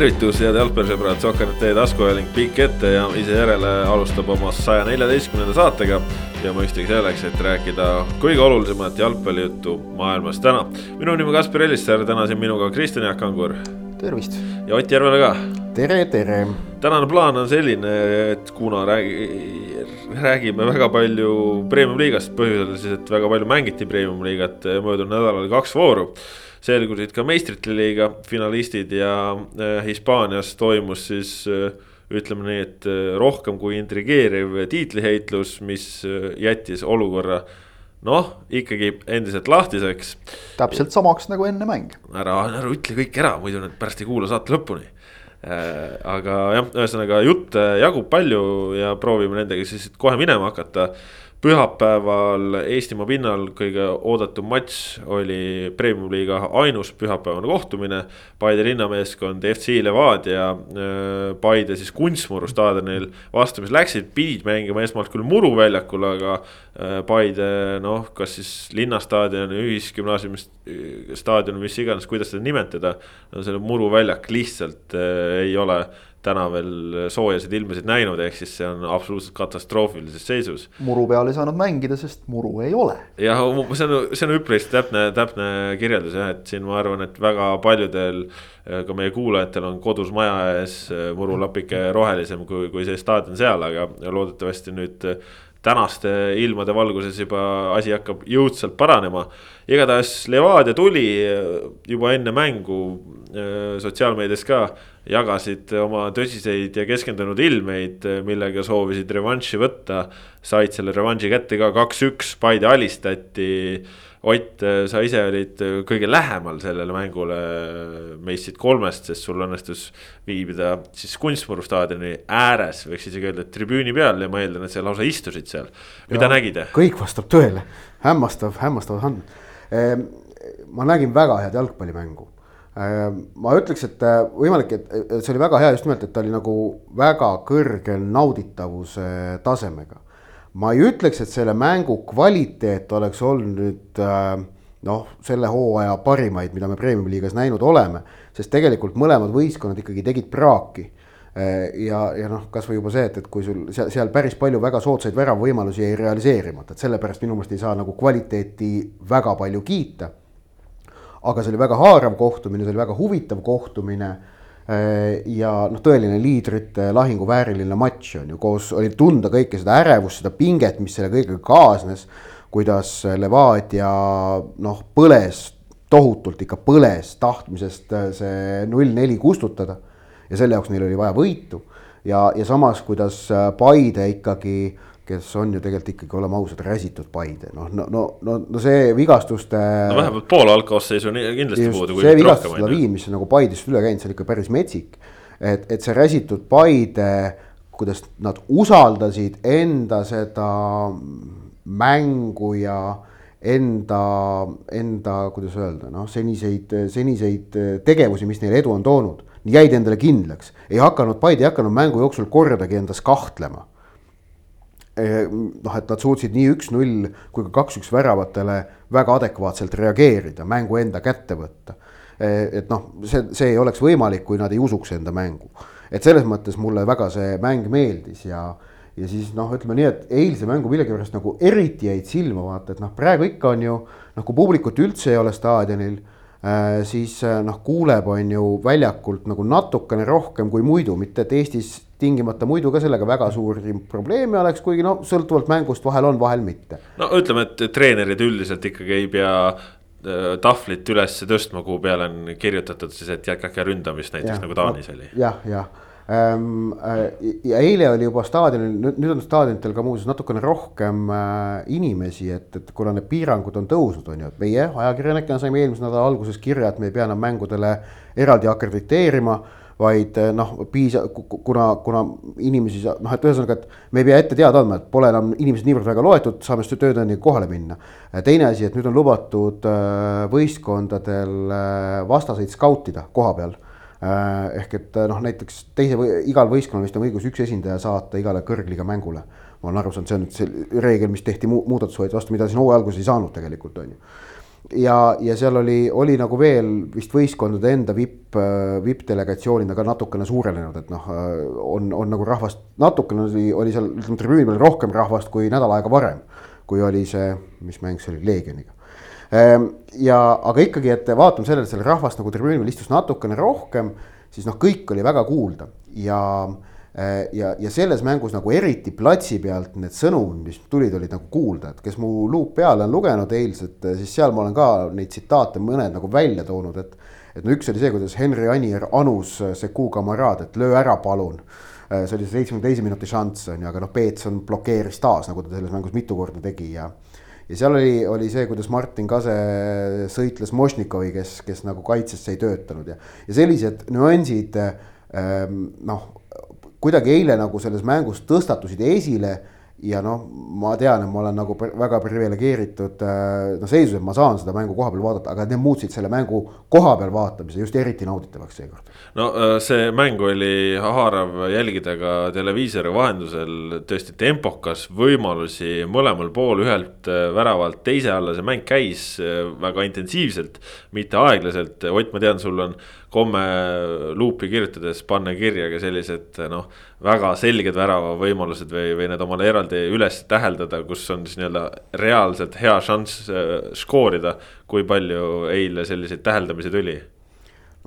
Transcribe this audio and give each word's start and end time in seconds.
tervitus, 0.00 0.38
head 0.40 0.56
jalgpallisõbrad, 0.56 1.18
Sokker.ee 1.20 1.74
taskuajaling 1.76 2.30
pikk 2.32 2.62
ette 2.64 2.94
ja 2.94 3.02
ise 3.20 3.34
järele 3.36 3.68
alustab 3.84 4.30
oma 4.32 4.48
saja 4.56 4.86
neljateistkümnenda 4.88 5.52
saatega. 5.58 5.98
ja 6.40 6.54
mõistagi 6.56 6.86
selleks, 6.88 7.24
et 7.28 7.36
rääkida 7.44 7.88
kõige 8.22 8.40
olulisemat 8.40 8.96
jalgpallijuttu 8.96 9.76
maailmas 9.98 10.40
täna. 10.40 10.64
minu 10.96 11.18
nimi 11.20 11.36
Kaspar 11.36 11.66
Ellissaar, 11.66 12.06
täna 12.08 12.26
siin 12.26 12.40
minuga 12.40 12.70
Kristjan 12.70 13.04
Jaak 13.04 13.22
Angur. 13.22 13.54
tervist. 14.00 14.40
ja 14.66 14.74
Ott 14.74 14.90
Järvele 14.90 15.20
ka. 15.20 15.36
tere, 15.74 16.04
tere. 16.04 16.46
tänane 16.80 17.06
plaan 17.06 17.36
on 17.36 17.48
selline, 17.48 18.32
et 18.32 18.50
kuna 18.50 18.86
räägi, 18.86 19.28
räägime 20.22 20.64
väga 20.64 20.88
palju 20.88 21.66
premium-liigast, 21.68 22.32
põhjusel 22.36 22.76
siis, 22.76 22.92
et 22.92 23.10
väga 23.10 23.28
palju 23.28 23.46
mängiti 23.46 23.86
premium-liigat 23.86 24.64
möödunud 24.80 25.12
nädalal 25.12 25.48
kaks 25.48 25.74
vooru 25.74 26.14
selgusid 26.64 27.14
ka 27.16 27.24
meistrite 27.26 27.74
liiga 27.74 28.10
finalistid 28.28 28.92
ja 28.92 29.14
äh, 29.32 29.80
Hispaanias 29.86 30.52
toimus 30.60 31.06
siis 31.10 31.32
äh, 31.48 31.72
ütleme 32.10 32.46
nii, 32.46 32.60
et 32.66 32.88
äh, 32.90 33.16
rohkem 33.20 33.58
kui 33.60 33.78
intrigeeriv 33.78 34.58
tiitliheitlus, 34.70 35.58
mis 35.64 35.88
jättis 36.40 36.84
olukorra 36.84 37.42
noh, 38.06 38.32
ikkagi 38.48 38.94
endiselt 39.12 39.48
lahtiseks. 39.48 40.14
täpselt 40.60 40.92
samaks 40.92 41.28
nagu 41.32 41.48
enne 41.48 41.68
mäng. 41.68 41.96
ära, 42.12 42.36
ära 42.48 42.64
ütle 42.72 42.96
kõik 43.02 43.20
ära, 43.20 43.36
muidu 43.42 43.62
nad 43.62 43.76
pärast 43.80 44.04
ei 44.04 44.08
kuula 44.08 44.30
saate 44.30 44.56
lõpuni 44.56 44.88
aga 45.40 46.34
jah, 46.52 46.66
ühesõnaga 46.76 47.22
jutte 47.24 47.62
jagub 47.80 48.10
palju 48.12 48.42
ja 48.76 48.90
proovime 49.00 49.38
nendega 49.38 49.64
siis 49.64 49.86
kohe 49.96 50.18
minema 50.20 50.50
hakata 50.50 50.90
pühapäeval 51.40 52.58
Eestimaa 52.68 53.06
pinnal 53.08 53.46
kõige 53.56 53.86
oodatum 53.88 54.50
matš 54.52 55.00
oli 55.08 55.70
Premium-liiga 55.76 56.42
ainus 56.60 56.90
pühapäevane 57.00 57.48
kohtumine. 57.48 58.00
Paide 58.40 58.66
linnameeskond 58.66 59.44
FC 59.54 59.78
Levadia 59.84 60.50
äh, 60.52 61.32
Paide 61.40 61.78
siis 61.80 61.92
Kunstmuru 61.96 62.48
staadionil 62.50 63.08
vastu, 63.32 63.64
mis 63.64 63.72
läksid, 63.72 64.12
pidid 64.16 64.44
mängima 64.48 64.84
esmalt 64.84 65.08
küll 65.12 65.24
Muru 65.24 65.54
väljakul, 65.56 66.04
aga 66.10 66.36
äh, 66.36 66.98
Paide 67.08 67.80
noh, 67.84 68.10
kas 68.16 68.36
siis 68.36 68.52
linnastaadion, 68.76 69.56
ühisgümnaasiumi 69.62 70.44
staadion, 71.16 71.56
mis 71.62 71.80
iganes, 71.80 72.08
kuidas 72.10 72.34
seda 72.34 72.44
nimetada. 72.44 72.98
no 73.32 73.46
selle 73.46 73.62
Muru 73.64 73.88
väljak 73.92 74.28
lihtsalt 74.28 74.92
äh, 74.92 75.46
ei 75.46 75.56
ole 75.56 75.86
täna 76.24 76.46
veel 76.52 77.08
soojasid 77.12 77.52
ilmasid 77.56 77.88
näinud, 77.88 78.20
ehk 78.20 78.36
siis 78.36 78.52
see 78.58 78.68
on 78.68 78.84
absoluutselt 78.84 79.34
katastroofilises 79.38 80.26
seisus. 80.26 80.68
muru 80.84 81.06
peal 81.08 81.30
ei 81.30 81.36
saanud 81.36 81.56
mängida, 81.56 81.96
sest 82.00 82.26
muru 82.30 82.60
ei 82.64 82.74
ole. 82.76 82.98
jah, 83.20 83.40
see 83.72 83.88
on, 83.88 83.96
see 84.12 84.28
on 84.28 84.36
üpris 84.36 84.68
täpne, 84.72 85.08
täpne 85.16 85.50
kirjeldus 85.80 86.16
jah, 86.20 86.32
et 86.36 86.46
siin 86.50 86.66
ma 86.68 86.78
arvan, 86.80 87.06
et 87.06 87.20
väga 87.20 87.52
paljudel 87.64 88.26
ka 88.86 88.96
meie 88.96 89.12
kuulajatel 89.14 89.66
on 89.70 89.78
kodus 89.82 90.12
maja 90.14 90.60
ees 90.60 90.74
murulapike 91.16 91.88
rohelisem 91.96 92.44
kui, 92.48 92.68
kui 92.72 92.84
see 92.88 93.00
staadion 93.00 93.38
seal, 93.40 93.64
aga 93.70 93.88
loodetavasti 94.12 94.76
nüüd 94.76 95.08
tänaste 95.64 96.10
ilmade 96.40 96.72
valguses 96.74 97.18
juba 97.20 97.40
asi 97.76 97.92
hakkab 97.92 98.22
jõudsalt 98.28 98.76
paranema. 98.80 99.26
igatahes 99.68 100.28
Levadia 100.28 100.74
tuli 100.74 101.04
juba 101.88 102.14
enne 102.16 102.32
mängu 102.32 102.78
sotsiaalmeedias 103.82 104.44
ka 104.48 104.62
jagasid 105.08 105.72
oma 105.80 106.08
tõsiseid 106.16 106.76
ja 106.76 106.84
keskendunud 106.88 107.38
ilmeid, 107.40 108.04
millega 108.26 108.64
soovisid 108.66 109.10
revanši 109.16 109.60
võtta. 109.60 110.04
said 110.42 110.72
selle 110.72 110.92
revanši 110.92 111.28
kätte 111.28 111.58
ka 111.60 111.72
kaks-üks, 111.76 112.36
Paide 112.40 112.66
alistati. 112.66 113.82
Ott, 114.20 114.60
sa 114.60 115.00
ise 115.00 115.22
olid 115.24 115.62
kõige 115.88 116.04
lähemal 116.04 116.58
sellele 116.60 116.92
mängule 116.92 117.36
meist 118.20 118.44
siit 118.44 118.58
kolmest, 118.60 119.06
sest 119.08 119.24
sul 119.24 119.40
õnnestus 119.40 119.86
viibida 120.28 120.74
siis 120.92 121.14
Kunstmuru 121.16 121.64
staadioni 121.64 122.18
ääres, 122.28 122.82
võiks 122.84 123.08
isegi 123.08 123.30
öelda, 123.30 123.46
et 123.46 123.54
tribüüni 123.54 123.94
peal 123.96 124.20
ja 124.20 124.28
ma 124.28 124.42
eeldan, 124.42 124.66
et 124.66 124.74
sa 124.74 124.84
lausa 124.84 125.06
istusid 125.08 125.48
seal. 125.48 125.70
mida 126.12 126.28
nägid? 126.28 126.60
kõik 126.76 127.00
vastab 127.00 127.32
tõele, 127.32 127.64
hämmastav, 128.04 128.60
hämmastav 128.60 129.08
on. 129.08 129.22
Ehm, 129.72 130.04
ma 130.68 130.84
nägin 130.84 131.16
väga 131.16 131.40
head 131.46 131.56
jalgpallimängu 131.56 132.28
ma 132.78 133.56
ütleks, 133.58 133.82
et 133.88 134.02
äh, 134.06 134.20
võimalik, 134.30 134.76
et 134.76 135.16
see 135.24 135.32
oli 135.32 135.42
väga 135.42 135.58
hea 135.58 135.72
just 135.74 135.88
nimelt, 135.88 136.04
et 136.06 136.12
ta 136.14 136.22
oli 136.22 136.30
nagu 136.30 136.54
väga 136.96 137.32
kõrge 137.48 137.96
nauditavuse 137.98 139.40
tasemega. 139.44 139.98
ma 140.52 140.72
ei 140.74 140.82
ütleks, 140.82 141.20
et 141.22 141.30
selle 141.30 141.54
mängu 141.54 142.00
kvaliteet 142.06 142.92
oleks 142.92 143.22
olnud 143.22 143.58
nüüd 143.58 144.00
äh, 144.02 144.38
noh, 144.86 145.06
selle 145.22 145.50
hooaja 145.50 145.96
parimaid, 146.04 146.54
mida 146.54 146.68
me 146.68 146.78
premium-liigas 146.78 147.34
näinud 147.34 147.62
oleme, 147.62 148.02
sest 148.34 148.50
tegelikult 148.50 148.94
mõlemad 148.94 149.30
võistkonnad 149.34 149.78
ikkagi 149.82 150.02
tegid 150.06 150.30
praaki 150.30 150.86
ja, 151.30 151.98
ja 152.18 152.28
noh, 152.30 152.48
kasvõi 152.50 152.78
juba 152.78 152.90
see, 152.90 153.04
et, 153.06 153.18
et 153.20 153.28
kui 153.30 153.44
sul 153.46 153.68
seal, 153.74 153.90
seal 153.92 154.08
päris 154.10 154.34
palju 154.40 154.58
väga 154.62 154.80
soodsaid 154.82 155.14
väravvõimalusi 155.14 155.84
jäi 155.84 155.98
realiseerimata, 156.00 156.74
et 156.74 156.82
sellepärast 156.82 157.22
minu 157.22 157.36
meelest 157.36 157.54
ei 157.54 157.60
saa 157.60 157.76
nagu 157.78 157.94
kvaliteeti 157.98 158.70
väga 159.10 159.36
palju 159.38 159.62
kiita 159.62 160.10
aga 161.22 161.42
see 161.42 161.52
oli 161.52 161.60
väga 161.60 161.78
haarav 161.80 162.16
kohtumine, 162.18 162.64
see 162.64 162.72
oli 162.72 162.80
väga 162.80 162.96
huvitav 162.96 163.42
kohtumine 163.44 164.08
äh, 164.10 165.20
ja 165.28 165.52
noh, 165.72 165.82
tõeline 165.84 166.20
liidrite 166.22 166.90
lahinguvääriline 166.96 167.78
matš 167.78 168.16
on 168.22 168.34
ju, 168.34 168.40
koos 168.40 168.72
oli 168.76 168.92
tunda 168.96 169.32
kõike 169.32 169.60
seda 169.60 169.80
ärevust, 169.84 170.22
seda 170.22 170.32
pinget, 170.36 170.80
mis 170.80 170.96
selle 170.96 171.12
kõigega 171.12 171.40
kaasnes. 171.44 172.06
kuidas 172.50 173.04
Levadia 173.14 173.90
noh, 174.58 174.78
põles 174.94 175.52
tohutult 175.90 176.40
ikka 176.42 176.56
põles 176.66 177.16
tahtmisest 177.20 177.92
äh, 177.92 178.08
see 178.16 178.64
null 178.70 178.94
neli 178.94 179.18
kustutada. 179.18 179.76
ja 180.30 180.36
selle 180.36 180.54
jaoks 180.54 180.70
neil 180.70 180.86
oli 180.86 180.96
vaja 180.96 181.12
võitu 181.12 181.64
ja, 182.04 182.32
ja 182.36 182.44
samas, 182.44 182.82
kuidas 182.82 183.30
äh, 183.30 183.50
Paide 183.58 184.08
ikkagi 184.08 184.78
kes 185.06 185.28
on 185.40 185.54
ju 185.54 185.60
tegelikult 185.62 185.92
ikkagi, 185.94 186.16
oleme 186.20 186.38
ausad, 186.38 186.62
räsitud 186.64 187.08
Paide, 187.12 187.50
noh, 187.56 187.68
no, 187.74 187.86
no, 187.90 188.04
no, 188.26 188.36
no 188.46 188.62
see 188.62 188.92
vigastuste. 188.96 189.58
no 189.90 189.98
vähemalt 189.98 190.28
pool 190.30 190.50
algkoosseisu 190.52 191.12
kindlasti 191.12 191.68
puudu. 191.74 192.00
see 192.00 192.16
vigastuste 192.18 192.62
laviin, 192.62 192.90
mis 192.94 193.06
on 193.08 193.16
nagu 193.18 193.28
Paidest 193.30 193.70
üle 193.70 193.82
käinud, 193.84 194.02
see 194.02 194.10
on 194.10 194.16
ikka 194.16 194.26
päris 194.28 194.50
metsik. 194.54 194.98
et, 195.40 195.66
et 195.72 195.82
see 195.82 195.96
räsitud 195.96 196.44
Paide, 196.50 197.12
kuidas 197.74 198.04
nad 198.22 198.38
usaldasid 198.48 199.40
enda 199.46 200.02
seda 200.04 200.50
mängu 201.64 202.52
ja 202.60 202.78
enda, 203.40 204.04
enda, 204.76 205.16
kuidas 205.34 205.56
öelda, 205.56 205.88
noh, 205.90 206.06
seniseid, 206.12 206.76
seniseid 206.92 207.58
tegevusi, 207.86 208.28
mis 208.28 208.42
neile 208.44 208.60
edu 208.60 208.76
on 208.76 208.84
toonud 208.84 209.26
jäid 209.48 209.72
endale 209.72 209.96
kindlaks, 209.96 210.52
ei 210.68 210.78
hakanud, 210.78 211.16
Paide 211.20 211.46
ei 211.46 211.48
hakanud 211.48 211.72
mängu 211.72 212.02
jooksul 212.02 212.28
kordagi 212.30 212.76
endas 212.76 213.00
kahtlema 213.00 213.64
noh, 214.98 215.76
et 215.76 215.90
nad 215.90 216.02
suutsid 216.02 216.34
nii 216.34 216.48
üks-null 216.54 217.10
kui 217.32 217.46
ka 217.46 217.52
kaks-üks 217.60 217.92
väravatele 217.94 218.56
väga 218.92 219.16
adekvaatselt 219.20 219.74
reageerida, 219.78 220.44
mängu 220.48 220.80
enda 220.80 221.00
kätte 221.04 221.36
võtta. 221.38 221.76
Eh, 222.20 222.48
et 222.60 222.72
noh, 222.72 222.90
see, 223.08 223.30
see 223.36 223.52
ei 223.54 223.60
oleks 223.60 223.80
võimalik, 223.80 224.26
kui 224.26 224.40
nad 224.40 224.52
ei 224.52 224.60
usuks 224.60 224.92
enda 224.96 225.12
mängu. 225.14 225.50
et 225.90 226.04
selles 226.06 226.22
mõttes 226.22 226.54
mulle 226.54 226.84
väga 226.86 227.08
see 227.10 227.38
mäng 227.42 227.64
meeldis 227.66 228.20
ja, 228.22 228.44
ja 228.94 229.08
siis 229.10 229.32
noh, 229.34 229.48
ütleme 229.50 229.74
nii, 229.74 229.86
et 229.88 230.12
eilse 230.20 230.46
mängu 230.46 230.70
millegipärast 230.70 231.16
nagu 231.16 231.32
eriti 231.42 231.88
jäid 231.88 232.06
silma 232.06 232.44
vaata, 232.44 232.76
et 232.76 232.82
noh, 232.82 232.92
praegu 232.94 233.26
ikka 233.26 233.56
on 233.56 233.64
ju 233.64 233.74
noh, 233.88 234.24
kui 234.24 234.36
publikut 234.38 234.78
üldse 234.78 235.10
ei 235.10 235.18
ole 235.18 235.32
staadionil 235.34 235.96
siis 236.88 237.18
noh, 237.44 237.58
kuuleb, 237.60 238.06
on 238.08 238.30
ju 238.32 238.44
väljakult 238.64 239.26
nagu 239.28 239.44
natukene 239.44 240.06
rohkem 240.08 240.48
kui 240.48 240.62
muidu, 240.64 240.94
mitte 240.96 241.26
et 241.26 241.34
Eestis 241.36 241.74
tingimata 242.00 242.48
muidu 242.48 242.72
ka 242.72 242.80
sellega 242.82 243.06
väga 243.08 243.28
suuri 243.34 243.74
probleeme 243.90 244.40
oleks, 244.40 244.62
kuigi 244.64 244.84
no 244.84 244.98
sõltuvalt 245.06 245.50
mängust 245.52 245.84
vahel 245.84 246.08
on, 246.10 246.20
vahel 246.20 246.44
mitte. 246.44 246.80
no 247.00 247.10
ütleme, 247.18 247.46
et 247.46 247.66
treenerid 247.74 248.24
üldiselt 248.24 248.64
ikkagi 248.70 248.96
ei 248.96 249.10
pea 249.12 249.34
äh, 249.50 250.32
tahvlit 250.42 250.88
üles 250.94 251.20
tõstma, 251.28 251.64
kuhu 251.66 251.80
peale 251.84 252.08
on 252.08 252.32
kirjutatud 252.40 252.94
siis, 252.96 253.12
et 253.12 253.30
jätkake 253.32 253.66
ründamist 253.68 254.16
näiteks 254.16 254.38
ja, 254.38 254.42
nagu 254.46 254.56
Taanis 254.58 254.90
oli 254.94 255.10
ja,. 255.10 255.28
jah, 255.28 255.40
jah 255.52 255.68
äh, 255.68 255.89
ja 256.10 257.58
eile 257.62 257.86
oli 257.92 258.08
juba 258.08 258.24
staadionil, 258.26 258.72
nüüd 258.98 259.12
on 259.12 259.20
staadionitel 259.22 259.74
ka 259.76 259.84
muuseas 259.86 260.08
natukene 260.10 260.40
rohkem 260.42 261.04
äh, 261.14 261.68
inimesi, 261.76 262.30
et, 262.34 262.50
et 262.56 262.72
kuna 262.74 262.94
need 262.96 263.06
piirangud 263.10 263.54
on 263.60 263.68
tõusnud, 263.70 264.08
on 264.10 264.24
ju, 264.24 264.30
et 264.32 264.42
meie 264.42 264.66
ajakirjanikena 264.66 265.38
saime 265.38 265.62
eelmise 265.62 265.84
nädala 265.84 266.08
alguses 266.10 266.40
kirja, 266.42 266.72
et 266.72 266.82
me 266.82 266.90
ei 266.90 266.96
pea 266.96 267.06
enam 267.06 267.22
mängudele 267.22 267.76
eraldi 268.18 268.50
akrediteerima 268.50 269.38
vaid 269.80 270.18
eh, 270.20 270.32
noh, 270.36 270.52
piisa-, 270.72 271.06
kuna, 271.14 271.70
kuna 271.84 272.02
inimesi, 272.42 272.82
noh, 272.84 273.14
et 273.14 273.24
ühesõnaga, 273.24 273.56
et 273.56 273.94
me 273.94 274.02
ei 274.02 274.10
pea 274.10 274.18
ette 274.20 274.36
teada 274.36 274.60
andma, 274.60 274.80
et 274.80 274.90
pole 274.92 275.08
enam 275.08 275.32
inimesed 275.38 275.68
niivõrd 275.68 275.88
väga 275.88 276.04
loetud, 276.04 276.42
saame 276.44 276.66
siis 276.66 276.76
töötajaniga 276.76 277.22
kohale 277.22 277.48
minna. 277.48 277.78
teine 278.26 278.50
asi, 278.50 278.66
et 278.66 278.76
nüüd 278.76 278.90
on 278.90 278.98
lubatud 278.98 279.66
võistkondadel 280.34 281.54
vastaseid 282.10 282.52
skautida 282.52 283.06
koha 283.14 283.34
peal 283.38 283.56
ehk 284.00 284.74
et 284.78 284.98
noh, 285.10 285.18
näiteks 285.20 285.58
teise 285.76 285.98
või 286.00 286.22
igal 286.30 286.48
võistkonnal 286.48 286.86
vist 286.86 286.96
on 286.96 287.04
õigus 287.04 287.26
üks 287.28 287.42
esindaja 287.44 287.76
saata 287.82 288.16
igale 288.16 288.40
kõrgliiga 288.48 288.84
mängule. 288.86 289.22
ma 289.60 289.68
olen 289.68 289.78
aru 289.82 289.92
saanud, 289.92 290.08
see 290.08 290.16
on 290.16 290.22
nüüd 290.24 290.36
see 290.36 290.80
reegel, 290.80 291.10
mis 291.12 291.22
tehti 291.22 291.46
mu 291.46 291.60
muudatus 291.68 291.98
võeti 292.00 292.16
vastu, 292.16 292.32
mida 292.32 292.48
siin 292.48 292.62
hooaja 292.62 292.78
alguses 292.80 293.02
ei 293.02 293.08
saanud 293.10 293.32
tegelikult 293.34 293.76
on 293.78 293.90
ju 293.92 293.98
ja, 294.76 295.16
ja 295.20 295.36
seal 295.36 295.56
oli, 295.56 295.90
oli 295.90 296.16
nagu 296.20 296.38
veel 296.38 296.70
vist 296.94 297.12
võistkondade 297.14 297.72
enda 297.74 297.94
vipp, 297.96 298.36
vipp-delegatsioonid 298.84 299.70
aga 299.72 299.84
natukene 299.90 300.26
suurenenud, 300.28 300.76
et 300.80 300.90
noh, 300.92 301.08
on, 301.64 301.92
on 301.96 302.12
nagu 302.12 302.26
rahvast, 302.26 302.62
natukene 302.82 303.26
oli, 303.26 303.46
oli 303.52 303.74
seal 303.74 303.90
ütleme 303.92 304.20
tribüüni 304.20 304.48
peal 304.50 304.60
rohkem 304.62 304.94
rahvast 304.94 305.32
kui 305.32 305.50
nädal 305.52 305.76
aega 305.76 305.92
varem. 305.92 306.22
kui 306.70 306.82
oli 306.86 307.00
see, 307.02 307.32
mis 307.66 307.80
mäng 307.82 307.98
see 307.98 308.12
oli, 308.12 308.20
Leegioniga. 308.22 308.70
Ehm, 309.30 309.68
ja, 310.02 310.18
aga 310.42 310.64
ikkagi, 310.64 310.90
et 310.94 311.12
vaatame 311.14 311.46
sellele, 311.46 311.68
et 311.68 311.70
seal 311.70 311.86
rahvast 311.86 312.18
nagu 312.18 312.32
tribüüni 312.34 312.58
peal 312.62 312.72
istus 312.72 312.90
natukene 312.90 313.38
rohkem, 313.38 313.92
siis 314.34 314.48
noh, 314.48 314.58
kõik 314.58 314.90
oli 314.90 315.06
väga 315.06 315.22
kuulda 315.28 315.68
ja 315.98 316.18
Äh, 316.98 317.28
ja, 317.32 317.54
ja 317.58 317.70
selles 317.70 318.02
mängus 318.02 318.32
nagu 318.34 318.50
eriti 318.50 318.90
platsi 318.90 319.36
pealt 319.38 319.76
need 319.78 319.94
sõnumid, 319.94 320.40
mis 320.42 320.56
tulid, 320.72 320.94
olid 320.98 321.12
nagu 321.14 321.28
kuulda, 321.30 321.70
et 321.70 321.84
kes 321.84 321.94
mu 322.02 322.26
luup 322.26 322.56
peale 322.56 322.82
on 322.82 322.90
lugenud 322.90 323.30
eilset, 323.30 323.76
äh, 323.86 323.94
siis 324.00 324.16
seal 324.18 324.34
ma 324.34 324.42
olen 324.42 324.56
ka 324.56 324.66
neid 324.98 325.12
tsitaate 325.12 325.62
mõned 325.62 325.94
nagu 325.94 326.10
välja 326.10 326.42
toonud, 326.48 326.80
et. 326.82 326.96
et 327.38 327.46
no 327.46 327.54
üks 327.54 327.70
oli 327.70 327.78
see, 327.78 327.92
kuidas 327.94 328.16
Henry 328.18 328.48
Anier 328.50 328.88
anus 328.90 329.36
äh, 329.38 329.54
Seku 329.54 329.86
kamaraad, 329.94 330.42
et 330.48 330.58
löö 330.58 330.74
ära, 330.80 330.96
palun. 330.98 331.38
see 331.90 332.14
oli 332.14 332.26
see 332.26 332.36
seitsmekümne 332.38 332.62
teise 332.62 332.82
minuti 332.86 333.06
šanss 333.10 333.48
on 333.50 333.62
ju, 333.62 333.66
aga 333.66 333.80
noh, 333.82 333.90
Peetson 333.90 334.36
blokeeris 334.46 335.00
taas, 335.02 335.26
nagu 335.26 335.42
ta 335.42 335.50
selles 335.56 335.72
mängus 335.74 335.94
mitu 335.94 336.14
korda 336.14 336.38
tegi 336.42 336.68
ja 336.72 336.84
ja 337.50 337.58
seal 337.58 337.74
oli, 337.74 337.94
oli 338.06 338.30
see, 338.30 338.46
kuidas 338.46 338.70
Martin 338.70 339.08
Kase 339.10 339.34
sõitles 340.12 340.54
Mošnikovi, 340.54 341.10
kes, 341.16 341.40
kes 341.46 341.64
nagu 341.66 341.82
kaitsesse 341.86 342.34
ei 342.34 342.40
töötanud 342.40 342.92
ja, 342.92 342.96
ja 343.26 343.36
sellised 343.40 343.88
nüansid 343.90 344.58
ähm, 344.60 345.64
noh 345.86 346.08
kuidagi 346.80 347.12
eile 347.12 347.36
nagu 347.36 347.60
selles 347.60 347.82
mängus 347.86 348.22
tõstatusid 348.28 348.80
esile 348.86 349.34
ja 349.82 350.00
noh, 350.04 350.26
ma 350.60 350.74
tean, 350.80 351.04
et 351.04 351.10
ma 351.10 351.22
olen 351.22 351.36
nagu 351.40 351.54
väga 351.58 352.00
priviligeeritud 352.04 353.04
noh, 353.60 353.70
seisus, 353.70 353.96
et 353.96 354.04
ma 354.04 354.14
saan 354.16 354.38
seda 354.40 354.54
mängu 354.56 354.74
koha 354.76 354.90
peal 354.92 355.04
vaadata, 355.04 355.32
aga 355.32 355.46
need 355.48 355.62
muutsid 355.62 355.94
selle 355.94 356.10
mängu 356.12 356.42
koha 356.72 356.96
peal 357.00 357.12
vaatamise 357.14 357.62
just 357.62 357.76
eriti 357.80 358.08
nauditavaks 358.08 358.60
seekord. 358.60 358.92
no 359.18 359.30
äh, 359.30 359.54
see 359.64 359.88
mäng 359.96 360.20
oli 360.20 360.76
haarav 360.80 361.46
jälgida 361.52 361.96
ka 362.00 362.14
televiisori 362.36 362.92
vahendusel, 362.94 363.80
tõesti 363.88 364.16
tempokas, 364.20 364.86
võimalusi 364.96 365.86
mõlemal 365.88 366.32
pool, 366.34 366.64
ühelt 366.66 367.08
äh, 367.08 367.28
väravalt 367.36 367.82
teise 367.86 368.12
alla, 368.14 368.36
see 368.36 368.46
mäng 368.46 368.66
käis 368.68 369.06
väga 369.60 369.84
intensiivselt, 369.86 370.60
mitte 370.96 371.18
aeglaselt. 371.20 371.84
Ott, 371.90 372.12
ma 372.12 372.20
tean, 372.22 372.40
sul 372.42 372.58
on 372.62 372.74
komme 373.10 373.42
luupi 374.14 374.48
kirjutades 374.48 375.02
panna 375.06 375.34
kirja 375.34 375.66
ka 375.72 375.80
sellised 375.82 376.38
noh, 376.50 376.68
väga 377.02 377.32
selged 377.38 377.74
väravavõimalused 377.74 378.70
või, 378.70 378.94
või 378.98 379.10
need 379.10 379.24
omale 379.24 379.48
eraldi 379.50 379.82
üles 379.90 380.22
täheldada, 380.30 380.82
kus 380.86 381.04
on 381.10 381.26
siis 381.26 381.40
nii-öelda 381.40 381.64
reaalselt 381.98 382.58
hea 382.62 382.76
šanss 382.86 383.30
äh, 383.30 383.54
skoorida. 383.78 384.36
kui 384.70 384.84
palju 384.86 385.48
eile 385.50 385.84
selliseid 385.84 386.22
täheldamisi 386.22 386.70
tuli? 386.70 387.00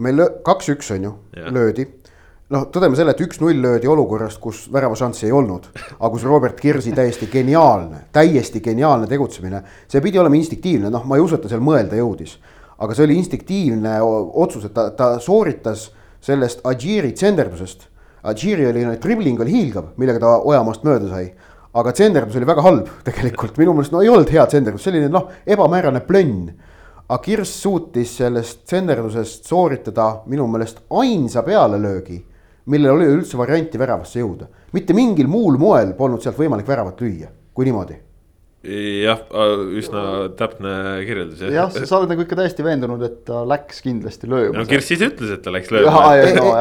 meil 0.04 0.26
kaks-üks 0.44 0.92
on 0.96 1.04
ju, 1.04 1.12
löödi 1.54 1.86
noh, 2.54 2.66
tõdeme 2.74 2.98
selle, 2.98 3.14
et 3.14 3.22
üks-null 3.24 3.62
löödi 3.62 3.88
olukorrast, 3.90 4.40
kus 4.42 4.66
väravašanssi 4.74 5.28
ei 5.28 5.36
olnud, 5.36 5.70
aga 5.94 6.10
kus 6.14 6.26
Robert 6.28 6.60
Kirsi 6.60 6.92
täiesti 6.96 7.30
geniaalne, 7.32 8.08
täiesti 8.14 8.62
geniaalne 8.62 9.08
tegutsemine, 9.10 9.64
see 9.88 10.02
pidi 10.04 10.20
olema 10.22 10.38
instinktiivne, 10.38 10.92
noh, 10.94 11.06
ma 11.08 11.18
ei 11.18 11.24
usu, 11.24 11.38
et 11.38 11.46
ta 11.46 11.54
seal 11.54 11.64
mõelda 11.64 11.98
jõudis 12.00 12.36
aga 12.84 12.96
see 12.96 13.08
oli 13.08 13.18
instinktiivne 13.22 13.96
otsus, 14.04 14.68
et 14.68 14.76
ta, 14.76 14.90
ta 14.98 15.16
sooritas 15.24 15.88
sellest 16.24 16.64
Adžiri 16.68 17.14
tsenderdusest. 17.16 17.88
Adžiri 18.28 18.68
oli, 18.70 18.84
dribling 19.04 19.40
oli 19.44 19.56
hiilgav, 19.56 19.94
millega 20.00 20.22
ta 20.24 20.36
Ojamaast 20.44 20.86
mööda 20.88 21.10
sai. 21.12 21.32
aga 21.74 21.90
tsenderdus 21.90 22.36
oli 22.38 22.46
väga 22.46 22.62
halb 22.62 22.90
tegelikult, 23.08 23.56
minu 23.58 23.74
meelest 23.74 23.96
no 23.96 24.04
ei 24.04 24.12
olnud 24.12 24.30
hea 24.30 24.44
tsenderdus, 24.46 24.84
selline 24.86 25.10
noh, 25.10 25.32
ebamäärane 25.46 26.04
plönn. 26.06 26.52
aga 27.08 27.20
Kirss 27.24 27.64
suutis 27.64 28.18
sellest 28.20 28.64
tsenderdusest 28.68 29.50
sooritada 29.50 30.24
minu 30.30 30.48
meelest 30.48 30.84
ainsa 30.90 31.44
pealelöögi, 31.44 32.22
millel 32.66 32.96
oli 32.96 33.12
üldse 33.18 33.38
varianti 33.38 33.80
väravasse 33.80 34.22
jõuda. 34.22 34.48
mitte 34.74 34.94
mingil 34.94 35.28
muul 35.28 35.58
moel 35.58 35.94
polnud 35.94 36.22
sealt 36.22 36.38
võimalik 36.38 36.68
väravat 36.68 37.02
lüüa, 37.02 37.32
kui 37.54 37.66
niimoodi 37.66 38.13
jah, 38.64 39.20
üsna 39.76 40.02
täpne 40.40 40.74
kirjeldus 41.04 41.42
jah. 41.44 41.52
jah, 41.52 41.74
sa 41.84 41.98
oled 41.98 42.14
nagu 42.14 42.24
ikka 42.24 42.38
täiesti 42.40 42.64
veendunud, 42.64 43.02
et 43.04 43.18
ta 43.28 43.42
läks 43.48 43.82
kindlasti 43.84 44.30
lööma. 44.32 44.56
no 44.62 44.66
Kirss 44.70 44.94
ise 44.96 45.10
ütles, 45.12 45.34
et 45.36 45.44
ta 45.44 45.52
läks 45.52 45.72
lööma. 45.74 46.04
No, 46.38 46.54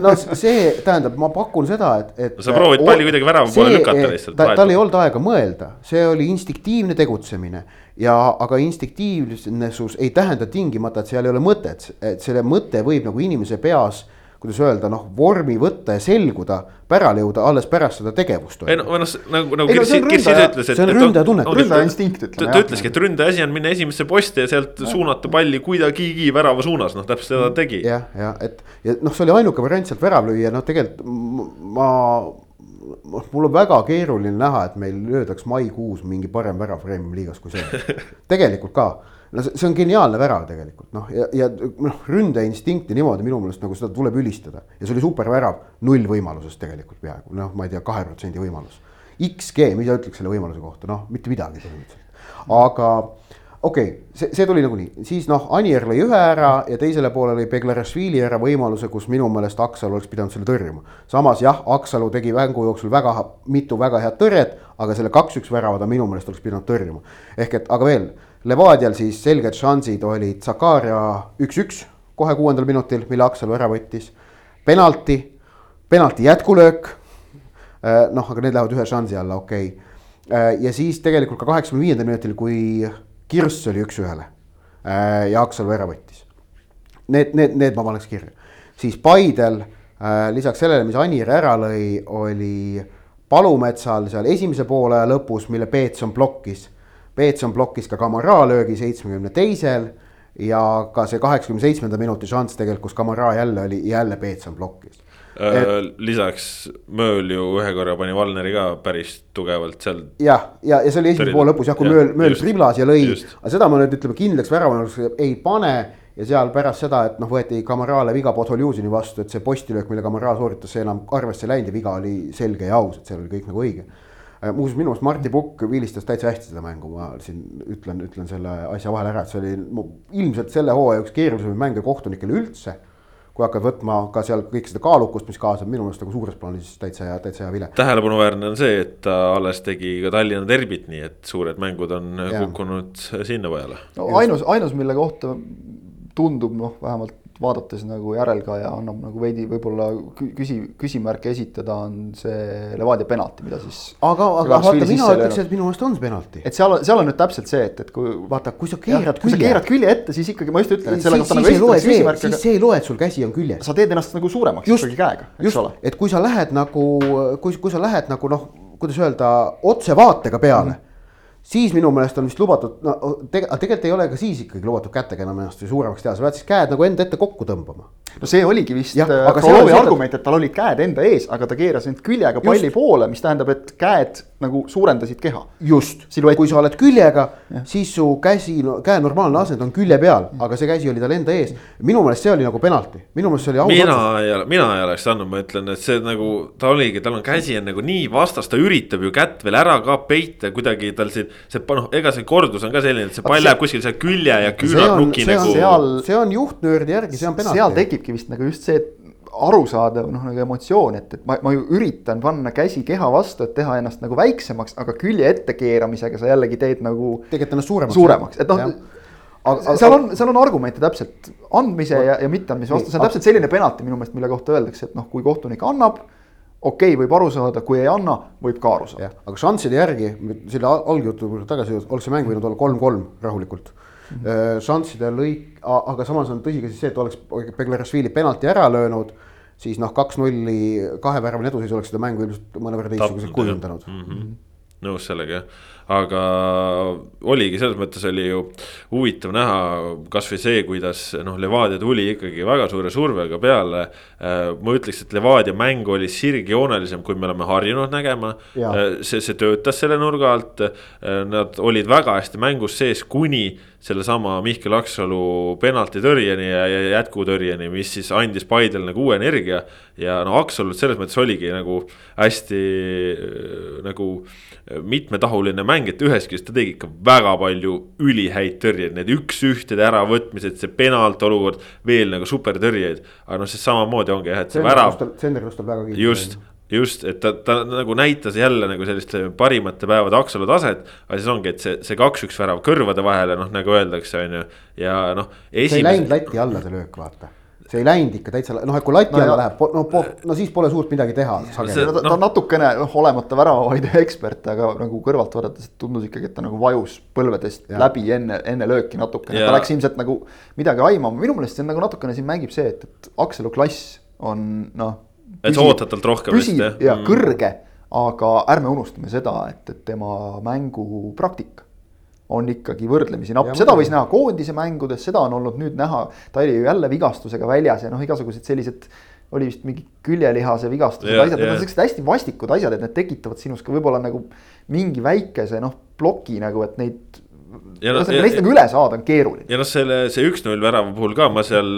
no 0.00 0.14
see 0.16 0.70
tähendab, 0.86 1.18
ma 1.20 1.28
pakun 1.34 1.68
seda, 1.68 1.92
et, 2.00 2.14
et. 2.16 2.38
no 2.40 2.46
sa 2.46 2.56
proovid 2.56 2.86
palli 2.88 3.04
kuidagi 3.04 3.28
värava 3.28 3.52
poole 3.52 3.76
lükata 3.76 4.08
lihtsalt. 4.14 4.40
tal 4.40 4.72
ei 4.72 4.80
olnud 4.80 4.96
aega 5.02 5.20
mõelda, 5.20 5.70
see 5.84 6.06
oli 6.08 6.30
instinktiivne 6.32 6.96
tegutsemine 6.96 7.62
ja, 8.00 8.16
aga 8.40 8.60
instinktiivsus 8.64 10.00
ei 10.00 10.10
tähenda 10.16 10.48
tingimata, 10.48 11.04
et 11.04 11.12
seal 11.12 11.28
ei 11.28 11.34
ole 11.34 11.44
mõtet, 11.44 11.90
et 12.00 12.24
selle 12.24 12.44
mõte 12.46 12.80
võib 12.86 13.10
nagu 13.10 13.24
inimese 13.28 13.60
peas 13.60 14.06
kuidas 14.46 14.60
öelda, 14.62 14.90
noh, 14.92 15.04
vormi 15.16 15.56
võtta 15.60 15.96
ja 15.96 16.02
selguda, 16.02 16.60
pärale 16.88 17.22
jõuda 17.24 17.44
alles 17.48 17.66
pärast 17.70 18.00
seda 18.00 18.12
tegevust. 18.16 18.62
ei 18.70 18.78
no, 18.78 18.86
noh 18.86 19.12
nagu, 19.34 19.58
nagu 19.58 19.72
Kirsi, 19.72 20.00
Kirsi 20.06 20.30
ütles, 20.30 20.70
et. 20.70 20.78
see 20.78 20.86
on 20.86 20.92
ründaja 20.94 21.26
tunnetus 21.26 21.52
no,. 21.52 21.58
ründaja 21.60 21.86
instinkt 21.88 22.26
ütleme. 22.28 22.52
ta 22.54 22.62
ütleski, 22.62 22.92
et 22.92 23.00
ründaja 23.02 23.34
asi 23.34 23.44
on 23.44 23.52
minna 23.54 23.72
esimesse 23.74 24.06
posti 24.08 24.44
ja 24.44 24.50
sealt 24.54 24.80
ja. 24.80 24.90
suunata 24.90 25.30
palli 25.32 25.60
kuidagigi 25.64 26.30
värava 26.34 26.64
suunas, 26.66 26.94
noh 26.98 27.06
täpselt 27.08 27.34
seda 27.34 27.50
ta 27.50 27.60
tegi. 27.60 27.82
jah, 27.86 28.06
ja 28.16 28.32
et 28.44 28.62
ja 28.86 28.96
noh, 29.00 29.14
see 29.16 29.26
oli 29.26 29.36
ainuke 29.40 29.64
variant 29.64 29.90
sealt 29.90 30.02
värav 30.04 30.30
lüüa, 30.30 30.54
noh 30.54 30.64
tegelikult 30.66 31.02
ma 31.76 31.90
noh, 32.86 33.26
mul 33.32 33.50
on 33.50 33.56
väga 33.56 33.82
keeruline 33.88 34.36
näha, 34.38 34.64
et 34.70 34.78
meil 34.80 35.02
löödaks 35.08 35.46
maikuus 35.50 36.06
mingi 36.06 36.30
parem 36.32 36.58
värav 36.62 36.84
Premiumi 36.86 37.22
liigas 37.22 37.42
kui 37.42 37.54
see 37.54 37.82
tegelikult 38.32 38.74
ka 38.76 38.88
no 39.36 39.44
see 39.46 39.66
on 39.68 39.76
geniaalne 39.76 40.18
värav 40.20 40.46
tegelikult 40.48 40.94
noh, 40.96 41.10
ja, 41.12 41.28
ja 41.36 41.48
noh, 41.50 42.00
ründeinstinkti 42.08 42.96
niimoodi 42.96 43.26
minu 43.26 43.40
meelest 43.42 43.62
nagu 43.64 43.76
seda 43.78 43.92
tuleb 43.94 44.16
ülistada 44.22 44.64
ja 44.78 44.86
see 44.86 44.94
oli 44.96 45.04
super 45.04 45.30
värav, 45.32 45.60
null 45.86 46.08
võimalusest 46.10 46.60
tegelikult 46.62 47.02
peaaegu 47.04 47.36
noh, 47.36 47.52
ma 47.56 47.66
ei 47.66 47.74
tea, 47.74 47.82
kahe 47.86 48.06
protsendi 48.08 48.42
võimalus. 48.42 48.80
XG, 49.16 49.70
mida 49.78 49.96
ütleks 49.96 50.20
selle 50.20 50.32
võimaluse 50.32 50.60
kohta, 50.60 50.88
noh, 50.90 51.06
mitte 51.12 51.32
midagi 51.32 51.62
põhimõtteliselt, 51.62 52.26
aga 52.52 52.90
okei 53.66 53.86
okay,, 53.88 54.02
see, 54.14 54.28
see 54.36 54.46
tuli 54.48 54.62
nagunii, 54.64 55.04
siis 55.08 55.28
noh, 55.30 55.48
Anier 55.56 55.86
lõi 55.88 56.02
ühe 56.04 56.20
ära 56.32 56.50
ja 56.68 56.76
teisele 56.80 57.10
poole 57.14 57.34
lõi 57.38 57.48
Beglarashvili 57.50 58.20
ära 58.24 58.38
võimaluse, 58.42 58.90
kus 58.92 59.08
minu 59.12 59.28
meelest 59.32 59.60
Aksalu 59.62 59.96
oleks 59.98 60.10
pidanud 60.12 60.34
selle 60.34 60.48
tõrjuma. 60.48 60.84
samas 61.10 61.42
jah, 61.44 61.62
Aksalu 61.76 62.10
tegi 62.14 62.34
mängu 62.36 62.66
jooksul 62.68 62.92
väga 62.92 63.14
mitu 63.52 63.78
väga 63.80 64.02
head 64.04 64.20
tõrjet, 64.20 64.56
aga 64.78 64.94
selle 64.94 65.10
kaks-üks 65.10 65.50
värava 65.52 65.80
ta 65.80 65.88
minu 65.90 66.06
meelest 66.06 66.28
oleks 66.28 66.44
pidanud 66.44 66.68
tõrjuma. 66.68 67.02
ehk 67.36 67.60
et, 67.60 67.70
aga 67.72 67.84
veel 67.84 68.10
Levadial 68.44 68.94
siis 68.94 69.22
selged 69.22 69.54
šansid 69.56 70.04
olid 70.04 70.42
Zakaria 70.44 70.98
üks-üks 71.42 71.84
kohe 72.16 72.34
kuuendal 72.34 72.66
minutil, 72.68 73.04
mille 73.10 73.24
Aksalu 73.24 73.56
ära 73.56 73.68
võttis. 73.70 74.10
penalti, 74.64 75.18
penalti 75.88 76.24
jätkulöök. 76.24 76.88
Äh, 77.86 78.08
noh, 78.12 78.30
aga 78.30 78.42
need 78.42 78.54
lähevad 78.54 78.72
ühe 78.72 78.86
šansi 78.86 79.16
alla, 79.16 79.36
okei 79.36 79.66
okay.. 79.66 79.82
Äh, 80.32 80.56
ja 80.60 80.72
siis 80.72 80.98
tegelikult 81.00 81.38
ka 81.38 81.46
kaheksakümne 81.46 81.84
viiendal 81.84 82.06
minutil, 82.08 82.34
kui 82.34 82.88
Kirss 83.28 83.66
oli 83.70 83.84
üks-ühele 83.84 84.24
äh, 84.82 85.28
ja 85.30 85.42
Aksalu 85.42 85.74
ära 85.76 85.86
võttis. 85.86 86.24
Need, 87.06 87.36
need, 87.38 87.54
need 87.54 87.76
ma 87.76 87.84
paneks 87.86 88.08
kirja. 88.10 88.32
siis 88.76 88.96
Paidel 88.98 89.62
lisaks 90.34 90.58
sellele, 90.60 90.84
mis 90.84 90.96
Anir 90.98 91.30
ära 91.30 91.54
lõi, 91.56 92.02
oli 92.04 92.82
Palumetsal 93.28 94.10
seal 94.10 94.26
esimese 94.28 94.66
poole 94.68 94.98
lõpus, 95.08 95.46
mille 95.48 95.68
Peetson 95.70 96.12
blokkis 96.12 96.66
Peetson 97.16 97.52
blokkis 97.56 97.88
ka 97.88 97.96
Kamara 97.96 98.42
löögi 98.48 98.76
seitsmekümne 98.76 99.32
teisel 99.32 99.88
ja 100.38 100.60
ka 100.92 101.06
see 101.08 101.20
kaheksakümne 101.22 101.62
seitsmenda 101.62 101.98
minuti 102.00 102.28
šanss 102.28 102.58
tegelikult, 102.58 102.90
kus 102.90 102.96
Kamara 102.98 103.34
jälle 103.38 103.66
oli, 103.68 103.80
jälle 103.88 104.16
Peetson 104.20 104.56
blokkis 104.56 105.00
et.... 105.40 105.96
lisaks 105.98 106.46
Mööl 106.86 107.30
ju 107.32 107.46
ühe 107.60 107.72
korra 107.76 107.96
pani 107.98 108.14
Valneri 108.16 108.52
ka 108.54 108.66
päris 108.84 109.18
tugevalt 109.36 109.82
seal. 109.84 110.02
jah, 110.22 110.50
ja, 110.62 110.80
ja, 110.80 110.82
ja 110.86 110.92
see 110.92 111.02
oli 111.02 111.14
esimese 111.14 111.36
poole 111.36 111.52
lõpus 111.52 111.70
jah, 111.70 111.78
kui 111.78 111.88
ja, 111.88 111.94
Mööl, 111.94 112.12
Mööl 112.20 112.36
driblas 112.40 112.80
ja 112.80 112.88
lõi, 112.88 113.04
aga 113.40 113.52
seda 113.52 113.68
ma 113.72 113.80
nüüd 113.82 113.96
ütleme 113.98 114.18
kindlaks 114.18 114.52
väravaks 114.52 114.98
ei 115.16 115.36
pane. 115.44 115.76
ja 116.16 116.24
seal 116.24 116.48
pärast 116.48 116.80
seda, 116.80 117.02
et 117.10 117.18
noh, 117.20 117.28
võeti 117.28 117.58
Kamarale 117.64 118.14
viga 118.16 118.32
Podholjuzini 118.32 118.88
vastu, 118.88 119.20
et 119.20 119.32
see 119.32 119.42
postilöök, 119.44 119.90
mille 119.92 120.04
Kamara 120.04 120.32
sooritas, 120.38 120.72
see 120.72 120.80
enam 120.80 121.02
arvesse 121.12 121.44
ei 121.44 121.50
läinud 121.50 121.68
ja 121.68 121.74
viga 121.74 121.92
oli 121.98 122.14
selge 122.32 122.70
ja 122.70 122.78
aus, 122.78 122.96
et 123.00 123.10
seal 123.10 123.20
oli 123.20 123.32
kõik 123.34 123.50
nagu 123.50 123.64
õige 123.64 123.84
muuseas, 124.42 124.76
minu 124.76 124.90
meelest 124.90 125.04
Martti 125.06 125.32
Pukk 125.32 125.64
vilistas 125.70 126.04
täitsa 126.08 126.28
hästi 126.30 126.50
seda 126.50 126.62
mängu, 126.64 126.90
ma 126.92 127.12
siin 127.22 127.40
ütlen, 127.72 128.02
ütlen 128.04 128.28
selle 128.30 128.52
asja 128.70 128.92
vahele 128.92 129.14
ära, 129.14 129.24
et 129.24 129.32
see 129.32 129.40
oli 129.40 129.54
ilmselt 130.24 130.52
selle 130.52 130.74
hooaja 130.76 131.04
üks 131.04 131.14
keerulisemaid 131.16 131.62
mänge 131.64 131.84
kohtunikele 131.86 132.42
üldse. 132.42 132.78
kui 133.36 133.44
hakkad 133.44 133.66
võtma 133.66 133.94
ka 134.14 134.22
seal 134.24 134.46
kõik 134.48 134.70
seda 134.70 134.80
kaalukust, 134.80 135.26
mis 135.28 135.36
kaasab 135.36 135.68
minu 135.68 135.84
meelest 135.84 136.00
nagu 136.00 136.12
suures 136.14 136.38
plaanis 136.40 136.70
täitsa 136.80 137.04
hea, 137.04 137.18
täitsa 137.20 137.44
hea 137.44 137.52
vile. 137.52 137.68
tähelepanuväärne 137.76 138.48
on 138.48 138.56
see, 138.56 138.78
et 138.80 138.94
ta 139.04 139.16
alles 139.34 139.60
tegi 139.64 139.98
ka 140.04 140.12
Tallinna 140.14 140.48
derbit, 140.48 140.86
nii 140.88 141.02
et 141.04 141.18
suured 141.28 141.60
mängud 141.60 141.92
on 141.92 142.14
ja. 142.24 142.40
kukkunud 142.46 142.96
sinna 143.28 143.52
peale. 143.52 143.76
no 143.98 144.08
ainus, 144.22 144.44
ainus, 144.48 144.72
mille 144.76 144.96
kohta 144.96 145.34
tundub 146.16 146.56
noh, 146.56 146.78
vähemalt 146.80 147.12
vaadates 147.42 147.82
nagu 147.86 148.14
järelkaja 148.16 148.70
annab 148.72 149.00
nagu 149.04 149.20
veidi 149.20 149.44
võib-olla 149.48 149.88
kü- 150.16 150.30
küsi, 150.36 150.56
küsimärke 150.80 151.30
esitada, 151.32 151.76
on 151.86 152.12
see 152.16 152.72
Levadia 152.78 153.08
penalti, 153.08 153.44
mida 153.46 153.58
siis. 153.62 153.80
aga, 154.00 154.28
aga 154.42 154.60
vaata, 154.64 154.88
mina 154.88 155.10
ütleks, 155.16 155.40
et 155.42 155.52
minu 155.52 155.66
meelest 155.66 155.84
on 155.86 155.96
see 155.96 156.04
penalti. 156.06 156.42
et 156.48 156.56
seal, 156.56 156.78
seal 156.86 157.02
on 157.02 157.10
nüüd 157.10 157.18
täpselt 157.20 157.50
see, 157.50 157.62
et, 157.68 157.82
et 157.84 157.92
kui. 157.94 158.14
vaata, 158.30 158.54
kui 158.56 158.70
sa 158.72 158.80
keerad 158.80 159.20
külje. 159.20 159.26
kui 159.26 159.34
sa 159.36 159.42
keerad 159.42 159.68
külje 159.68 159.92
ette, 159.92 160.16
siis 160.16 160.32
ikkagi 160.32 160.54
ma 160.54 160.64
just 160.64 160.76
ütlen, 160.78 160.96
et 160.96 161.04
selle 161.04 161.20
kohta 161.22 161.38
nagu 161.40 161.52
esitatakse 161.52 161.90
küsimärk. 161.90 162.22
siis 162.24 162.38
see 162.46 162.56
ei 162.56 162.62
loe, 162.62 162.80
et 162.80 162.88
sul 162.88 163.00
käsi 163.00 163.26
on 163.26 163.34
küljes. 163.36 163.62
sa 163.66 163.76
teed 163.76 163.92
ennast 163.92 164.16
nagu 164.16 164.32
suuremaks 164.32 164.72
just, 164.72 164.88
ikkagi 164.88 165.02
käega, 165.02 165.30
eks 165.42 165.60
ole. 165.60 165.76
et 165.84 166.00
kui 166.00 166.12
sa 166.12 166.22
lähed 166.24 166.56
nagu, 166.56 166.88
kui, 167.42 167.60
kui 167.60 167.74
sa 167.74 167.82
lähed 167.82 168.08
nagu 168.12 168.32
noh, 168.32 168.48
kuidas 168.80 168.98
öelda, 169.00 169.36
otsevaatega 169.64 170.40
peale 170.40 170.70
mm. 170.70 170.74
-hmm 170.74 170.85
siis 171.46 171.74
minu 171.76 171.92
meelest 171.94 172.18
on 172.18 172.26
vist 172.26 172.40
lubatud, 172.42 172.80
no 172.84 173.12
tege, 173.30 173.46
tegelikult 173.46 173.86
ei 173.86 173.94
ole 173.94 174.08
ka 174.10 174.18
siis 174.18 174.42
ikkagi 174.44 174.66
lubatud 174.66 174.92
kätega 174.94 175.26
enam 175.26 175.44
ennast 175.44 175.62
suuremaks 175.62 176.02
teha, 176.02 176.14
sa 176.18 176.24
pead 176.26 176.38
siis 176.38 176.48
käed 176.48 176.74
nagu 176.74 176.86
enda 176.86 177.06
ette 177.06 177.20
kokku 177.20 177.46
tõmbama. 177.48 177.86
no 178.20 178.30
see 178.30 178.42
oligi 178.46 178.74
vist 178.74 178.98
Krolovi 178.98 179.74
äh, 179.74 179.78
argument, 179.78 180.16
et 180.18 180.24
tal 180.26 180.38
olid 180.40 180.54
käed 180.56 180.82
enda 180.88 181.06
ees, 181.06 181.28
aga 181.32 181.46
ta 181.46 181.58
keeras 181.58 181.86
nüüd 181.90 182.02
küljega 182.06 182.42
palli 182.42 182.70
just. 182.70 182.74
poole, 182.74 183.08
mis 183.12 183.22
tähendab, 183.22 183.52
et 183.54 183.76
käed 183.78 184.24
nagu 184.40 184.64
suurendasid 184.68 185.20
keha. 185.20 185.42
just, 185.60 186.02
kui 186.36 186.48
sa 186.48 186.58
oled 186.60 186.74
küljega, 186.76 187.24
siis 187.64 187.94
su 187.96 188.04
käsi 188.22 188.58
käe 188.84 189.00
normaalne 189.00 189.40
asend 189.40 189.62
on 189.64 189.70
külje 189.72 189.96
peal, 190.00 190.28
aga 190.44 190.58
see 190.60 190.68
käsi 190.68 190.90
oli 190.92 191.00
tal 191.00 191.14
enda 191.16 191.32
ees. 191.32 191.54
minu 191.82 192.02
meelest 192.04 192.26
see 192.26 192.32
oli 192.34 192.44
nagu 192.44 192.60
penalti, 192.60 193.00
minu 193.16 193.30
meelest 193.32 193.48
see 193.48 193.54
oli 193.54 193.62
aus. 193.64 193.70
mina 193.72 193.96
ei 194.20 194.32
ole, 194.34 194.48
mina 194.50 194.66
ei 194.76 194.84
oleks 194.84 195.06
andnud, 195.12 195.30
ma 195.30 195.40
ütlen, 195.40 195.70
et 195.72 195.80
see 195.80 196.02
nagu 196.04 196.30
ta 196.60 196.68
oligi, 196.74 197.00
tal 197.04 197.16
on 197.16 197.24
käsi 197.24 197.56
on 197.56 197.68
nagu 197.70 197.84
nii 197.86 198.10
vastas, 198.12 198.50
ta 198.52 198.60
üritab 198.60 199.06
ju 199.06 199.12
kätt 199.14 199.44
veel 199.46 199.56
ära 199.56 199.78
ka 199.86 199.98
peita 200.10 200.52
kuidagi 200.56 200.92
tal 200.98 201.12
siin 201.14 201.32
see 201.48 201.64
noh, 201.80 201.88
ega 201.96 202.12
see 202.12 202.28
kordus 202.28 202.66
on 202.68 202.74
ka 202.74 202.84
selline, 202.84 203.08
et 203.08 203.16
see 203.16 203.24
pall 203.24 203.40
läheb 203.44 203.62
kuskil 203.62 203.84
seal 203.84 203.96
külje 204.00 204.36
ja 204.44 204.52
küünarnuki 204.58 205.24
nagu. 205.28 205.48
seal, 205.56 205.88
see 206.04 206.18
on 206.18 206.36
juhtnöörde 206.36 206.96
järgi, 206.98 207.22
see 207.22 207.30
on 207.30 207.40
penalt. 207.40 207.56
seal 207.56 207.76
tekibki 207.76 208.16
vist 208.16 208.28
nagu 208.32 208.52
just 208.52 208.68
see 208.68 208.82
arusaadav 209.46 210.08
noh, 210.10 210.24
nagu 210.30 210.42
emotsioon, 210.46 210.98
et, 210.98 211.14
et 211.18 211.24
ma, 211.28 211.36
ma 211.44 211.52
ju 211.54 211.64
üritan 211.76 212.20
panna 212.22 212.52
käsi 212.56 212.82
keha 212.86 213.08
vastu, 213.12 213.46
et 213.46 213.54
teha 213.56 213.78
ennast 213.80 214.02
nagu 214.04 214.16
väiksemaks, 214.18 214.76
aga 214.82 214.94
külje 214.98 215.28
ette 215.28 215.56
keeramisega 215.58 216.20
sa 216.20 216.30
jällegi 216.32 216.60
teed 216.60 216.84
nagu. 216.86 217.16
tegelikult 217.30 217.58
ennast 217.58 217.72
suuremaks. 217.72 217.98
suuremaks, 218.00 218.42
et 218.42 218.52
noh 218.52 218.76
aga 219.46 219.76
seal 219.78 219.94
on, 219.94 220.06
seal 220.18 220.30
on 220.32 220.38
argumente 220.40 220.82
täpselt 220.82 221.30
andmise 221.54 221.98
ja, 222.02 222.18
ja 222.22 222.28
mitteandmise 222.30 222.74
vastu, 222.74 222.90
see 222.90 222.98
on 222.98 223.06
täpselt 223.06 223.26
selline 223.28 223.50
penalti 223.50 223.86
minu 223.86 223.98
meelest, 223.98 224.16
mille 224.16 224.30
kohta 224.30 224.56
öeldakse, 224.56 224.88
et 224.88 224.96
noh, 224.98 225.06
kui 225.12 225.22
kohtunik 225.26 225.62
annab 225.66 226.00
okei 226.66 226.94
okay,, 226.94 226.98
võib 226.98 227.14
aru 227.18 227.28
saada, 227.34 227.62
kui 227.66 227.80
ei 227.80 227.88
anna, 227.90 228.16
võib 228.42 228.58
ka 228.62 228.72
aru 228.78 228.88
saada. 228.90 229.12
aga 229.26 229.40
šansside 229.40 229.78
järgi, 229.78 230.12
selle 230.52 230.72
algjutu 230.94 231.28
juurde 231.28 231.46
tagasi, 231.48 231.78
oleks 231.84 232.08
see 232.08 232.14
mäng 232.14 232.28
võinud 232.28 232.48
olla 232.48 232.58
kolm-kolm 232.58 233.04
rahulikult 233.22 233.70
mm. 233.70 234.18
-hmm. 234.24 234.64
šansside 234.66 235.12
lõik, 235.14 235.60
aga 235.62 236.08
samas 236.08 236.32
on 236.34 236.42
tõsi 236.44 236.64
ka 236.64 236.72
siis 236.72 236.82
see, 236.82 236.90
et 236.90 236.98
oleks 236.98 237.20
Beglerasvili 237.58 238.10
penalti 238.14 238.50
ära 238.50 238.66
löönud, 238.72 239.12
siis 239.60 239.80
noh, 239.82 239.92
kaks-nulli 239.96 240.58
kaheväravaline 241.02 241.52
eduseis 241.52 241.72
oleks 241.72 241.92
seda 241.92 242.02
mängu 242.02 242.26
ilmselt 242.26 242.58
mõnevõrra 242.60 242.92
teistsuguselt 242.92 243.34
kujundanud 243.36 243.86
mm. 243.86 244.02
-hmm. 244.02 244.34
Nõus 244.84 245.08
sellega 245.08 245.40
jah 245.40 245.64
aga 245.86 246.20
oligi 247.30 247.60
selles 247.60 247.76
mõttes 247.78 248.02
oli 248.08 248.24
ju 248.26 248.40
huvitav 248.90 249.30
näha 249.34 249.58
kasvõi 250.10 250.38
see, 250.42 250.64
kuidas 250.66 251.02
noh, 251.22 251.36
Levadia 251.38 251.78
tuli 251.78 252.08
ikkagi 252.14 252.42
väga 252.46 252.66
suure 252.70 252.90
survega 252.90 253.38
peale. 253.42 253.84
Äh, 254.18 254.50
ma 254.58 254.74
ütleks, 254.74 255.04
et 255.04 255.14
Levadia 255.14 255.54
mäng 255.56 255.86
oli 255.92 256.10
sirgjoonelisem, 256.10 257.04
kui 257.06 257.14
me 257.14 257.30
oleme 257.30 257.46
harjunud 257.46 257.94
nägema. 257.94 258.34
Äh, 258.58 258.82
see, 259.06 259.22
see 259.22 259.38
töötas 259.38 259.78
selle 259.82 260.00
nurga 260.02 260.34
alt, 260.34 260.66
äh, 260.66 261.22
nad 261.30 261.62
olid 261.62 261.86
väga 261.90 262.18
hästi 262.18 262.42
mängus 262.42 262.78
sees, 262.80 263.04
kuni 263.06 263.46
sellesama 263.86 264.40
Mihkel 264.42 264.74
Aksalu 264.74 265.54
penaltitõrjeni 265.62 266.48
ja, 266.48 266.64
ja 266.66 266.80
jätkutõrjeni, 266.96 267.68
mis 267.70 267.92
siis 267.94 268.10
andis 268.10 268.46
Paidele 268.48 268.88
nagu 268.88 269.04
uue 269.04 269.20
energia. 269.20 269.62
ja 269.96 270.18
no 270.26 270.34
Aksalut 270.40 270.76
selles 270.76 270.98
mõttes 270.98 271.16
oligi 271.22 271.52
nagu 271.54 271.84
hästi 272.18 272.62
nagu 273.86 274.08
mitmetahuline 274.66 275.62
mäng, 275.66 275.86
et 275.90 276.02
ühest 276.02 276.30
küljest 276.30 276.48
ta 276.48 276.56
tegi 276.56 276.74
ikka 276.74 276.90
väga 277.06 277.36
palju 277.38 277.76
ülihäid 278.02 278.58
tõrjeid, 278.62 278.96
need 278.96 279.12
üks-ühtede 279.14 279.86
äravõtmised, 279.86 280.58
see 280.58 280.72
penalt 280.80 281.22
olukord, 281.26 281.62
veel 281.86 282.10
nagu 282.10 282.26
supertõrjeid. 282.26 283.04
aga 283.28 283.40
noh, 283.42 283.50
see 283.50 283.62
samamoodi 283.62 284.14
ongi 284.16 284.34
jah, 284.34 284.42
et 284.42 284.56
see 284.56 284.66
värav. 284.66 284.98
Senderist 285.22 285.62
on 285.62 285.70
väga 285.70 285.86
kiire. 285.86 286.02
just 286.02 286.38
just, 286.70 287.04
et 287.06 287.20
ta, 287.22 287.30
ta 287.46 287.60
nagu 287.62 287.94
näitas 287.94 288.34
jälle 288.36 288.66
nagu 288.66 288.86
sellist 288.88 289.14
parimate 289.38 289.86
päevade 289.86 290.18
Aksalu 290.18 290.48
taset. 290.50 290.82
aga 291.06 291.18
siis 291.20 291.30
ongi, 291.30 291.54
et 291.54 291.62
see, 291.62 291.78
see 291.86 291.98
kaks-üks 291.98 292.38
värav 292.42 292.62
kõrvade 292.66 293.06
vahele, 293.06 293.38
noh 293.38 293.52
nagu 293.54 293.70
öeldakse, 293.70 294.24
on 294.26 294.38
ju, 294.40 294.44
ja 294.82 295.00
noh. 295.14 295.30
see 295.52 295.78
ei 295.78 295.86
läinud 295.86 296.10
lati 296.10 296.42
alla, 296.42 296.64
see 296.64 296.74
löök, 296.74 296.98
vaata 296.98 297.30
see 297.66 297.80
ei 297.80 297.86
läinud 297.86 298.14
ikka 298.14 298.32
täitsa, 298.34 298.54
noh, 298.56 298.76
et 298.78 298.84
kui 298.86 298.94
lati 298.94 299.14
alla 299.16 299.32
no, 299.32 299.36
läheb, 299.40 299.62
no, 299.74 300.02
no 300.30 300.36
siis 300.38 300.52
pole 300.54 300.68
suurt 300.70 300.92
midagi 300.94 301.16
teha. 301.16 301.38
ta, 301.56 301.64
ta 301.66 302.04
no. 302.06 302.18
natukene, 302.22 302.68
noh, 302.78 302.94
olemata 303.00 303.38
väravavaide 303.38 303.90
ekspert, 304.04 304.46
aga 304.52 304.70
nagu 304.84 305.00
kõrvalt 305.04 305.34
vaadates 305.38 305.72
tundus 305.80 306.06
ikkagi, 306.06 306.30
et 306.30 306.36
ta 306.36 306.44
nagu 306.46 306.60
vajus 306.62 306.98
põlvedest 307.16 307.66
ja. 307.72 307.80
läbi 307.82 308.06
enne, 308.14 308.38
enne 308.54 308.70
lööki 308.70 309.00
natukene, 309.00 309.42
ta 309.42 309.54
läks 309.56 309.74
ilmselt 309.74 309.98
nagu 309.98 310.20
midagi 310.60 310.84
aimama, 310.92 311.18
minu 311.18 311.36
meelest 311.38 311.58
see 311.58 311.66
on 311.66 311.72
nagu 311.72 311.82
natukene 311.82 312.14
siin 312.16 312.28
mängib 312.28 312.54
see, 312.54 312.70
et, 312.70 312.86
et 312.86 313.12
Akselu 313.26 313.50
klass 313.54 313.98
on 314.22 314.48
noh. 314.78 314.98
et 315.42 315.56
sa 315.56 315.66
ootad 315.66 315.90
talt 315.90 316.06
rohkem 316.06 316.38
vist 316.38 316.54
jah? 316.54 316.78
ja 316.82 316.94
mm. 316.94 317.06
kõrge, 317.08 317.52
aga 317.98 318.34
ärme 318.54 318.70
unustame 318.76 319.10
seda, 319.10 319.34
et, 319.50 319.64
et 319.74 319.82
tema 319.90 320.38
mängupraktika 320.44 321.65
on 322.28 322.48
ikkagi 322.50 322.88
võrdlemisi 322.90 323.34
napp, 323.36 323.52
seda 323.58 323.76
võis 323.78 323.90
näha 323.92 324.06
koondise 324.10 324.54
mängudes, 324.56 325.04
seda 325.06 325.22
on 325.26 325.36
olnud 325.38 325.60
nüüd 325.60 325.76
näha, 325.78 326.06
ta 326.34 326.42
oli 326.42 326.56
ju 326.56 326.64
jälle 326.66 326.90
vigastusega 326.90 327.46
väljas 327.46 327.84
ja 327.86 327.92
noh, 327.92 328.02
igasugused 328.02 328.46
sellised 328.46 328.88
oli 329.34 329.48
vist 329.50 329.62
mingi 329.66 329.84
küljelihase 330.06 330.70
vigastused 330.70 331.10
yeah,, 331.10 331.24
asjad 331.26 331.38
yeah., 331.38 331.50
need 331.50 331.58
on 331.58 331.62
siuksed 331.62 331.82
hästi 331.82 332.04
vastikud 332.06 332.52
asjad, 332.56 332.76
et 332.76 332.82
need 332.82 332.94
tekitavad 332.94 333.42
sinus 333.42 333.62
ka 333.66 333.74
võib-olla 333.74 334.00
nagu 334.02 334.24
mingi 334.74 335.02
väikese 335.02 335.60
noh, 335.62 335.74
ploki 335.98 336.38
nagu, 336.42 336.62
et 336.66 336.76
neid 336.82 337.20
ühesõnaga 337.80 338.24
neist 338.24 338.38
nagu 338.40 338.52
üle 338.52 338.64
saada 338.72 338.98
on 338.98 339.04
keeruline. 339.06 339.46
ja 339.50 339.60
noh, 339.60 339.68
selle, 339.68 339.98
see 340.12 340.26
üks-null 340.28 340.62
värava 340.62 340.92
puhul 340.96 341.14
ka 341.18 341.28
ma 341.32 341.44
seal 341.46 341.70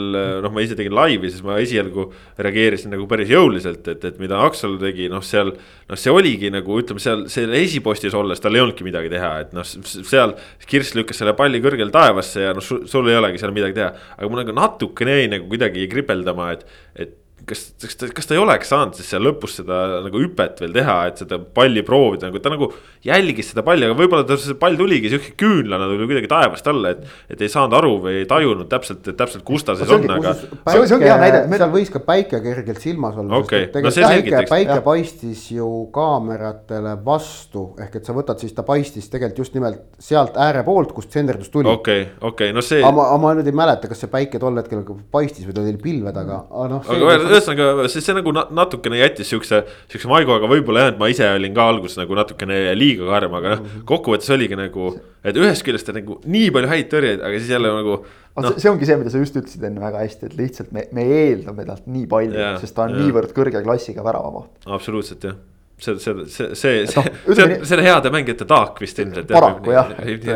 noh, 0.44 0.52
ma 0.54 0.64
ise 0.64 0.78
tegin 0.78 0.96
laivi, 0.96 1.30
siis 1.32 1.44
ma 1.46 1.58
esialgu 1.62 2.08
reageerisin 2.38 2.94
nagu 2.94 3.06
päris 3.10 3.30
jõuliselt, 3.32 3.86
et, 3.92 4.08
et 4.08 4.18
mida 4.22 4.40
Aksalu 4.46 4.80
tegi, 4.82 5.10
noh, 5.12 5.24
seal. 5.24 5.54
noh, 5.88 6.00
see 6.00 6.14
oligi 6.14 6.52
nagu 6.54 6.80
ütleme 6.80 7.02
seal 7.02 7.26
seal 7.32 7.54
esipostis 7.58 8.16
olles 8.18 8.42
tal 8.42 8.56
ei 8.56 8.64
olnudki 8.64 8.86
midagi 8.86 9.12
teha, 9.12 9.32
et 9.44 9.54
noh, 9.56 9.66
seal 9.66 10.36
Kirss 10.68 10.96
lükkas 10.98 11.22
selle 11.22 11.34
palli 11.38 11.62
kõrgele 11.64 11.94
taevasse 11.94 12.48
ja 12.48 12.56
noh, 12.56 12.64
sul 12.64 13.08
ei 13.08 13.18
olegi 13.18 13.40
seal 13.40 13.54
midagi 13.56 13.78
teha. 13.78 13.92
aga 14.16 14.28
mul 14.28 14.42
nagu 14.42 14.56
natukene 14.56 15.22
jäi 15.22 15.32
nagu 15.36 15.48
kuidagi 15.50 15.88
kripeldama, 15.90 16.52
et, 16.56 16.68
et 16.98 17.16
kas, 17.46 17.62
kas 17.80 17.96
ta, 17.98 18.08
kas 18.14 18.28
ta 18.28 18.34
ei 18.36 18.40
oleks 18.40 18.70
saanud 18.72 18.96
siis 18.98 19.08
seal 19.12 19.22
lõpus 19.24 19.58
seda 19.60 20.00
nagu 20.04 20.20
hüpet 20.20 20.60
veel 20.62 20.74
teha, 20.74 20.96
et 21.10 21.20
seda 21.22 21.38
palli 21.38 21.84
proovida, 21.86 22.28
nagu 22.28 22.40
ta 22.42 22.52
nagu 22.52 22.70
jälgis 23.04 23.52
seda 23.52 23.64
palli, 23.66 23.86
aga 23.86 23.96
võib-olla 23.98 24.26
ta 24.26 24.38
see 24.40 24.56
pall 24.58 24.78
tuligi 24.78 25.12
sihuke 25.12 25.34
küünlana 25.38 25.88
tuli 25.90 26.08
kuidagi 26.10 26.30
taevast 26.30 26.70
alla, 26.70 26.94
et. 26.94 27.04
et 27.30 27.44
ei 27.44 27.50
saanud 27.52 27.76
aru 27.78 27.94
või 28.04 28.16
ei 28.22 28.26
tajunud 28.28 28.68
täpselt, 28.70 29.06
täpselt, 29.18 29.44
kus 29.46 29.66
ta 29.66 29.76
siis 29.78 29.90
on, 29.94 30.06
aga. 30.16 30.34
see 30.34 30.96
ongi 30.96 31.08
hea 31.08 31.18
näide. 31.22 31.42
seal 31.54 31.72
võis 31.74 31.92
ka 31.94 32.02
päike 32.04 32.42
kergelt 32.44 32.82
silmas 32.82 33.18
olla 33.20 33.38
okay., 33.38 33.68
sest 33.68 34.02
no 34.02 34.08
päike, 34.08 34.42
päike 34.50 34.78
paistis 34.86 35.44
ju 35.54 35.68
kaameratele 35.94 36.96
vastu, 37.04 37.68
ehk 37.82 38.00
et 38.00 38.08
sa 38.08 38.16
võtad 38.16 38.42
siis 38.42 38.56
ta 38.56 38.66
paistis 38.66 39.08
tegelikult 39.12 39.44
just 39.44 39.56
nimelt 39.56 39.84
sealt 40.02 40.38
ääre 40.40 40.64
poolt, 40.66 40.92
kust 40.96 41.14
senderdus 41.14 41.52
tuli. 41.54 41.70
okei 41.70 42.02
okay,, 42.02 42.14
okei 42.20 42.50
okay,, 42.50 42.56
no 42.56 42.64
see. 42.64 42.82
aga 42.82 42.94
ma, 42.96 43.08
ma 43.22 43.34
nüüd 43.38 43.48
ei 43.48 43.56
mäleta, 43.56 43.90
kas 43.90 44.02
see 44.04 44.12
päike 44.12 44.40
tol 44.42 44.56
hetkel 44.58 44.84
paistis 45.12 45.46
või 45.46 45.56
ta 45.56 45.64
oli 45.64 45.78
pilve 45.82 46.14
taga, 46.16 46.42
aga 46.48 46.68
noh 46.74 47.27
ühesõnaga, 47.34 47.88
see, 47.92 48.02
see 48.04 48.16
nagu 48.16 48.32
natukene 48.34 49.00
jättis 49.00 49.32
siukse, 49.32 49.60
siukse 49.92 50.10
maigu, 50.10 50.32
aga 50.34 50.50
võib-olla 50.50 50.86
jah, 50.86 50.94
et 50.94 51.02
ma 51.02 51.10
ise 51.12 51.26
olin 51.34 51.56
ka 51.56 51.66
alguses 51.72 51.98
nagu 52.00 52.16
natukene 52.18 52.60
liiga 52.78 53.08
karm, 53.10 53.36
aga 53.40 53.54
noh, 53.54 53.64
mhm. 53.64 53.84
kokkuvõttes 53.88 54.32
oligi 54.36 54.58
nagu. 54.58 54.94
et 55.28 55.36
ühest 55.36 55.66
küljest 55.66 55.90
on 55.92 56.00
nagu 56.00 56.20
nii 56.24 56.48
palju 56.54 56.72
häid 56.72 56.90
tõrjeid, 56.92 57.20
aga 57.24 57.42
siis 57.42 57.52
jälle 57.56 57.74
nagu. 57.74 58.00
No. 58.38 58.52
see 58.54 58.70
ongi 58.70 58.86
see, 58.86 58.94
mida 59.00 59.10
sa 59.10 59.18
just 59.18 59.34
ütlesid 59.34 59.64
enne 59.66 59.82
väga 59.82 60.04
hästi, 60.04 60.30
et 60.30 60.38
lihtsalt 60.38 60.74
me, 60.74 60.84
me 60.94 61.04
eeldame 61.10 61.66
talt 61.66 61.88
nii 61.90 62.06
palju, 62.10 62.50
sest 62.62 62.76
ta 62.76 62.86
on 62.86 62.94
ja. 62.94 63.02
niivõrd 63.02 63.34
kõrge 63.34 63.64
klassiga 63.64 64.06
väravamaht. 64.06 64.52
absoluutselt 64.78 65.26
jah 65.26 65.38
see, 65.78 65.94
see, 65.98 66.14
see, 66.26 66.54
see, 66.54 66.86
see, 66.86 67.02
see 67.34 67.44
on, 67.44 67.54
see 67.66 67.78
on 67.78 67.82
heade 67.86 68.12
mängijate 68.14 68.46
taak 68.48 68.80
vist 68.82 68.98
ilmselt. 69.02 69.30
paraku 69.30 69.74
jah, 69.76 69.90
et, 70.02 70.28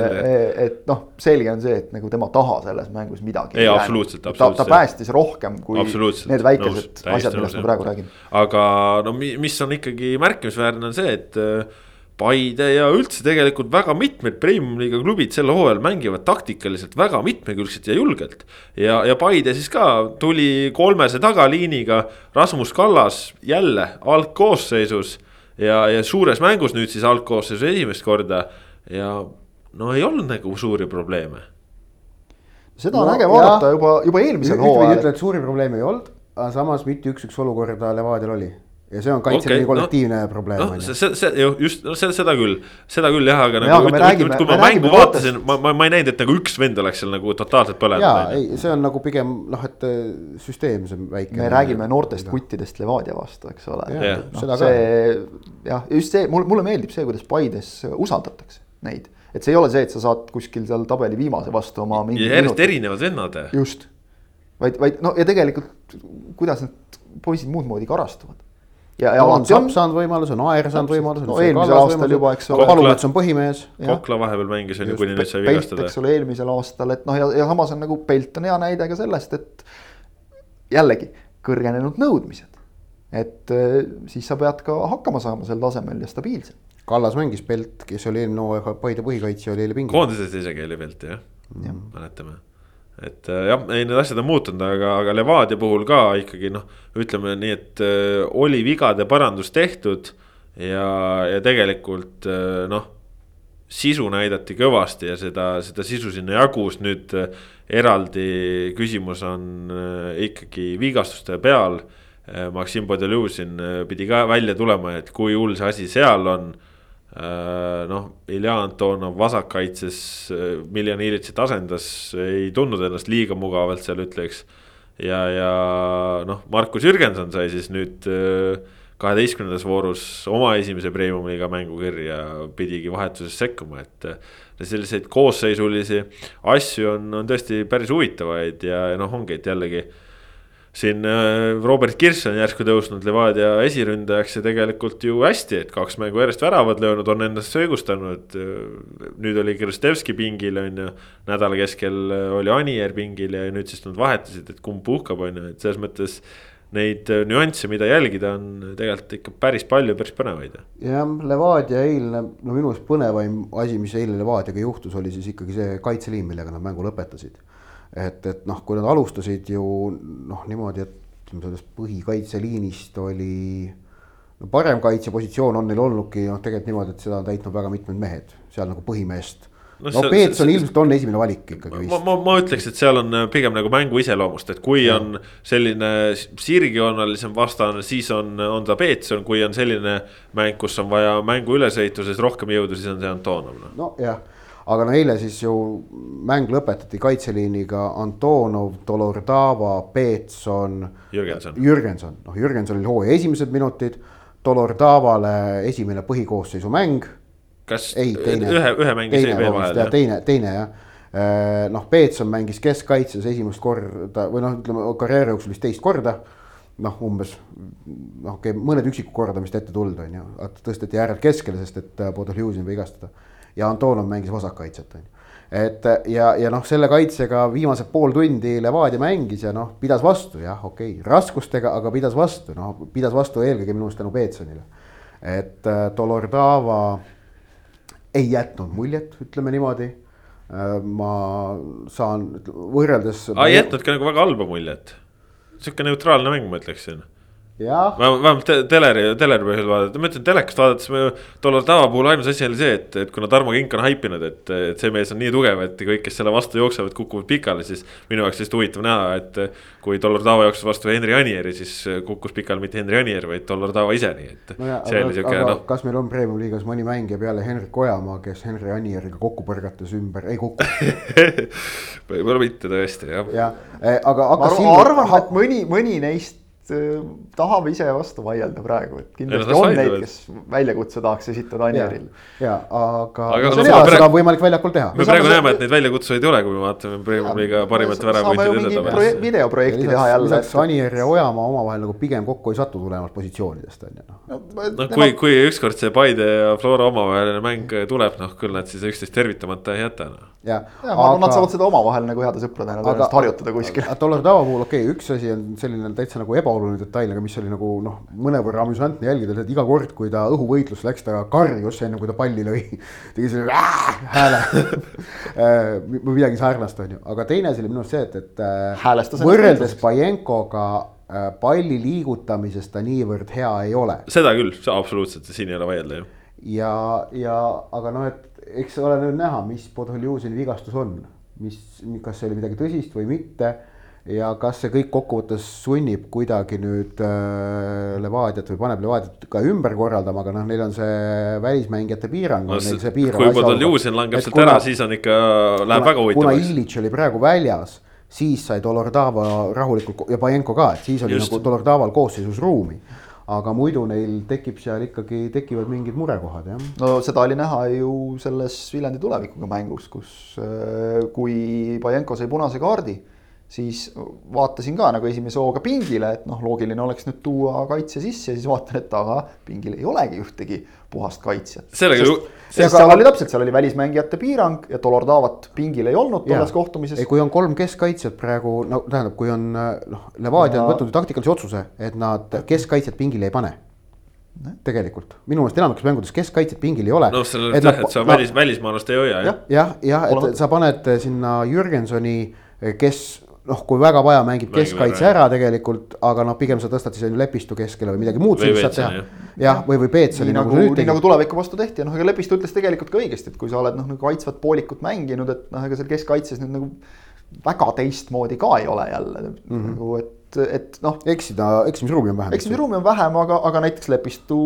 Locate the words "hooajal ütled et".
34.60-35.20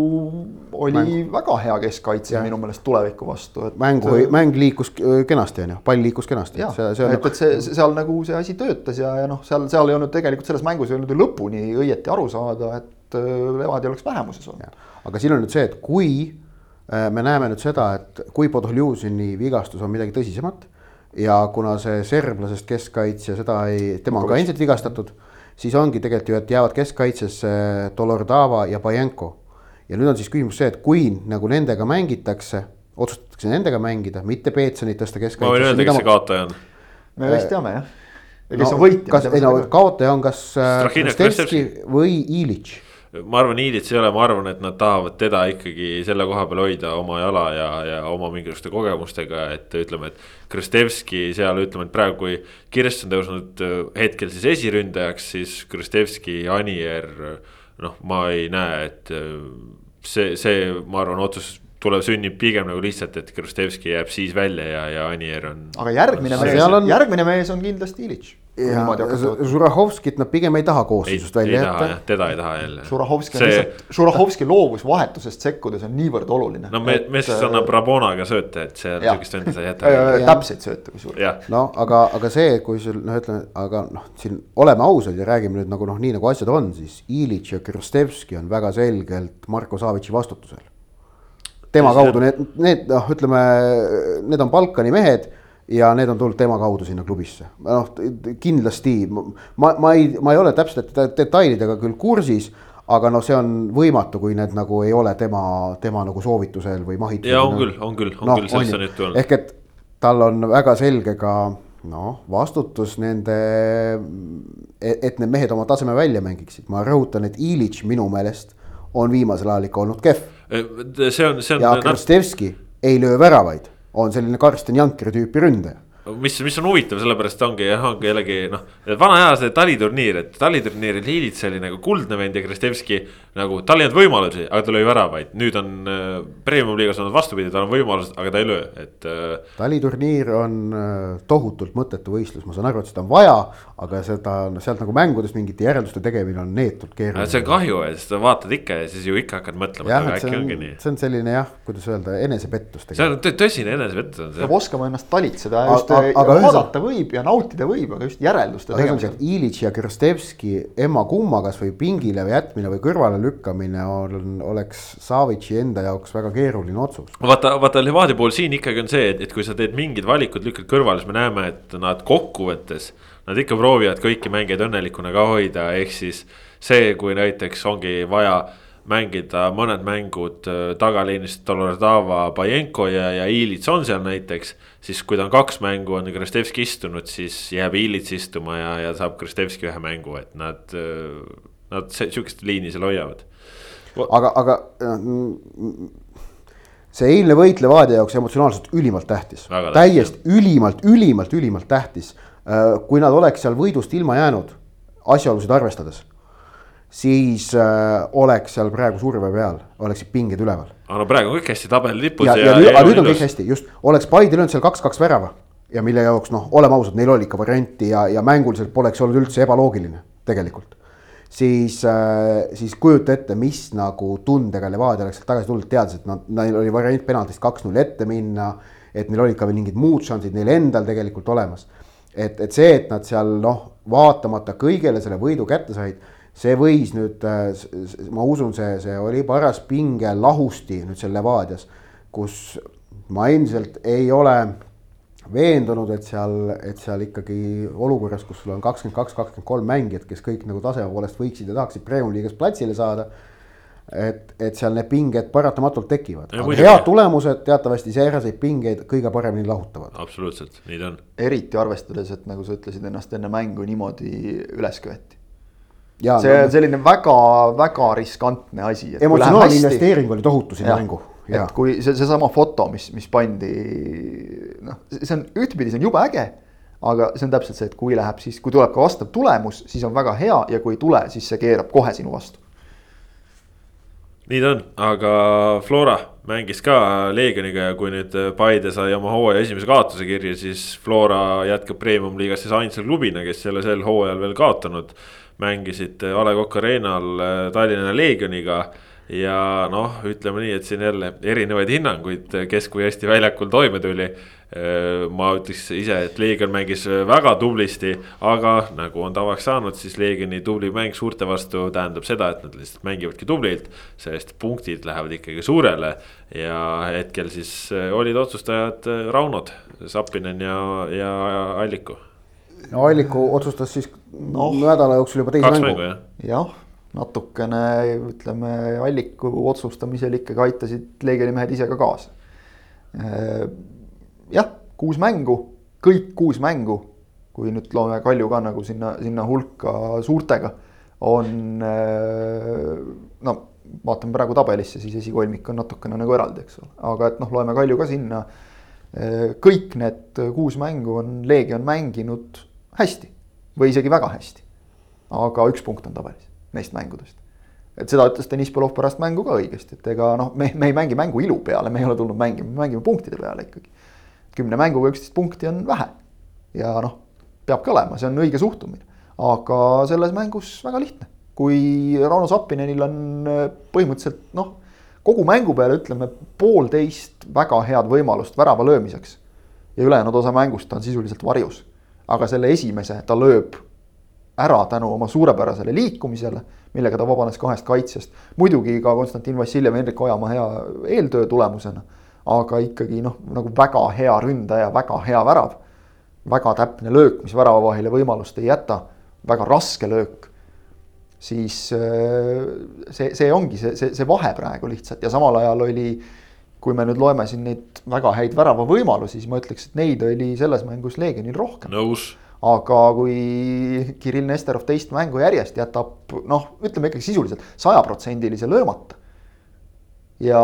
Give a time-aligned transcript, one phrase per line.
[0.73, 1.33] oli Mäng.
[1.33, 3.77] väga hea keskkaitse minu meelest tuleviku vastu, et.
[3.81, 4.93] mängu, mäng liikus
[5.27, 6.63] kenasti, on ju, pall liikus kenasti.
[6.77, 7.15] see, see on...
[7.15, 10.15] et, et see, seal nagu see asi töötas ja, ja noh, seal, seal ei olnud
[10.15, 13.29] tegelikult selles mängus ei olnud ju lõpuni õieti aru saada, et äh,
[13.61, 14.81] Levadia oleks vähemuses olnud.
[15.07, 19.35] aga siin on nüüd see, et kui äh, me näeme nüüd seda, et kui Podoljužini
[19.41, 20.67] vigastus on midagi tõsisemat
[21.17, 25.15] ja kuna see serblasest keskkaitsja, seda ei, tema on ka endiselt vigastatud
[25.57, 27.51] siis ongi tegelikult ju, et jäävad keskkaitsesse
[27.97, 29.37] Dolordava ja Pajenko.
[29.89, 32.65] ja nüüd on siis küsimus see, et kui nagu nendega mängitakse,
[32.97, 35.47] otsustatakse nendega mängida, mitte Peetsonit tõsta keskkaitsesse.
[35.47, 36.57] ma võin öelda, kes see kaotaja on.
[37.17, 37.93] me vist teame jah.
[38.51, 39.13] ja kes no, on võitja.
[39.15, 42.83] kas, ei no kaotaja on kas Krastevski või Ilitš
[43.25, 46.63] ma arvan, Ilits ei ole, ma arvan, et nad tahavad teda ikkagi selle koha peal
[46.65, 50.33] hoida oma jala ja, ja oma mingisuguste kogemustega, et ütleme, et.
[50.53, 52.37] Kristevski seal ütleme, et praegu, kui
[52.71, 57.09] Kirst on tõusnud äh, hetkel siis esiründajaks, siis Kristevski, Anier.
[57.83, 59.35] noh, ma ei näe, et äh,
[60.07, 64.65] see, see, ma arvan, otsus tuleb, sünnib pigem nagu lihtsalt, et Kristevski jääb siis välja
[64.71, 65.69] ja, ja Anier on.
[65.77, 66.89] aga järgmine mees, on...
[66.89, 68.87] järgmine mees on kindlasti Ilits ja
[69.45, 71.89] Žurahovskit nad pigem ei taha koosseisust välja jätta.
[72.07, 72.83] teda ei taha jälle.
[72.89, 73.49] Žurahovski on see...
[73.49, 76.71] lihtsalt, Žurahovski loovus vahetusest sekkudes on niivõrd oluline.
[76.73, 77.43] no me, mees et...
[77.45, 79.93] annab Rabonaga sööte, et see sihukest venda sa ei jäta
[80.31, 81.51] täpseid sööte kusjuures.
[81.53, 85.61] no aga, aga see, kui sul noh, ütleme, aga noh, siin oleme ausad ja räägime
[85.61, 89.79] nüüd nagu noh, nii nagu asjad on, siis Ilitš ja Kristevski on väga selgelt Marko
[89.79, 90.65] Savitši vastutusel.
[91.73, 93.43] tema kaudu need, need noh, ütleme,
[94.25, 95.29] need on Balkani mehed
[95.69, 97.91] ja need on tulnud tema kaudu sinna klubisse, noh
[98.41, 102.53] kindlasti ma, ma ei, ma ei ole täpsete detailidega küll kursis
[102.87, 105.43] aga noh, see on võimatu, kui need nagu ei ole tema,
[105.83, 107.35] tema nagu soovitusel või mahitusel.
[107.35, 109.21] ja on küll, on küll, on no, küll, sellest on juttu olnud.
[109.23, 109.55] ehk et
[110.03, 111.33] tal on väga selge ka
[111.91, 113.37] noh, vastutus nende,
[114.83, 118.55] et need mehed oma taseme välja mängiksid, ma rõhutan, et Ilitš minu meelest
[118.97, 120.23] on viimasel ajal ikka olnud kehv.
[121.11, 121.67] see on, see on.
[121.67, 122.53] ja Krastevski
[122.83, 125.81] ei löö väravaid on selline Karsten Jankeri tüüpi ründaja
[126.15, 128.63] mis, mis on huvitav, sellepärast ongi jah, ongi jällegi noh,
[129.01, 133.01] vana hea see taliturniir, et taliturniiril Ilits oli nagu kuldne vend ja Kristevski.
[133.37, 136.05] Nagu tal ei olnud võimalusi, aga ta lõi väravaid, nüüd on äh,
[136.47, 139.35] premium liigas on vastupidi, tal on võimalused, aga ta ei löö, et äh,.
[139.59, 140.95] taliturniir on äh,
[141.29, 143.37] tohutult mõttetu võistlus, ma saan aru, et seda on vaja,
[143.85, 147.29] aga seda no, sealt nagu mängudest mingite järelduste tegemine on neetult keeruline.
[147.31, 150.17] see on kahju, sest sa vaatad ikka ja siis ju ikka hakkad mõtlema, et aga
[150.17, 150.73] äkki on, ongi nii.
[150.83, 152.89] see on selline jah, kuidas öelda, enesepettus.
[152.93, 154.45] see on tõsine enesepettus on see.
[154.45, 159.17] peab oskama ennast talitseda just aga vaadata võib ja nautida võib, aga just järelduste tegemisel.
[159.27, 160.53] Ilitš ja Krastevski
[160.87, 166.81] emma-kumma kasvõi pingile või jätmine või kõrvale lükkamine on, oleks Savitši enda jaoks väga keeruline
[166.81, 167.11] otsus.
[167.23, 170.47] vaata, vaata Levadia puhul siin ikkagi on see, et, et kui sa teed mingid valikud,
[170.47, 172.93] lükkad kõrvale, siis me näeme, et nad kokkuvõttes.
[173.27, 176.23] Nad ikka proovivad kõiki mängijaid õnnelikuna ka hoida, ehk siis
[176.63, 178.45] see, kui näiteks ongi vaja
[178.91, 184.55] mängida mõned mängud äh, tagaliinist Dolordava, Bajenko ja, ja Ilits on seal näiteks.
[184.87, 188.95] siis kui ta on kaks mängu on Kristevski istunud, siis jääb Ilits istuma ja, ja
[188.95, 193.25] saab Kristevski ühe mängu, et nad, äh, nad sihukest liini seal hoiavad.
[194.07, 194.59] aga, aga
[196.97, 202.15] see eilne võit Levadia jaoks emotsionaalselt ülimalt tähtis, täiesti ülimalt, ülimalt, ülimalt tähtis.
[202.47, 204.53] Äh, kui nad oleks seal võidust ilma jäänud,
[205.17, 206.05] asjaolusid arvestades
[206.91, 210.71] siis äh, oleks seal praegu surve peal, oleksid pinged üleval.
[210.87, 212.29] aga no praegu on kõik hästi tabeli tipus.
[212.29, 215.33] ja, ja, ja, ja nüüd on kõik hästi, just, oleks Paide löönud seal kaks-kaks värava,
[215.73, 219.25] ja mille jaoks noh, oleme ausad, neil oli ikka varianti ja, ja mänguliselt poleks olnud
[219.25, 220.77] üldse ebaloogiline tegelikult.
[221.31, 226.27] Siis äh,, siis kujuta ette, mis nagu tundega Levadia oleks tagasi tulnud, teades, et nad,
[226.29, 228.55] neil oli variant penaltist kaks-null ette minna.
[228.97, 231.67] et neil olid ka veel mingid muud šansid neil endal tegelikult olemas.
[232.15, 236.01] et, et see, et nad seal noh, vaatamata kõigele selle võidu kätte said
[236.37, 237.23] see võis nüüd,
[238.13, 241.65] ma usun, see, see oli paras pinge lahusti nüüd seal Levadias,
[242.13, 242.59] kus
[243.17, 244.37] ma endiselt ei ole
[245.33, 247.39] veendunud, et seal, et seal ikkagi
[247.73, 251.51] olukorras, kus sul on kakskümmend kaks, kakskümmend kolm mängijat, kes kõik nagu taseme poolest võiksid
[251.51, 253.09] ja tahaksid Premiumi liigas platsile saada.
[253.87, 256.65] et, et seal need pinged paratamatult tekivad, aga muidugi.
[256.67, 259.93] head tulemused teatavasti sääraseid pingeid kõige paremini lahutavad.
[259.95, 260.97] absoluutselt, nii ta on.
[261.19, 265.17] eriti arvestades, et nagu sa ütlesid ennast enne mängu niimoodi üles köeti
[266.03, 268.91] Ja, see on no, selline väga-väga riskantne asi.
[269.01, 273.53] emotsionaalne investeering oli tohutu sinna mängu et kui see, seesama foto, mis, mis pandi,
[274.67, 276.27] noh, see on ühtpidi, see on jube äge.
[276.87, 279.85] aga see on täpselt see, et kui läheb, siis kui tuleb ka vastav tulemus, siis
[279.89, 282.39] on väga hea ja kui ei tule, siis see keerab kohe sinu vastu.
[284.31, 285.15] nii ta on, aga
[285.65, 290.73] Flora mängis ka Leegioniga ja kui nüüd Paide sai oma hooaja esimese kaotuse kirja, siis
[290.83, 294.93] Flora jätkab premium-liigas siis ainsa klubina, kes ei ole sel hooajal veel kaotanud.
[295.39, 297.21] mängisid A Le Coq Arena'l
[297.53, 298.71] Tallinna Leegioniga
[299.13, 304.11] ja noh, ütleme nii, et siin jälle erinevaid hinnanguid, kes kui hästi väljakul toime tuli.
[305.11, 310.39] ma ütleks ise, et Leegion mängis väga tublisti, aga nagu on tavaks saanud, siis Leegioni
[310.47, 313.67] tubli mäng suurte vastu tähendab seda, et nad lihtsalt mängivadki tublilt.
[313.99, 315.97] sest punktid lähevad ikkagi suurele
[316.35, 316.61] ja
[316.95, 319.51] hetkel siis olid otsustajad Raunod,
[319.87, 321.11] Zappinen ja, ja
[321.59, 321.99] Alliku.
[322.71, 325.91] no Alliku otsustas siis no, nädala jooksul juba teise mängu.
[325.91, 326.45] jah ja
[326.97, 327.63] natukene
[328.11, 328.53] ütleme
[328.85, 332.13] alliku otsustamisel ikkagi aitasid Leegioni mehed ise ka kaasa.
[334.33, 335.37] jah, kuus mängu,
[335.85, 336.79] kõik kuus mängu,
[337.37, 340.55] kui nüüd loome Kalju ka nagu sinna, sinna hulka suurtega,
[341.05, 343.35] on no
[343.85, 347.57] vaatame praegu tabelisse, siis esikolmik on natukene nagu eraldi, eks ole, aga et noh, loeme
[347.57, 348.25] Kalju ka sinna.
[349.45, 352.39] kõik need kuus mängu on Leegion mänginud
[352.79, 353.11] hästi
[353.59, 354.41] või isegi väga hästi.
[355.11, 356.26] aga üks punkt on tabelis
[356.57, 357.17] neist mängudest.
[357.77, 360.77] et seda ütles Deniss Belov pärast mängu ka õigesti, et ega noh, me, me ei
[360.77, 363.69] mängi mängu ilu peale, me ei ole tulnud mängima, me mängime punktide peale ikkagi.
[364.37, 365.89] kümne mänguga üksteist punkti on vähe.
[366.57, 366.99] ja noh,
[367.47, 368.85] peabki olema, see on õige suhtumine.
[369.19, 371.59] aga selles mängus väga lihtne, kui
[372.01, 372.97] Rauno Sappinenil on
[373.29, 374.55] äh, põhimõtteliselt noh,
[375.07, 379.19] kogu mängu peale ütleme poolteist väga head võimalust värava löömiseks.
[379.77, 381.65] ja ülejäänud osa mängust on sisuliselt varjus.
[382.09, 383.66] aga selle esimese ta lööb
[384.39, 386.41] ära tänu oma suurepärasele liikumisele,
[386.75, 388.11] millega ta vabanes kahest kaitsjast.
[388.37, 390.49] muidugi ka Konstantin Vassiljev ja Hendrik Ojamaa hea
[390.89, 391.83] eeltöö tulemusena.
[392.27, 395.53] aga ikkagi noh, nagu väga hea ründaja, väga hea värav.
[396.31, 398.81] väga täpne löök, mis väravavahile võimalust ei jäta,
[399.29, 400.31] väga raske löök.
[401.19, 401.81] siis äh,
[402.91, 406.03] see, see ongi see, see, see vahe praegu lihtsalt ja samal ajal oli
[406.61, 410.33] kui me nüüd loeme siin neid väga häid väravavõimalusi, siis ma ütleks, et neid oli
[410.37, 411.71] selles mängus Leegionil rohkem.
[411.71, 413.17] nõus aga kui
[414.01, 418.99] Kirill Nesterov teist mängu järjest jätab noh, ütleme ikkagi sisuliselt sajaprotsendilise löömata.
[420.21, 420.41] ja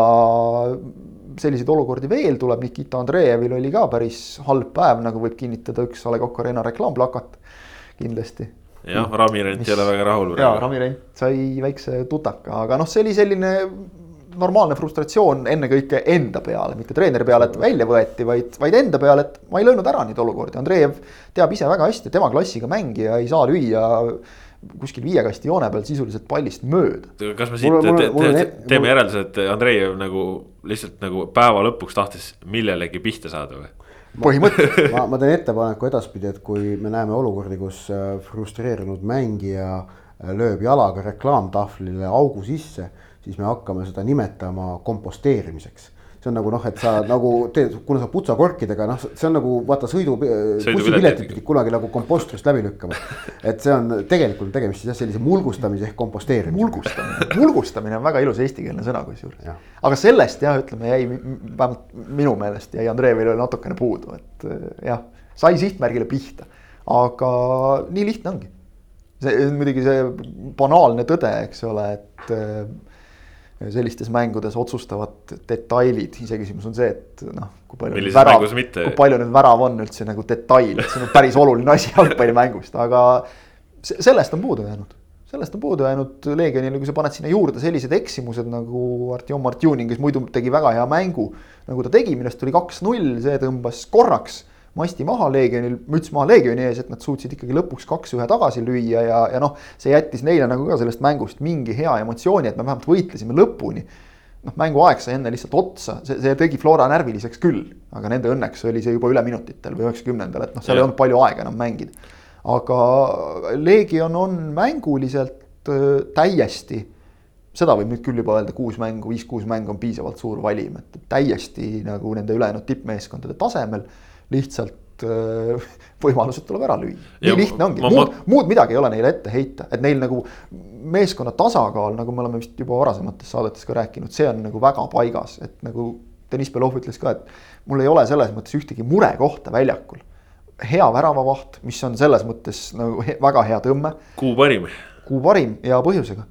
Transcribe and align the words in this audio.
selliseid 1.39 1.69
olukordi 1.69 2.09
veel 2.09 2.37
tuleb, 2.37 2.61
Nikita 2.61 2.99
Andreevil 3.01 3.55
oli 3.57 3.71
ka 3.73 3.87
päris 3.89 4.39
halb 4.45 4.69
päev, 4.73 5.01
nagu 5.05 5.21
võib 5.21 5.37
kinnitada 5.37 5.85
üks 5.87 6.05
A 6.05 6.13
Le 6.13 6.19
Coq 6.21 6.43
Arena 6.43 6.61
reklaamplakat 6.65 7.39
kindlasti. 8.01 8.49
jah, 8.89 9.09
Rami 9.09 9.43
Rent 9.43 9.67
ei 9.67 9.73
ole 9.73 9.89
väga 9.91 10.03
rahul. 10.09 10.37
jaa, 10.37 10.59
Rami 10.59 10.79
Rent 10.79 11.17
sai 11.17 11.61
väikse 11.61 12.05
tutaka, 12.09 12.63
aga 12.65 12.77
noh, 12.81 12.89
see 12.89 13.05
oli 13.05 13.13
selline 13.17 13.53
normaalne 14.39 14.77
frustratsioon 14.79 15.47
ennekõike 15.51 16.03
enda 16.13 16.41
peale, 16.45 16.77
mitte 16.79 16.95
treeneri 16.97 17.27
peale, 17.27 17.49
et 17.49 17.59
välja 17.59 17.87
võeti, 17.89 18.27
vaid, 18.27 18.57
vaid 18.61 18.77
enda 18.79 19.01
peale, 19.01 19.25
et 19.27 19.51
ma 19.51 19.61
ei 19.61 19.67
löönud 19.67 19.89
ära 19.89 20.05
neid 20.07 20.19
olukordi, 20.23 20.59
Andreev 20.61 20.95
teab 21.35 21.53
ise 21.55 21.69
väga 21.69 21.89
hästi, 21.89 22.13
tema 22.13 22.31
klassiga 22.33 22.69
mängija 22.71 23.19
ei 23.21 23.29
saa 23.31 23.45
lüüa 23.49 23.83
kuskil 24.79 25.03
viie 25.03 25.23
kasti 25.25 25.49
joone 25.49 25.69
peal 25.71 25.83
sisuliselt 25.87 26.25
pallist 26.29 26.63
mööda. 26.63 27.11
kas 27.37 27.51
me 27.51 27.59
siit 27.59 27.79
te, 27.83 27.93
te, 27.99 28.33
te, 28.37 28.45
teeme 28.71 28.91
järelduse, 28.91 29.23
et 29.27 29.39
Andreev 29.51 29.95
nagu 29.99 30.25
lihtsalt 30.69 31.01
nagu 31.03 31.27
päeva 31.35 31.63
lõpuks 31.67 31.97
tahtis 31.97 32.29
millelegi 32.49 33.01
pihta 33.03 33.31
saada 33.31 33.59
või? 33.59 33.71
põhimõtteliselt 34.23 34.93
ma, 34.93 35.07
ma 35.09 35.19
teen 35.19 35.33
ettepaneku 35.33 35.89
edaspidi, 35.89 36.29
et 36.29 36.39
kui 36.45 36.75
me 36.79 36.91
näeme 36.93 37.15
olukordi, 37.17 37.57
kus 37.59 37.85
äh, 37.91 38.19
frustreerunud 38.27 39.03
mängija 39.09 39.69
äh, 39.81 40.33
lööb 40.37 40.61
jalaga 40.63 41.03
reklaamtahvlile 41.09 42.07
augu 42.07 42.45
sisse 42.45 42.91
siis 43.23 43.37
me 43.39 43.47
hakkame 43.47 43.85
seda 43.87 44.03
nimetama 44.03 44.77
komposteerimiseks 44.85 45.91
see 46.23 46.31
on 46.31 46.37
nagu 46.37 46.51
noh, 46.53 46.65
et 46.67 46.79
sa 46.79 46.93
nagu 47.03 47.31
teed, 47.53 47.73
kuna 47.87 47.99
sa 47.99 48.07
putsakorkidega 48.11 48.85
noh, 48.87 49.01
see 49.03 49.27
on 49.27 49.35
nagu 49.37 49.55
vaata 49.67 49.89
sõidu, 49.91 50.15
bussipiletid 50.21 51.27
pidid 51.27 51.43
kunagi 51.45 51.73
nagu 51.73 51.89
kompostrist 51.91 52.47
läbi 52.47 52.63
lükkama. 52.63 52.95
et 53.43 53.63
see 53.63 53.73
on 53.75 53.91
tegelikult 54.09 54.53
tegemist 54.55 54.81
siis 54.83 54.93
jah, 54.93 54.99
sellise 55.01 55.19
mulgustamise 55.23 55.89
ehk 55.89 55.97
komposteerimisega. 55.99 56.59
mulgustamine, 56.61 57.27
mulgustamine 57.41 57.99
on 57.99 58.05
väga 58.07 58.23
ilus 58.23 58.39
eestikeelne 58.45 58.85
sõna 58.87 59.03
kusjuures. 59.07 59.51
aga 59.89 59.99
sellest 59.99 60.45
jah, 60.45 60.61
ütleme 60.63 60.93
jäi 60.93 61.09
vähemalt 61.11 61.91
minu 62.21 62.37
meelest 62.39 62.79
jäi 62.79 62.87
Andreevile 62.91 63.35
natukene 63.39 63.75
puudu, 63.79 64.15
et 64.15 64.47
jah, 64.87 65.03
sai 65.35 65.59
sihtmärgile 65.59 66.07
pihta. 66.07 66.47
aga 66.87 67.33
nii 67.89 68.07
lihtne 68.07 68.35
ongi. 68.35 68.49
see 69.23 69.51
muidugi 69.51 69.83
see 69.83 70.07
banaalne 70.55 71.03
tõde, 71.07 71.35
eks 71.49 71.63
ole, 71.67 71.91
et 71.99 72.35
sellistes 73.71 74.09
mängudes 74.13 74.55
otsustavad 74.59 75.35
detailid, 75.49 76.17
iseküsimus 76.23 76.65
on 76.69 76.75
see, 76.77 76.89
et 76.89 77.23
noh, 77.35 77.51
kui 77.69 77.79
palju 77.79 78.01
nüüd 78.01 78.15
värav, 78.15 78.43
kui 78.47 78.95
palju 78.97 79.21
nüüd 79.21 79.31
värav 79.35 79.63
on 79.67 79.79
üldse 79.85 80.07
nagu 80.07 80.25
detail, 80.27 80.73
et 80.75 80.89
see 80.89 81.03
on 81.03 81.13
päris 81.13 81.37
oluline 81.39 81.75
asi 81.75 81.93
jalgpallimängust, 81.95 82.75
aga 82.79 83.03
sellest 83.83 84.35
on 84.35 84.43
puudu 84.43 84.67
jäänud. 84.67 84.99
sellest 85.33 85.55
on 85.55 85.61
puudu 85.61 85.87
jäänud 85.87 86.27
Leegionile, 86.37 86.77
kui 86.77 86.85
sa 86.85 86.93
paned 86.93 87.15
sinna 87.15 87.29
juurde 87.31 87.59
sellised 87.59 87.91
eksimused 87.95 88.49
nagu 88.49 89.13
Artjom 89.15 89.41
Martjunin, 89.41 89.87
kes 89.89 90.01
muidu 90.01 90.21
tegi 90.33 90.51
väga 90.53 90.75
hea 90.77 90.85
mängu. 90.89 91.33
nagu 91.67 91.83
ta 91.83 91.89
tegi, 91.89 92.15
millest 92.15 92.39
tuli 92.39 92.53
kaks-null, 92.53 93.15
see 93.23 93.39
tõmbas 93.41 93.85
korraks 93.89 94.43
masti 94.79 95.05
maha 95.05 95.27
Leegionil, 95.33 95.75
müts 95.93 96.13
maha 96.15 96.31
Leegioni 96.31 96.65
ees, 96.65 96.79
et 96.81 96.89
nad 96.89 97.03
suutsid 97.03 97.35
ikkagi 97.35 97.53
lõpuks 97.53 97.85
kaks-ühe 97.89 98.25
tagasi 98.29 98.63
lüüa 98.65 99.03
ja, 99.05 99.19
ja 99.35 99.43
noh, 99.43 99.57
see 99.77 99.93
jättis 99.93 100.25
neile 100.25 100.47
nagu 100.49 100.65
ka 100.69 100.79
sellest 100.81 101.03
mängust 101.05 101.43
mingi 101.45 101.75
hea 101.77 101.99
emotsiooni, 102.01 102.49
et 102.49 102.57
me 102.57 102.65
vähemalt 102.65 102.89
võitlesime 102.89 103.37
lõpuni 103.37 103.85
noh, 104.43 104.55
mänguaeg 104.59 105.01
sai 105.03 105.17
enne 105.17 105.31
lihtsalt 105.33 105.55
otsa, 105.59 105.97
see, 106.07 106.19
see 106.23 106.35
tegi 106.39 106.59
Flora 106.61 106.87
närviliseks 106.91 107.41
küll, 107.43 107.63
aga 107.95 108.11
nende 108.11 108.31
õnneks 108.33 108.65
oli 108.69 108.83
see 108.83 108.95
juba 108.95 109.11
üle 109.13 109.23
minutitel 109.25 109.77
või 109.77 109.87
üheksakümnendal, 109.87 110.47
et 110.47 110.57
noh, 110.57 110.65
seal 110.65 110.77
ja. 110.77 110.81
ei 110.81 110.87
olnud 110.87 110.99
palju 110.99 111.21
aega 111.23 111.45
enam 111.45 111.59
mängida. 111.59 112.09
aga 112.53 112.79
Legion 113.55 114.15
on 114.19 114.39
mänguliselt 114.55 115.69
äh, 115.71 116.01
täiesti, 116.15 116.81
seda 117.53 117.75
võib 117.79 117.93
nüüd 117.93 118.03
küll 118.05 118.19
juba 118.19 118.39
öelda, 118.39 118.55
kuus 118.57 118.79
mängu, 118.81 119.13
viis-kuus 119.13 119.45
mängu 119.49 119.75
on 119.75 119.79
piisavalt 119.81 120.19
suur 120.19 120.41
valim, 120.43 120.79
et 120.81 121.05
täiesti 121.09 121.83
nagu 121.85 122.15
nende 122.17 122.35
ülejäänud 122.35 122.65
tippmeeskondade 122.67 123.37
tasemel. 123.39 123.85
Lihtsalt 124.33 125.05
äh, 125.07 125.67
võimalused 126.05 126.45
tuleb 126.47 126.65
ära 126.67 126.77
lüüa, 126.81 126.97
nii 127.23 127.35
lihtne 127.39 127.67
ongi, 127.67 127.83
muud 127.83 128.15
muud 128.29 128.49
midagi 128.51 128.75
ei 128.75 128.81
ole 128.81 128.91
neile 128.93 129.13
ette 129.13 129.33
heita, 129.33 129.69
et 129.71 129.83
neil 129.83 129.99
nagu 130.01 130.23
meeskonna 130.93 131.33
tasakaal, 131.37 131.95
nagu 131.97 132.15
me 132.15 132.25
oleme 132.25 132.41
vist 132.41 132.57
juba 132.59 132.79
varasemates 132.81 133.29
saadetes 133.31 133.67
ka 133.67 133.77
rääkinud, 133.79 134.11
see 134.13 134.27
on 134.29 134.41
nagu 134.47 134.61
väga 134.63 134.87
paigas, 134.91 135.37
et 135.45 135.55
nagu 135.65 135.93
Deniss 136.33 136.53
Belov 136.53 136.75
ütles 136.79 136.97
ka, 136.99 137.13
et 137.13 137.69
mul 137.69 137.83
ei 137.83 137.89
ole 137.89 138.03
selles 138.09 138.33
mõttes 138.33 138.57
ühtegi 138.57 138.85
murekohta 138.87 139.53
väljakul. 139.53 140.01
hea 140.63 140.85
väravavaht, 140.93 141.57
mis 141.67 141.79
on 141.83 141.95
selles 141.97 142.23
mõttes 142.23 142.59
nagu 142.77 143.03
he, 143.03 143.17
väga 143.21 143.43
hea 143.47 143.59
tõmme. 143.63 143.93
kuu 144.15 144.35
parim. 144.35 144.67
kuu 145.07 145.21
parim 145.21 145.57
ja 145.63 145.81
põhjusega. 145.85 146.25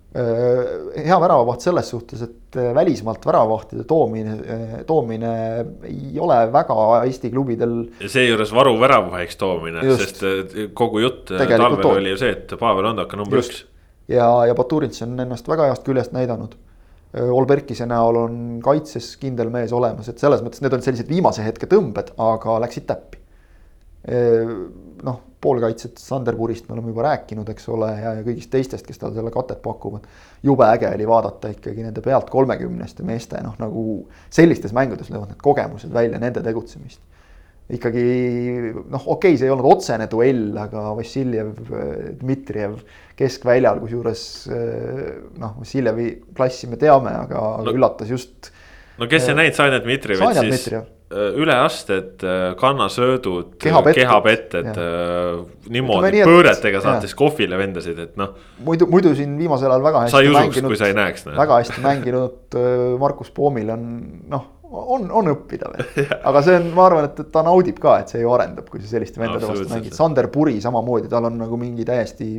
hea 0.97 1.21
väravavaht 1.21 1.61
selles 1.61 1.91
suhtes, 1.95 2.23
et 2.23 2.42
välismaalt 2.57 3.27
väravavahtide 3.27 3.85
toomine, 3.89 4.37
toomine 4.87 5.33
ei 5.89 6.15
ole 6.21 6.39
väga 6.53 6.77
Eesti 7.07 7.31
klubidel. 7.33 7.77
seejuures 8.07 8.55
varu 8.55 8.77
väravaheks 8.81 9.37
toomine, 9.41 9.85
sest 10.01 10.25
kogu 10.75 11.05
jutt 11.05 11.33
talvel 11.35 11.85
oli 11.97 12.15
ju 12.17 12.23
see, 12.25 12.33
et 12.37 12.57
Pavel 12.61 12.93
Andok 12.93 13.15
on 13.17 13.25
number 13.25 13.41
Just. 13.41 13.53
üks 13.53 13.69
ja, 14.11 14.29
ja 14.47 14.55
Baturits 14.55 15.03
on 15.05 15.17
ennast 15.21 15.49
väga 15.49 15.71
heast 15.71 15.87
küljest 15.87 16.15
näidanud. 16.17 16.55
Olberkise 17.13 17.85
näol 17.89 18.17
on 18.23 18.37
kaitses 18.65 19.11
kindel 19.21 19.51
mees 19.53 19.73
olemas, 19.77 20.09
et 20.09 20.23
selles 20.23 20.41
mõttes 20.45 20.63
need 20.65 20.73
on 20.73 20.85
sellised 20.85 21.11
viimase 21.13 21.45
hetke 21.45 21.69
tõmbed, 21.69 22.15
aga 22.17 22.57
läksid 22.65 22.87
täppi. 22.89 23.21
Noh, 24.03 25.19
poolkaitsjad 25.43 25.99
Sander 25.99 26.35
Purist 26.39 26.69
me 26.69 26.75
oleme 26.75 26.91
juba 26.91 27.05
rääkinud, 27.07 27.49
eks 27.53 27.69
ole, 27.71 27.91
ja, 28.01 28.17
ja 28.19 28.25
kõigist 28.27 28.51
teistest, 28.51 28.87
kes 28.87 28.99
talle 28.99 29.15
selle 29.19 29.31
katet 29.35 29.63
pakuvad. 29.63 30.07
jube 30.43 30.67
äge 30.67 30.91
oli 30.91 31.07
vaadata 31.07 31.53
ikkagi 31.55 31.87
nende 31.87 32.03
pealt 32.03 32.31
kolmekümneste 32.31 33.07
meeste 33.07 33.43
noh, 33.47 33.55
nagu 33.63 33.85
sellistes 34.31 34.75
mängudes 34.75 35.11
löövad 35.11 35.31
need 35.31 35.43
kogemused 35.43 35.95
välja, 35.95 36.19
nende 36.23 36.43
tegutsemist 36.43 37.01
ikkagi 37.73 38.05
noh, 38.91 39.05
okei 39.07 39.33
okay,, 39.33 39.37
see 39.39 39.47
ei 39.47 39.53
olnud 39.55 39.69
otsene 39.71 40.09
duell, 40.11 40.51
aga 40.61 40.91
Vassiljev, 40.99 41.53
Dmitrijev 42.21 42.81
keskväljal, 43.19 43.81
kusjuures 43.83 44.25
noh, 45.41 45.55
Vassiljevi 45.61 46.09
klassi 46.37 46.69
me 46.71 46.81
teame, 46.81 47.15
aga 47.27 47.45
no, 47.63 47.75
üllatas 47.75 48.11
just. 48.13 48.51
no 48.99 49.09
kes 49.11 49.31
ei 49.31 49.39
näinud 49.39 49.59
Sanja 49.59 49.81
Dmitrijevit, 49.85 50.43
siis. 50.43 50.67
Äh, 50.75 50.91
üleasted, 51.13 52.23
äh, 52.25 52.55
kannasöödud, 52.61 53.57
kehapetted, 53.63 54.03
kehapetted, 54.03 54.71
äh, 54.73 55.43
niimoodi 55.73 56.15
nii, 56.17 56.25
pööretega 56.29 56.81
saatis 56.85 57.15
kohvile 57.19 57.59
vendasid, 57.61 58.01
et 58.07 58.17
noh. 58.21 58.35
muidu, 58.67 58.89
muidu 58.91 59.15
siin 59.19 59.37
viimasel 59.41 59.71
ajal 59.71 59.85
väga 59.85 60.07
hästi. 60.07 60.17
sa 60.17 60.25
ei 60.25 60.33
usuks, 60.33 60.65
kui 60.73 60.81
sa 60.81 60.91
ei 60.91 60.97
näeks. 60.99 61.29
väga 61.37 61.61
hästi 61.61 61.85
mänginud 61.85 62.59
Markus 63.01 63.33
Poomil 63.35 63.71
on 63.75 63.87
noh 64.33 64.51
on, 64.73 65.11
on 65.13 65.29
õppida 65.33 65.69
veel, 65.73 66.09
aga 66.29 66.43
see 66.45 66.57
on, 66.59 66.71
ma 66.77 66.87
arvan, 66.89 67.09
et 67.11 67.21
ta 67.35 67.45
naudib 67.47 67.79
ka, 67.83 67.99
et 68.03 68.13
see 68.13 68.23
ju 68.23 68.33
arendab, 68.33 68.69
kui 68.73 68.81
sa 68.83 68.95
selliste 68.95 69.21
vendade 69.21 69.49
vastu 69.49 69.69
mängid, 69.71 69.97
Sander 69.97 70.29
Puri 70.33 70.59
samamoodi, 70.65 71.11
tal 71.13 71.29
on 71.29 71.39
nagu 71.43 71.59
mingi 71.61 71.87
täiesti 71.89 72.35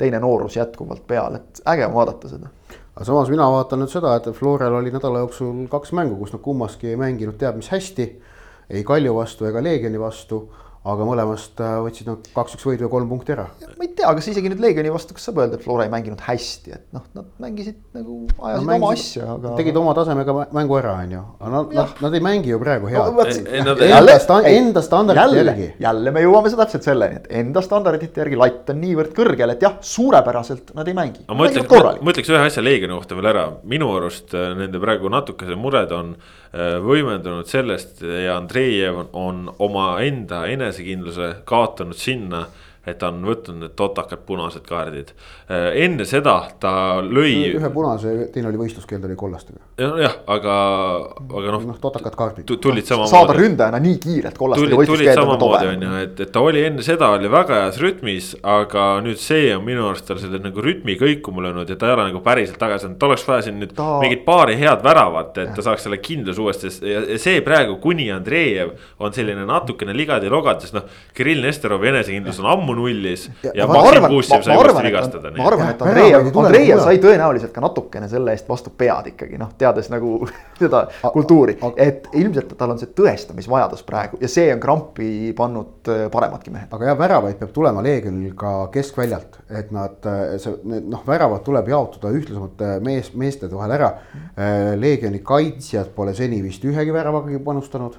teine 0.00 0.20
noorus 0.22 0.58
jätkuvalt 0.60 1.06
peal, 1.08 1.40
et 1.40 1.62
äge 1.72 1.88
on 1.88 1.96
vaadata 1.96 2.32
seda. 2.32 2.52
Aga 2.94 3.04
samas 3.06 3.30
mina 3.30 3.46
vaatan 3.50 3.80
nüüd 3.82 3.92
seda, 3.92 4.16
et 4.18 4.26
Florel 4.36 4.74
oli 4.80 4.90
nädala 4.92 5.22
jooksul 5.22 5.66
kaks 5.70 5.92
mängu, 5.96 6.18
kus 6.18 6.34
nad 6.34 6.42
kummaski 6.42 6.90
ei 6.90 6.98
mänginud 7.00 7.38
teab 7.38 7.56
mis 7.60 7.70
hästi. 7.70 8.08
ei 8.70 8.84
Kalju 8.84 9.14
vastu 9.14 9.46
ega 9.46 9.62
Leegioni 9.62 9.98
vastu 9.98 10.44
aga 10.80 11.04
mõlemast 11.04 11.60
äh, 11.60 11.74
võtsid 11.84 12.06
nad 12.08 12.28
kaks-üks 12.32 12.64
võidu 12.64 12.86
ja 12.86 12.88
kolm 12.88 13.10
punkti 13.10 13.34
ära. 13.34 13.44
ma 13.76 13.84
ei 13.84 13.90
tea, 13.92 14.08
kas 14.16 14.28
isegi 14.32 14.48
nüüd 14.48 14.62
Leegioni 14.64 14.92
vastu, 14.92 15.12
kas 15.12 15.26
saab 15.28 15.42
öelda, 15.42 15.58
et 15.58 15.64
Flora 15.66 15.84
ei 15.84 15.90
mänginud 15.92 16.22
hästi, 16.24 16.72
et 16.72 16.86
noh, 16.96 17.02
nad 17.16 17.26
mängisid 17.42 17.76
nagu 17.96 18.16
ajasid 18.38 18.64
no, 18.64 18.76
oma 18.78 18.92
asja, 18.94 19.26
aga. 19.34 19.52
tegid 19.58 19.76
oma 19.76 19.92
tasemega 19.98 20.36
mängu 20.56 20.78
ära, 20.80 20.94
on 21.04 21.12
ju, 21.12 21.24
aga 21.36 21.52
nad, 21.52 21.74
nad, 21.76 22.00
nad 22.06 22.16
ei 22.16 22.24
mängi 22.24 22.54
ju 22.54 22.60
praegu 22.62 22.88
head 22.88 23.12
no,. 23.12 23.26
enda 23.60 24.16
sta, 24.24 24.38
enda 24.48 24.84
standardite 24.86 25.42
järgi. 25.42 25.68
jälle 25.84 26.14
me 26.16 26.24
jõuame 26.24 26.54
seda 26.54 26.64
täpselt 26.64 26.88
selleni, 26.88 27.20
et 27.20 27.28
enda 27.42 27.64
standardite 27.66 28.24
järgi 28.24 28.40
latt 28.40 28.72
on 28.72 28.80
niivõrd 28.80 29.12
kõrgel, 29.20 29.52
et 29.52 29.68
jah, 29.68 29.76
suurepäraselt 29.84 30.72
nad 30.80 30.88
ei 30.88 30.96
mängi. 30.96 31.26
ma 31.28 31.50
ütleks, 31.50 31.68
ma 32.00 32.14
ütleks 32.14 32.32
ühe 32.32 32.40
asja 32.46 32.64
Leegioni 32.64 32.96
kohta 32.96 33.20
veel 33.20 33.28
ära, 33.34 33.44
minu 33.68 33.92
arust 33.98 34.32
äh, 34.32 34.54
nende 34.56 34.80
praegu 34.80 35.12
natukese 35.12 35.60
mured 35.60 35.92
on 35.92 36.16
äh, 36.16 36.80
võimendunud 36.88 37.52
sellest 37.52 38.00
ja 38.00 38.40
Andreejev 38.40 39.04
on, 39.12 39.44
omaenda 39.60 40.46
enese 40.48 40.69
enesekindluse 40.70 41.34
kaotanud 41.44 41.98
sinna 41.98 42.44
et 42.90 42.98
ta 43.00 43.10
on 43.10 43.22
võtnud 43.26 43.58
need 43.62 43.74
totakad 43.78 44.22
punased 44.26 44.64
kaardid. 44.66 45.12
Äh, 45.50 45.70
enne 45.84 46.06
seda 46.08 46.36
ta 46.60 46.72
lõi. 47.04 47.34
ühe 47.56 47.70
punase, 47.74 48.14
teine 48.34 48.50
oli 48.50 48.60
võistluskeeld 48.60 49.06
oli 49.08 49.16
kollastega. 49.18 49.60
jah, 49.78 50.16
aga, 50.30 50.56
aga 51.24 51.54
noh. 51.56 51.66
noh, 51.70 51.80
totakad 51.82 52.16
kaardid. 52.18 52.50
tulid 52.50 52.86
samamoodi. 52.88 53.12
saada 53.12 53.36
ründajana 53.36 53.80
nii 53.82 53.98
kiirelt 54.02 54.38
kollastega 54.38 54.80
võistluskeeld. 54.80 55.04
tulid 55.04 55.20
samamoodi 55.20 55.70
on 55.74 55.86
ju, 55.86 55.92
et, 56.04 56.22
et 56.26 56.32
ta 56.32 56.44
oli 56.44 56.64
enne 56.66 56.86
seda 56.86 57.10
oli 57.16 57.30
väga 57.32 57.60
heas 57.64 57.80
rütmis, 57.82 58.32
aga 58.56 58.86
nüüd 59.04 59.20
see 59.22 59.50
on 59.56 59.64
minu 59.66 59.86
arust 59.90 60.08
tal 60.08 60.20
selle 60.22 60.40
nagu 60.42 60.64
rütmi 60.64 60.96
kõikuma 61.00 61.44
löönud 61.46 61.70
ja 61.70 61.78
ta 61.80 61.90
ei 61.90 61.96
ole 61.96 62.08
nagu 62.10 62.22
päriselt 62.24 62.60
tagasi 62.60 62.88
olnud, 62.88 63.00
tal 63.02 63.14
oleks 63.14 63.26
vaja 63.28 63.46
siin 63.48 63.60
nüüd 63.62 63.74
ta... 63.76 63.88
mingit 64.04 64.24
paari 64.26 64.56
head 64.60 64.84
väravat, 64.84 65.38
et 65.42 65.54
ta 65.56 65.66
saaks 65.66 65.86
selle 65.86 66.00
kindluse 66.02 66.42
uuesti 66.42 66.72
ja 66.86 67.18
see 67.20 67.40
praegu 67.46 67.78
kuni 67.82 68.10
Andreejev 68.14 68.74
on 69.00 69.14
selline 69.14 69.44
natukene 69.48 69.94
ligadi-logadi, 69.96 70.66
sest 70.66 70.76
noh, 70.76 70.86
Kirill 71.16 71.42
Nesterovi 71.44 71.90
enesekindlus 71.90 72.40
on 72.42 72.50
ammu 72.50 72.70
ammu 72.70 72.79
nullis 72.80 73.28
ja, 73.44 73.52
ja 73.62 73.68
Maksim 73.70 74.08
Pussjev 74.08 74.44
sai 74.46 74.56
uuesti 74.58 74.84
vigastada. 74.86 75.32
ma 75.36 75.46
arvan, 75.50 75.72
et 75.74 75.84
Andreev, 75.84 76.30
Andreev 76.32 76.82
sai 76.82 77.00
tõenäoliselt 77.02 77.54
ka 77.54 77.64
natukene 77.64 78.08
selle 78.10 78.34
eest 78.34 78.48
vastu 78.50 78.72
pead 78.76 79.12
ikkagi 79.12 79.38
noh, 79.40 79.52
teades 79.60 79.90
nagu 79.92 80.16
seda 80.60 80.86
kultuuri, 81.12 81.58
et 81.80 82.08
ilmselt 82.16 82.54
tal 82.58 82.74
on 82.74 82.80
see 82.80 82.92
tõestamisvajadus 82.96 83.84
praegu 83.86 84.20
ja 84.22 84.30
see 84.30 84.48
on 84.54 84.62
krampi 84.62 85.10
pannud 85.36 85.90
äh, 85.92 86.04
paremadki 86.12 86.52
mehed. 86.54 86.70
aga 86.72 86.90
jah, 86.90 86.98
väravaid 86.98 87.38
peab 87.40 87.54
tulema 87.56 87.84
Leegionil 87.84 88.34
ka 88.38 88.54
keskväljalt, 88.74 89.40
et 89.60 89.72
nad, 89.74 89.98
äh, 90.08 90.36
see, 90.42 90.56
need 90.70 90.90
noh, 90.90 91.04
väravad 91.06 91.44
tuleb 91.46 91.70
jaotada 91.70 92.12
ühtlasemalt 92.16 92.64
äh, 92.66 92.76
mees, 92.84 93.12
meeste 93.18 93.50
vahel 93.50 93.74
ära. 93.74 93.88
Leegioni 94.80 95.20
kaitsjad 95.26 95.90
pole 95.94 96.12
seni 96.16 96.38
vist 96.44 96.62
ühegi 96.66 96.92
väravagi 96.94 97.38
panustanud 97.44 97.96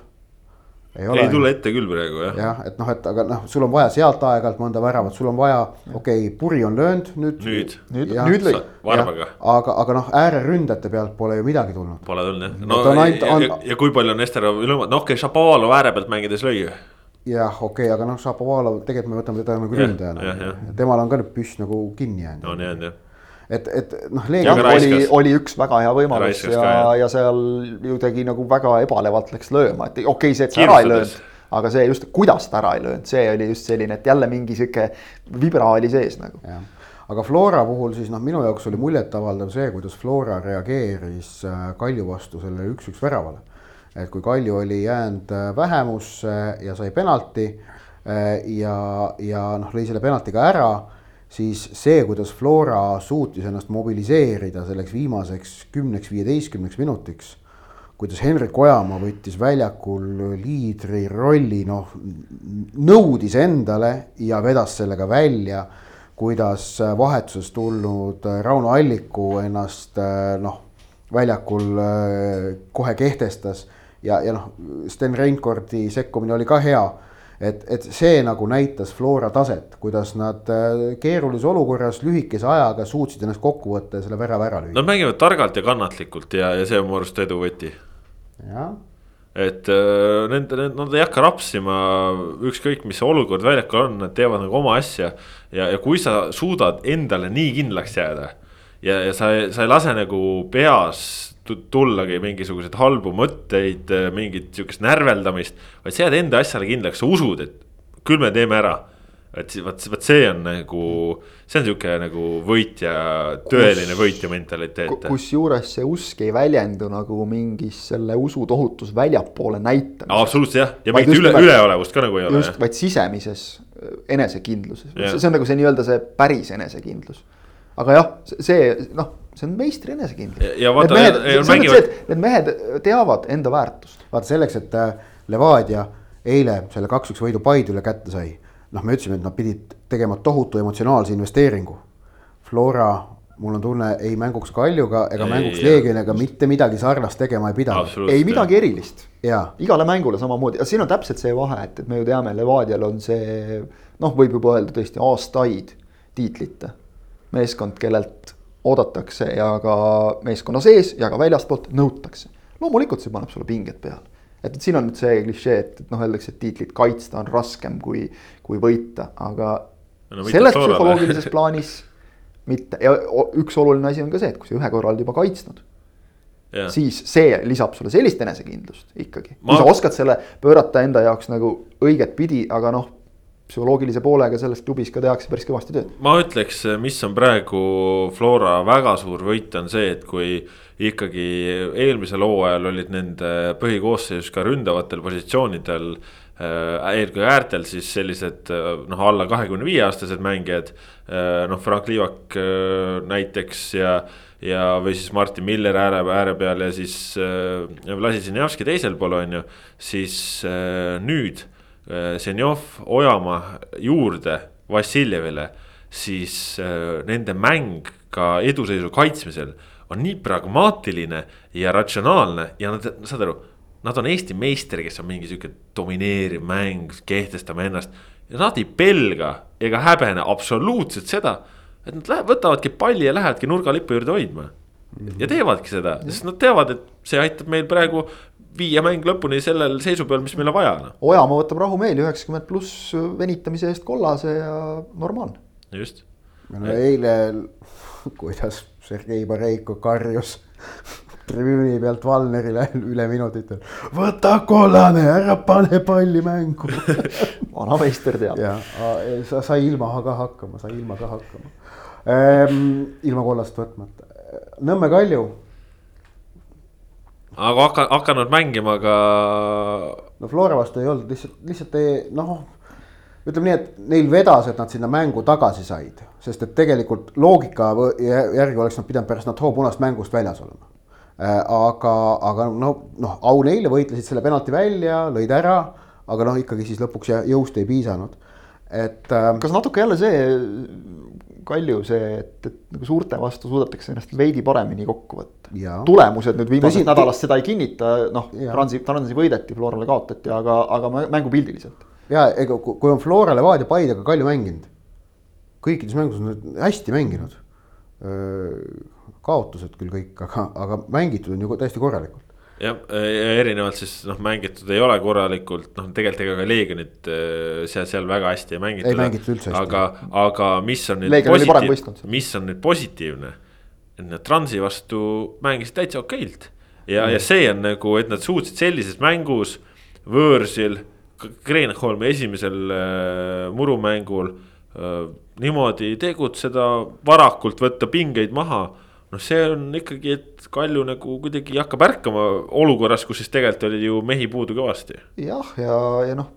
ei, 0.95 1.07
ole, 1.07 1.21
ei 1.21 1.29
tule 1.31 1.49
ette 1.53 1.71
küll 1.71 1.87
praegu 1.87 2.23
jah. 2.25 2.37
jah, 2.37 2.61
et 2.67 2.79
noh, 2.79 2.89
et 2.91 3.07
aga 3.11 3.25
noh, 3.29 3.43
sul 3.51 3.65
on 3.67 3.71
vaja 3.73 3.89
sealt 3.95 4.23
aeg-ajalt 4.27 4.61
mõnda 4.61 4.83
väravat, 4.83 5.15
sul 5.15 5.29
on 5.31 5.37
vaja, 5.39 5.59
okei 5.93 6.25
okay,, 6.25 6.29
puri 6.39 6.63
on 6.67 6.77
löönud 6.79 7.11
nüüd. 7.15 7.43
nüüd, 7.47 7.75
nüüd, 7.95 8.13
nüüd 8.15 8.47
lõi. 8.47 8.55
varbaga. 8.87 9.27
aga, 9.55 9.75
aga 9.83 9.97
noh, 9.99 10.09
ääreründajate 10.21 10.91
pealt 10.93 11.13
pole 11.19 11.37
ju 11.39 11.45
midagi 11.47 11.75
tulnud. 11.77 12.01
Pole 12.07 12.25
tulnud 12.27 12.47
jah, 12.47 12.57
no 12.67 12.81
ja, 12.83 12.95
ainult, 13.05 13.27
on... 13.27 13.45
ja, 13.47 13.59
ja 13.71 13.77
kui 13.79 13.93
palju 13.95 14.15
on 14.15 14.19
Nesterov 14.23 14.63
ilmad, 14.65 14.91
noh 14.91 15.05
okei 15.05 15.15
okay,, 15.15 15.21
Šapovalov 15.23 15.77
ääre 15.77 15.93
pealt 15.95 16.11
mängides 16.11 16.43
lõi 16.47 16.57
ju 16.57 16.73
jah, 17.29 17.61
okei 17.61 17.87
okay,, 17.87 17.93
aga 17.95 18.09
noh, 18.09 18.19
Šapovalov, 18.19 18.81
tegelikult 18.87 19.15
me 19.15 19.21
võtame 19.21 19.45
teda 19.45 19.61
nagu 19.61 19.79
ründajana. 19.79 20.51
temal 20.75 21.05
on 21.05 21.13
ka 21.13 21.21
nüüd 21.21 21.31
püss 21.37 21.61
nagu 21.61 21.85
kinni 21.95 22.27
jäänud. 22.27 22.51
on 22.51 22.67
jäänud 22.67 22.89
jah 22.89 22.99
et, 23.51 23.67
et 23.67 23.95
noh. 24.11 24.27
oli, 24.29 25.01
oli 25.11 25.33
üks 25.35 25.57
väga 25.59 25.81
hea 25.83 25.91
võimalus 25.95 26.27
raiskas 26.29 26.55
ja, 26.55 26.93
ja 27.01 27.07
seal 27.11 27.41
ju 27.83 27.97
tegi 28.01 28.23
nagu 28.27 28.45
väga 28.49 28.77
ebalevalt 28.85 29.33
läks 29.35 29.51
lööma, 29.53 29.89
et 29.89 29.99
okei 29.99 30.11
okay,, 30.13 30.37
see, 30.37 30.47
et 30.47 30.55
ta 30.55 30.63
ära 30.65 30.79
ei 30.81 30.87
löönud. 30.87 31.15
aga 31.59 31.71
see 31.73 31.87
just, 31.89 32.07
kuidas 32.15 32.47
ta 32.51 32.61
ära 32.61 32.75
ei 32.77 32.85
löönud, 32.85 33.07
see 33.09 33.25
oli 33.33 33.49
just 33.51 33.67
selline, 33.67 33.97
et 33.99 34.07
jälle 34.07 34.29
mingi 34.31 34.55
sihuke 34.57 34.87
vibra 35.41 35.73
oli 35.75 35.91
sees 35.91 36.15
nagu. 36.21 36.39
aga 37.11 37.25
Flora 37.27 37.65
puhul 37.67 37.95
siis 37.97 38.11
noh, 38.13 38.23
minu 38.23 38.43
jaoks 38.45 38.69
oli 38.71 38.79
muljetavaldav 38.79 39.51
see, 39.51 39.67
kuidas 39.75 39.99
Flora 39.99 40.39
reageeris 40.43 41.33
äh, 41.49 41.67
Kalju 41.79 42.07
vastu 42.07 42.39
sellele 42.39 42.71
üks-üks 42.71 43.03
väravale. 43.03 43.43
et 43.95 44.07
kui 44.13 44.23
Kalju 44.23 44.61
oli 44.63 44.83
jäänud 44.85 45.35
äh, 45.35 45.51
vähemusse 45.55 46.39
ja 46.63 46.75
sai 46.79 46.91
penalti 46.95 47.49
äh, 47.51 48.39
ja, 48.61 48.79
ja 49.19 49.45
noh, 49.59 49.75
lõi 49.75 49.85
selle 49.89 49.99
penalti 49.99 50.31
ka 50.31 50.47
ära 50.53 50.71
siis 51.31 51.63
see, 51.77 52.03
kuidas 52.07 52.33
Flora 52.35 52.99
suutis 52.99 53.45
ennast 53.47 53.69
mobiliseerida 53.71 54.65
selleks 54.67 54.93
viimaseks 54.93 55.53
kümneks, 55.71 56.11
viieteistkümneks 56.11 56.77
minutiks. 56.81 57.37
kuidas 58.01 58.23
Henrik 58.23 58.57
Ojamaa 58.57 58.97
võttis 58.97 59.35
väljakul 59.39 60.33
liidri 60.41 61.03
rolli, 61.07 61.61
noh 61.65 61.91
nõudis 62.81 63.35
endale 63.37 63.91
ja 64.17 64.41
vedas 64.43 64.77
sellega 64.77 65.07
välja. 65.07 65.65
kuidas 66.15 66.79
vahetusest 66.97 67.53
tulnud 67.53 68.25
Rauno 68.41 68.69
Alliku 68.69 69.39
ennast 69.39 69.97
noh, 70.41 70.59
väljakul 71.13 71.79
kohe 72.71 72.93
kehtestas 72.95 73.67
ja, 74.03 74.19
ja 74.21 74.33
noh, 74.33 74.51
Sten 74.87 75.15
Reinkordi 75.15 75.89
sekkumine 75.89 76.33
oli 76.33 76.45
ka 76.45 76.59
hea 76.59 76.83
et, 77.41 77.63
et 77.73 77.87
see 77.93 78.21
nagu 78.25 78.45
näitas 78.49 78.93
Flora 78.93 79.31
taset, 79.33 79.75
kuidas 79.81 80.13
nad 80.19 80.49
äh, 80.53 80.83
keerulises 81.01 81.47
olukorras 81.49 82.01
lühikese 82.05 82.47
ajaga 82.47 82.85
suutsid 82.85 83.23
ennast 83.25 83.41
kokku 83.41 83.75
võtta 83.75 83.99
ja 83.99 84.05
selle 84.05 84.19
värava 84.19 84.47
ära 84.47 84.61
lüüa. 84.61 84.75
Nad 84.77 84.87
mängivad 84.87 85.19
targalt 85.21 85.57
ja 85.57 85.65
kannatlikult 85.65 86.37
ja, 86.37 86.53
ja 86.59 86.69
see 86.69 86.79
on 86.81 86.89
mu 86.89 86.99
arust 87.01 87.19
edu 87.23 87.41
võti. 87.41 87.73
jah 88.45 88.71
et 89.31 89.69
äh, 89.71 90.27
nende, 90.27 90.67
nad 90.75 90.91
ei 90.91 91.05
hakka 91.05 91.21
rapsima, 91.23 91.75
ükskõik 92.49 92.83
mis 92.83 92.99
olukord 93.05 93.45
väljakul 93.45 93.85
on, 93.85 93.93
nad 94.03 94.11
teevad 94.15 94.43
nagu 94.43 94.57
oma 94.59 94.75
asja. 94.75 95.13
ja, 95.55 95.69
ja 95.71 95.79
kui 95.79 95.99
sa 96.03 96.33
suudad 96.35 96.83
endale 96.83 97.29
nii 97.31 97.53
kindlaks 97.61 97.95
jääda 97.95 98.33
ja, 98.83 98.97
ja 99.07 99.13
sa, 99.15 99.31
sa 99.53 99.63
ei 99.63 99.71
lase 99.71 99.93
nagu 99.95 100.21
peas 100.51 101.03
tullagi 101.73 102.19
mingisuguseid 102.23 102.75
halbu 102.79 103.13
mõtteid, 103.17 103.91
mingit 104.15 104.51
sihukest 104.55 104.83
närveldamist. 104.85 105.59
vaid 105.85 105.95
sa 105.97 106.05
jääd 106.05 106.19
enda 106.21 106.41
asjale 106.41 106.69
kindlaks, 106.69 107.01
sa 107.01 107.09
usud, 107.09 107.43
et 107.45 108.01
küll 108.07 108.21
me 108.21 108.31
teeme 108.35 108.57
ära 108.57 108.77
et 109.31 109.53
vot, 109.63 109.85
vot 109.93 110.03
see 110.03 110.25
on 110.27 110.41
nagu, 110.43 110.85
see 111.47 111.61
on 111.61 111.67
sihuke 111.69 111.93
nagu 112.01 112.23
võitja, 112.43 112.93
tõeline 113.47 113.95
võitja 113.95 114.27
mentaliteet. 114.31 115.07
kusjuures 115.07 115.69
see 115.77 115.85
usk 115.87 116.23
ei 116.25 116.33
väljendu 116.35 116.89
nagu 116.91 117.23
mingis 117.29 117.79
selle 117.93 118.17
usu 118.19 118.43
tohutus 118.49 118.91
väljapoole 118.95 119.61
näitamises. 119.63 120.11
absoluutselt 120.11 120.59
jah, 120.59 120.73
ja 120.83 120.95
mingit 120.97 121.21
üle, 121.21 121.31
üleolevust 121.39 121.95
ka 121.95 122.03
nagu 122.03 122.19
ei 122.19 122.27
ole. 122.27 122.41
just, 122.43 122.59
vaid 122.59 122.75
sisemises 122.75 123.45
äh, 123.79 123.95
enesekindluses, 124.17 124.91
see 124.99 125.29
on 125.29 125.37
nagu 125.37 125.47
see 125.47 125.59
nii-öelda 125.61 125.87
see 125.87 126.03
päris 126.19 126.51
enesekindlus. 126.57 127.23
aga 127.79 127.99
jah, 128.01 128.13
see 128.33 128.73
noh, 128.99 129.15
see 129.35 129.47
on 129.47 129.55
meistri 129.57 129.95
enesekindlus. 129.95 130.43
Need 130.59 130.93
mehed, 130.97 131.19
mängivad... 131.47 131.89
need 132.09 132.21
mehed 132.21 132.53
teavad 132.83 133.25
enda 133.31 133.51
väärtust. 133.53 134.05
vaata 134.11 134.27
selleks, 134.27 134.59
et 134.59 134.77
äh, 134.77 134.93
Levadia 135.31 135.85
eile 136.25 136.63
selle 136.73 136.89
kaks-üks 136.91 137.21
võidu 137.23 137.39
Paidule 137.43 137.81
kätte 137.85 138.11
sai 138.13 138.33
noh, 138.71 138.83
me 138.83 138.95
ütlesime, 138.95 139.19
et 139.19 139.25
nad 139.25 139.35
pidid 139.35 139.75
tegema 139.91 140.17
tohutu 140.23 140.59
emotsionaalse 140.61 141.13
investeeringu. 141.15 141.77
Flora, 142.47 142.89
mul 143.41 143.57
on 143.57 143.63
tunne, 143.63 143.89
ei 144.03 144.15
mänguks 144.19 144.51
Kaljuga 144.55 145.05
ega 145.11 145.25
ei, 145.25 145.31
mänguks 145.31 145.61
Leegioniga 145.65 146.15
mitte 146.17 146.47
midagi 146.49 146.79
sarnast 146.79 147.19
tegema 147.19 147.51
ei 147.51 147.57
pidanud. 147.57 148.11
ei 148.11 148.25
midagi 148.27 148.57
erilist. 148.59 149.07
igale 149.59 149.85
mängule 149.85 150.19
samamoodi, 150.19 150.65
siin 150.65 150.81
on 150.81 150.89
täpselt 150.91 151.21
see 151.21 151.33
vahe, 151.35 151.63
et, 151.63 151.79
et 151.79 151.87
me 151.87 152.01
ju 152.01 152.05
teame, 152.07 152.35
Levadial 152.37 152.83
on 152.87 152.99
see 153.01 153.61
noh, 153.99 154.13
võib 154.17 154.37
juba 154.39 154.57
öelda 154.57 154.75
tõesti 154.75 155.01
aastaid 155.01 155.75
tiitlite 156.15 156.71
meeskond, 157.31 157.77
kellelt 157.79 158.35
oodatakse 158.63 159.31
ja 159.35 159.53
ka 159.63 159.75
meeskonna 160.25 160.61
sees 160.61 160.93
ja 160.99 161.09
ka 161.09 161.19
väljastpoolt 161.19 161.71
nõutakse. 161.73 162.29
loomulikult 162.61 163.01
see 163.01 163.13
paneb 163.13 163.29
sulle 163.33 163.45
pinged 163.49 163.79
peale 163.81 164.11
et 164.43 164.57
siin 164.61 164.77
on 164.79 164.87
nüüd 164.89 164.97
see 164.97 165.21
klišee, 165.25 165.57
et, 165.61 165.81
et 165.83 165.93
noh, 165.93 166.01
öeldakse, 166.01 166.33
et 166.33 166.39
tiitlit 166.41 166.73
kaitsta 166.77 167.19
on 167.21 167.29
raskem 167.29 167.77
kui, 167.83 168.07
kui 168.45 168.61
võita, 168.61 169.11
aga 169.21 169.53
no, 170.09 170.25
selles 170.29 170.57
psühholoogilises 170.57 171.27
plaanis 171.33 171.75
mitte 172.49 172.79
ja 172.81 172.93
üks 173.37 173.57
oluline 173.61 173.91
asi 173.91 174.01
on 174.01 174.09
ka 174.13 174.21
see, 174.21 174.31
et 174.33 174.39
kui 174.41 174.49
sa 174.49 174.57
ühe 174.57 174.71
korra 174.73 174.91
oled 174.91 175.03
juba 175.03 175.13
kaitsnud. 175.19 175.61
siis 176.73 176.97
see 177.07 177.37
lisab 177.47 177.77
sulle 177.77 177.93
sellist 177.93 178.21
enesekindlust 178.21 178.97
ikkagi 178.99 179.37
Ma..., 179.39 179.53
kui 179.53 179.61
sa 179.61 179.69
oskad 179.71 179.95
selle 179.95 180.17
pöörata 180.41 180.81
enda 180.83 181.05
jaoks 181.05 181.29
nagu 181.31 181.53
õiget 181.79 182.17
pidi, 182.17 182.41
aga 182.51 182.73
noh 182.75 182.89
psühholoogilise 183.51 184.01
poolega 184.03 184.39
selles 184.39 184.63
klubis 184.63 184.91
ka 184.93 185.03
tehakse 185.03 185.29
päris 185.31 185.47
kõvasti 185.47 185.75
tööd. 185.75 185.91
ma 186.03 186.15
ütleks, 186.21 186.63
mis 186.79 186.97
on 187.07 187.15
praegu 187.17 187.61
Flora 188.15 188.61
väga 188.67 188.95
suur 189.01 189.25
võit, 189.27 189.51
on 189.59 189.67
see, 189.71 189.91
et 189.97 190.05
kui 190.07 190.39
ikkagi 190.81 191.27
eelmisel 191.77 192.23
hooajal 192.25 192.71
olid 192.71 192.89
nende 192.93 193.31
põhikoosseisus 193.61 194.31
ka 194.33 194.45
ründavatel 194.47 195.03
positsioonidel 195.03 195.93
äh,. 196.41 196.87
eelkõige 196.95 197.27
äärtel 197.27 197.67
siis 197.69 197.91
sellised 197.93 198.49
äh, 198.55 198.71
noh, 198.89 199.05
alla 199.11 199.27
kahekümne 199.29 199.67
viie 199.67 199.83
aastased 199.85 200.23
mängijad 200.23 200.71
äh,. 200.73 201.45
noh, 201.51 201.61
Frank 201.61 201.91
Liivak 201.91 202.39
näiteks 203.11 203.67
ja, 203.77 203.95
ja, 204.41 204.65
või 204.81 204.95
siis 204.95 205.11
Martin 205.13 205.45
Miller 205.45 205.77
ääre, 205.77 206.01
ääre 206.07 206.37
peal 206.39 206.65
ja 206.65 206.71
siis 206.73 206.95
Vlasi 207.19 208.23
Zinjavski 208.31 208.65
teisel 208.65 208.97
pool 208.97 209.19
on 209.19 209.41
ju. 209.41 209.47
siis 209.91 210.15
nüüd 211.03 211.45
Zenjov, 212.19 212.79
Ojamaa 212.85 213.59
juurde 213.83 214.37
Vassiljevile, 214.71 215.49
siis 215.91 216.59
äh, 216.63 217.01
nende 217.07 217.35
mäng 217.35 217.89
ka 218.11 218.39
eduseisu 218.43 218.91
kaitsmisel 218.93 219.53
on 219.91 220.03
nii 220.03 220.15
pragmaatiline 220.23 221.23
ja 221.53 221.71
ratsionaalne 221.75 222.51
ja 222.59 222.71
nad, 222.71 222.85
saad 223.07 223.25
aru, 223.25 223.35
nad 223.83 223.97
on 223.97 224.07
Eesti 224.07 224.35
meister, 224.37 224.83
kes 224.85 225.01
on 225.01 225.09
mingi 225.09 225.27
sihuke 225.29 225.51
domineeriv 225.75 226.43
mäng, 226.47 226.93
kehtestame 227.05 227.67
ennast. 227.67 227.91
ja 228.31 228.39
nad 228.39 228.57
ei 228.57 228.65
pelga 228.65 229.33
ega 229.59 229.81
häbene 229.83 230.23
absoluutselt 230.23 231.11
seda, 231.11 231.41
et 231.83 231.95
nad 231.95 232.07
lähevad, 232.07 232.29
võtavadki 232.31 232.71
palli 232.79 233.09
ja 233.09 233.15
lähevadki 233.15 233.49
nurgalippu 233.51 233.97
juurde 233.97 234.15
hoidma. 234.15 234.49
ja 235.19 235.27
teevadki 235.27 235.71
seda, 235.71 235.97
sest 236.07 236.27
nad 236.27 236.39
teavad, 236.39 236.71
et 236.71 237.07
see 237.07 237.19
aitab 237.19 237.51
meil 237.51 237.67
praegu 237.67 238.05
viia 238.57 238.83
mäng 238.85 239.05
lõpuni 239.07 239.41
sellel 239.43 239.79
seisu 239.83 240.07
peal, 240.09 240.23
mis 240.25 240.35
meil 240.39 240.51
on 240.51 240.57
vaja 240.57 240.73
no.. 240.79 240.93
Ojamaa 241.11 241.41
võtab 241.43 241.61
rahumeeli 241.63 242.03
üheksakümmend 242.03 242.47
pluss 242.49 242.91
venitamise 243.19 243.69
eest 243.71 243.85
kollase 243.87 244.35
ja 244.37 244.55
normaalne. 244.99 245.39
just. 245.75 246.03
no 246.51 246.71
eile, 246.73 247.15
kuidas 248.17 248.63
Sergei 248.85 249.25
Bareiko 249.29 249.77
karjus 249.83 250.37
tribüüni 251.31 251.79
pealt 251.81 252.05
Valnerile 252.05 252.67
üle 252.81 253.07
minuti 253.11 253.43
ütleb. 253.45 253.65
võta 253.95 254.37
kollane, 254.47 255.03
ära 255.15 255.37
pane 255.47 255.79
palli 255.87 256.23
mängu 256.25 256.71
vanameister 257.55 258.19
teab. 258.21 258.41
ja, 258.41 258.57
sa 259.29 259.43
sai 259.45 259.67
ilma 259.69 259.93
ka 260.03 260.17
hakkama, 260.25 260.59
sai 260.61 260.75
ilma 260.75 260.99
ka 260.99 261.11
hakkama 261.15 261.53
ehm,. 262.05 262.65
ilma 263.07 263.25
kollast 263.27 263.59
võtmata, 263.59 264.11
Nõmme 264.63 264.87
Kalju. 264.91 265.23
Aga 267.37 267.67
hakka, 267.67 267.87
hakanud 267.91 268.31
mängima 268.31 268.79
ka. 268.81 268.95
no 270.19 270.27
Flora 270.27 270.57
vastu 270.59 270.81
ei 270.81 270.87
olnud, 270.87 271.09
lihtsalt, 271.09 271.37
lihtsalt 271.47 271.77
ei 271.79 271.93
noh 272.11 272.41
ütleme 273.27 273.51
nii, 273.51 273.53
et 273.57 273.81
neil 273.91 274.09
vedas, 274.09 274.49
et 274.49 274.57
nad 274.57 274.71
sinna 274.71 274.89
mängu 274.89 275.21
tagasi 275.25 275.63
said, 275.65 276.01
sest 276.23 276.41
et 276.45 276.55
tegelikult 276.57 277.13
loogika 277.21 277.71
järgi 278.01 278.57
oleks 278.57 278.79
nad 278.79 278.87
pidanud 278.87 279.09
pärast 279.09 279.29
NATO 279.29 279.51
punast 279.53 279.81
mängust 279.83 280.13
väljas 280.13 280.41
olema. 280.41 280.69
Äh, 281.21 281.37
aga, 281.37 281.93
aga 282.31 282.47
no, 282.49 282.71
noh, 282.97 283.19
au 283.29 283.43
neile, 283.45 283.69
võitlesid 283.69 284.07
selle 284.07 284.23
penalti 284.25 284.53
välja, 284.53 285.03
lõid 285.13 285.29
ära, 285.37 285.57
aga 286.09 286.27
noh, 286.27 286.39
ikkagi 286.41 286.65
siis 286.65 286.81
lõpuks 286.81 287.11
jõust 287.29 287.59
ei 287.61 287.67
piisanud, 287.69 288.15
et 288.71 289.11
äh,. 289.13 289.35
kas 289.43 289.53
natuke 289.53 289.83
jälle 289.83 289.99
see 290.01 290.23
Kalju 291.47 291.83
see, 291.87 292.09
et, 292.19 292.33
et 292.47 292.57
nagu 292.75 292.87
suurte 292.87 293.17
vastu 293.21 293.49
suudetakse 293.49 293.93
ennast 293.93 294.11
veidi 294.17 294.43
paremini 294.45 294.85
kokku 294.87 295.21
võtta. 295.21 295.53
tulemused 295.87 296.37
nüüd 296.39 296.51
viimasest 296.53 296.87
nädalast 296.87 297.25
seda 297.25 297.37
ei 297.39 297.45
kinnita, 297.45 297.93
noh, 298.13 298.29
Transi, 298.31 298.81
Transi 298.85 299.17
võideti, 299.17 299.57
Florale 299.57 299.87
kaotati, 299.89 300.31
aga, 300.33 300.61
aga 300.77 300.91
mängupildiliselt 301.11 301.87
ja 302.11 302.27
ega 302.39 302.57
kui 302.59 302.91
on 302.91 302.99
Flora, 303.01 303.35
Levadia, 303.37 303.67
Paidega 303.69 304.03
Kalju 304.07 304.27
mänginud, 304.27 304.67
kõikides 305.63 305.95
mängus 305.97 306.19
on 306.21 306.57
hästi 306.59 306.95
mänginud. 306.95 307.37
kaotused 309.21 309.75
küll 309.77 309.91
kõik, 309.93 310.15
aga, 310.25 310.47
aga 310.57 310.77
mängitud 310.89 311.35
on 311.35 311.43
ju 311.43 311.57
täiesti 311.61 311.79
korralikult 311.79 312.30
jah, 312.61 312.77
erinevalt 313.41 313.79
siis 313.79 313.95
noh, 314.09 314.19
mängitud 314.21 314.69
ei 314.73 314.81
ole 314.83 314.97
korralikult, 315.01 315.71
noh 315.79 315.89
tegelikult 315.95 316.25
ega 316.27 316.35
ka 316.37 316.47
Leegionit 316.49 317.11
seal, 317.71 317.87
seal 317.89 318.09
väga 318.09 318.35
hästi 318.35 318.57
ei 318.57 318.63
mängitud. 318.63 318.91
ei 318.91 318.99
mängitud 318.99 319.33
üldse 319.35 319.49
hästi. 319.49 319.63
aga, 319.63 319.83
aga 320.27 320.51
mis 320.65 320.85
on 320.93 321.03
nüüd 321.05 321.17
positiivne, 321.25 321.95
mis 322.15 322.31
on 322.37 322.47
nüüd 322.51 322.61
positiivne, 322.63 323.33
et 323.97 324.07
nad 324.07 324.23
Transi 324.27 324.61
vastu 324.61 325.01
mängisid 325.43 325.79
täitsa 325.81 326.03
okeilt. 326.03 326.51
ja 326.85 327.07
mm., 327.07 327.17
ja 327.17 327.25
see 327.31 327.49
on 327.49 327.65
nagu, 327.65 327.97
et 327.97 328.13
nad 328.13 328.21
suutsid 328.21 328.61
sellises 328.61 329.01
mängus 329.01 329.57
võõrsil 330.05 330.81
Kreenholmi 331.45 332.07
esimesel 332.09 332.71
äh, 332.73 333.51
murumängul 333.53 334.31
äh, 334.31 335.09
niimoodi 335.41 335.95
tegutseda, 336.01 336.67
varakult 337.05 337.61
võtta 337.61 337.89
pingeid 337.91 338.33
maha. 338.33 338.63
Noh, 339.11 339.21
see 339.21 339.39
on 339.51 339.69
ikkagi, 339.81 340.17
et 340.17 340.49
Kalju 340.51 340.83
nagu 340.87 341.17
kuidagi 341.23 341.59
hakkab 341.59 341.85
ärkama 341.87 342.25
olukorras, 342.61 343.05
kus 343.07 343.21
siis 343.21 343.31
tegelikult 343.33 343.69
oli 343.69 343.83
ju 343.85 344.01
mehi 344.07 344.27
puudu 344.31 344.57
kõvasti. 344.57 344.99
jah, 345.21 345.53
ja, 345.59 345.79
ja 346.09 346.17
noh, 346.19 346.31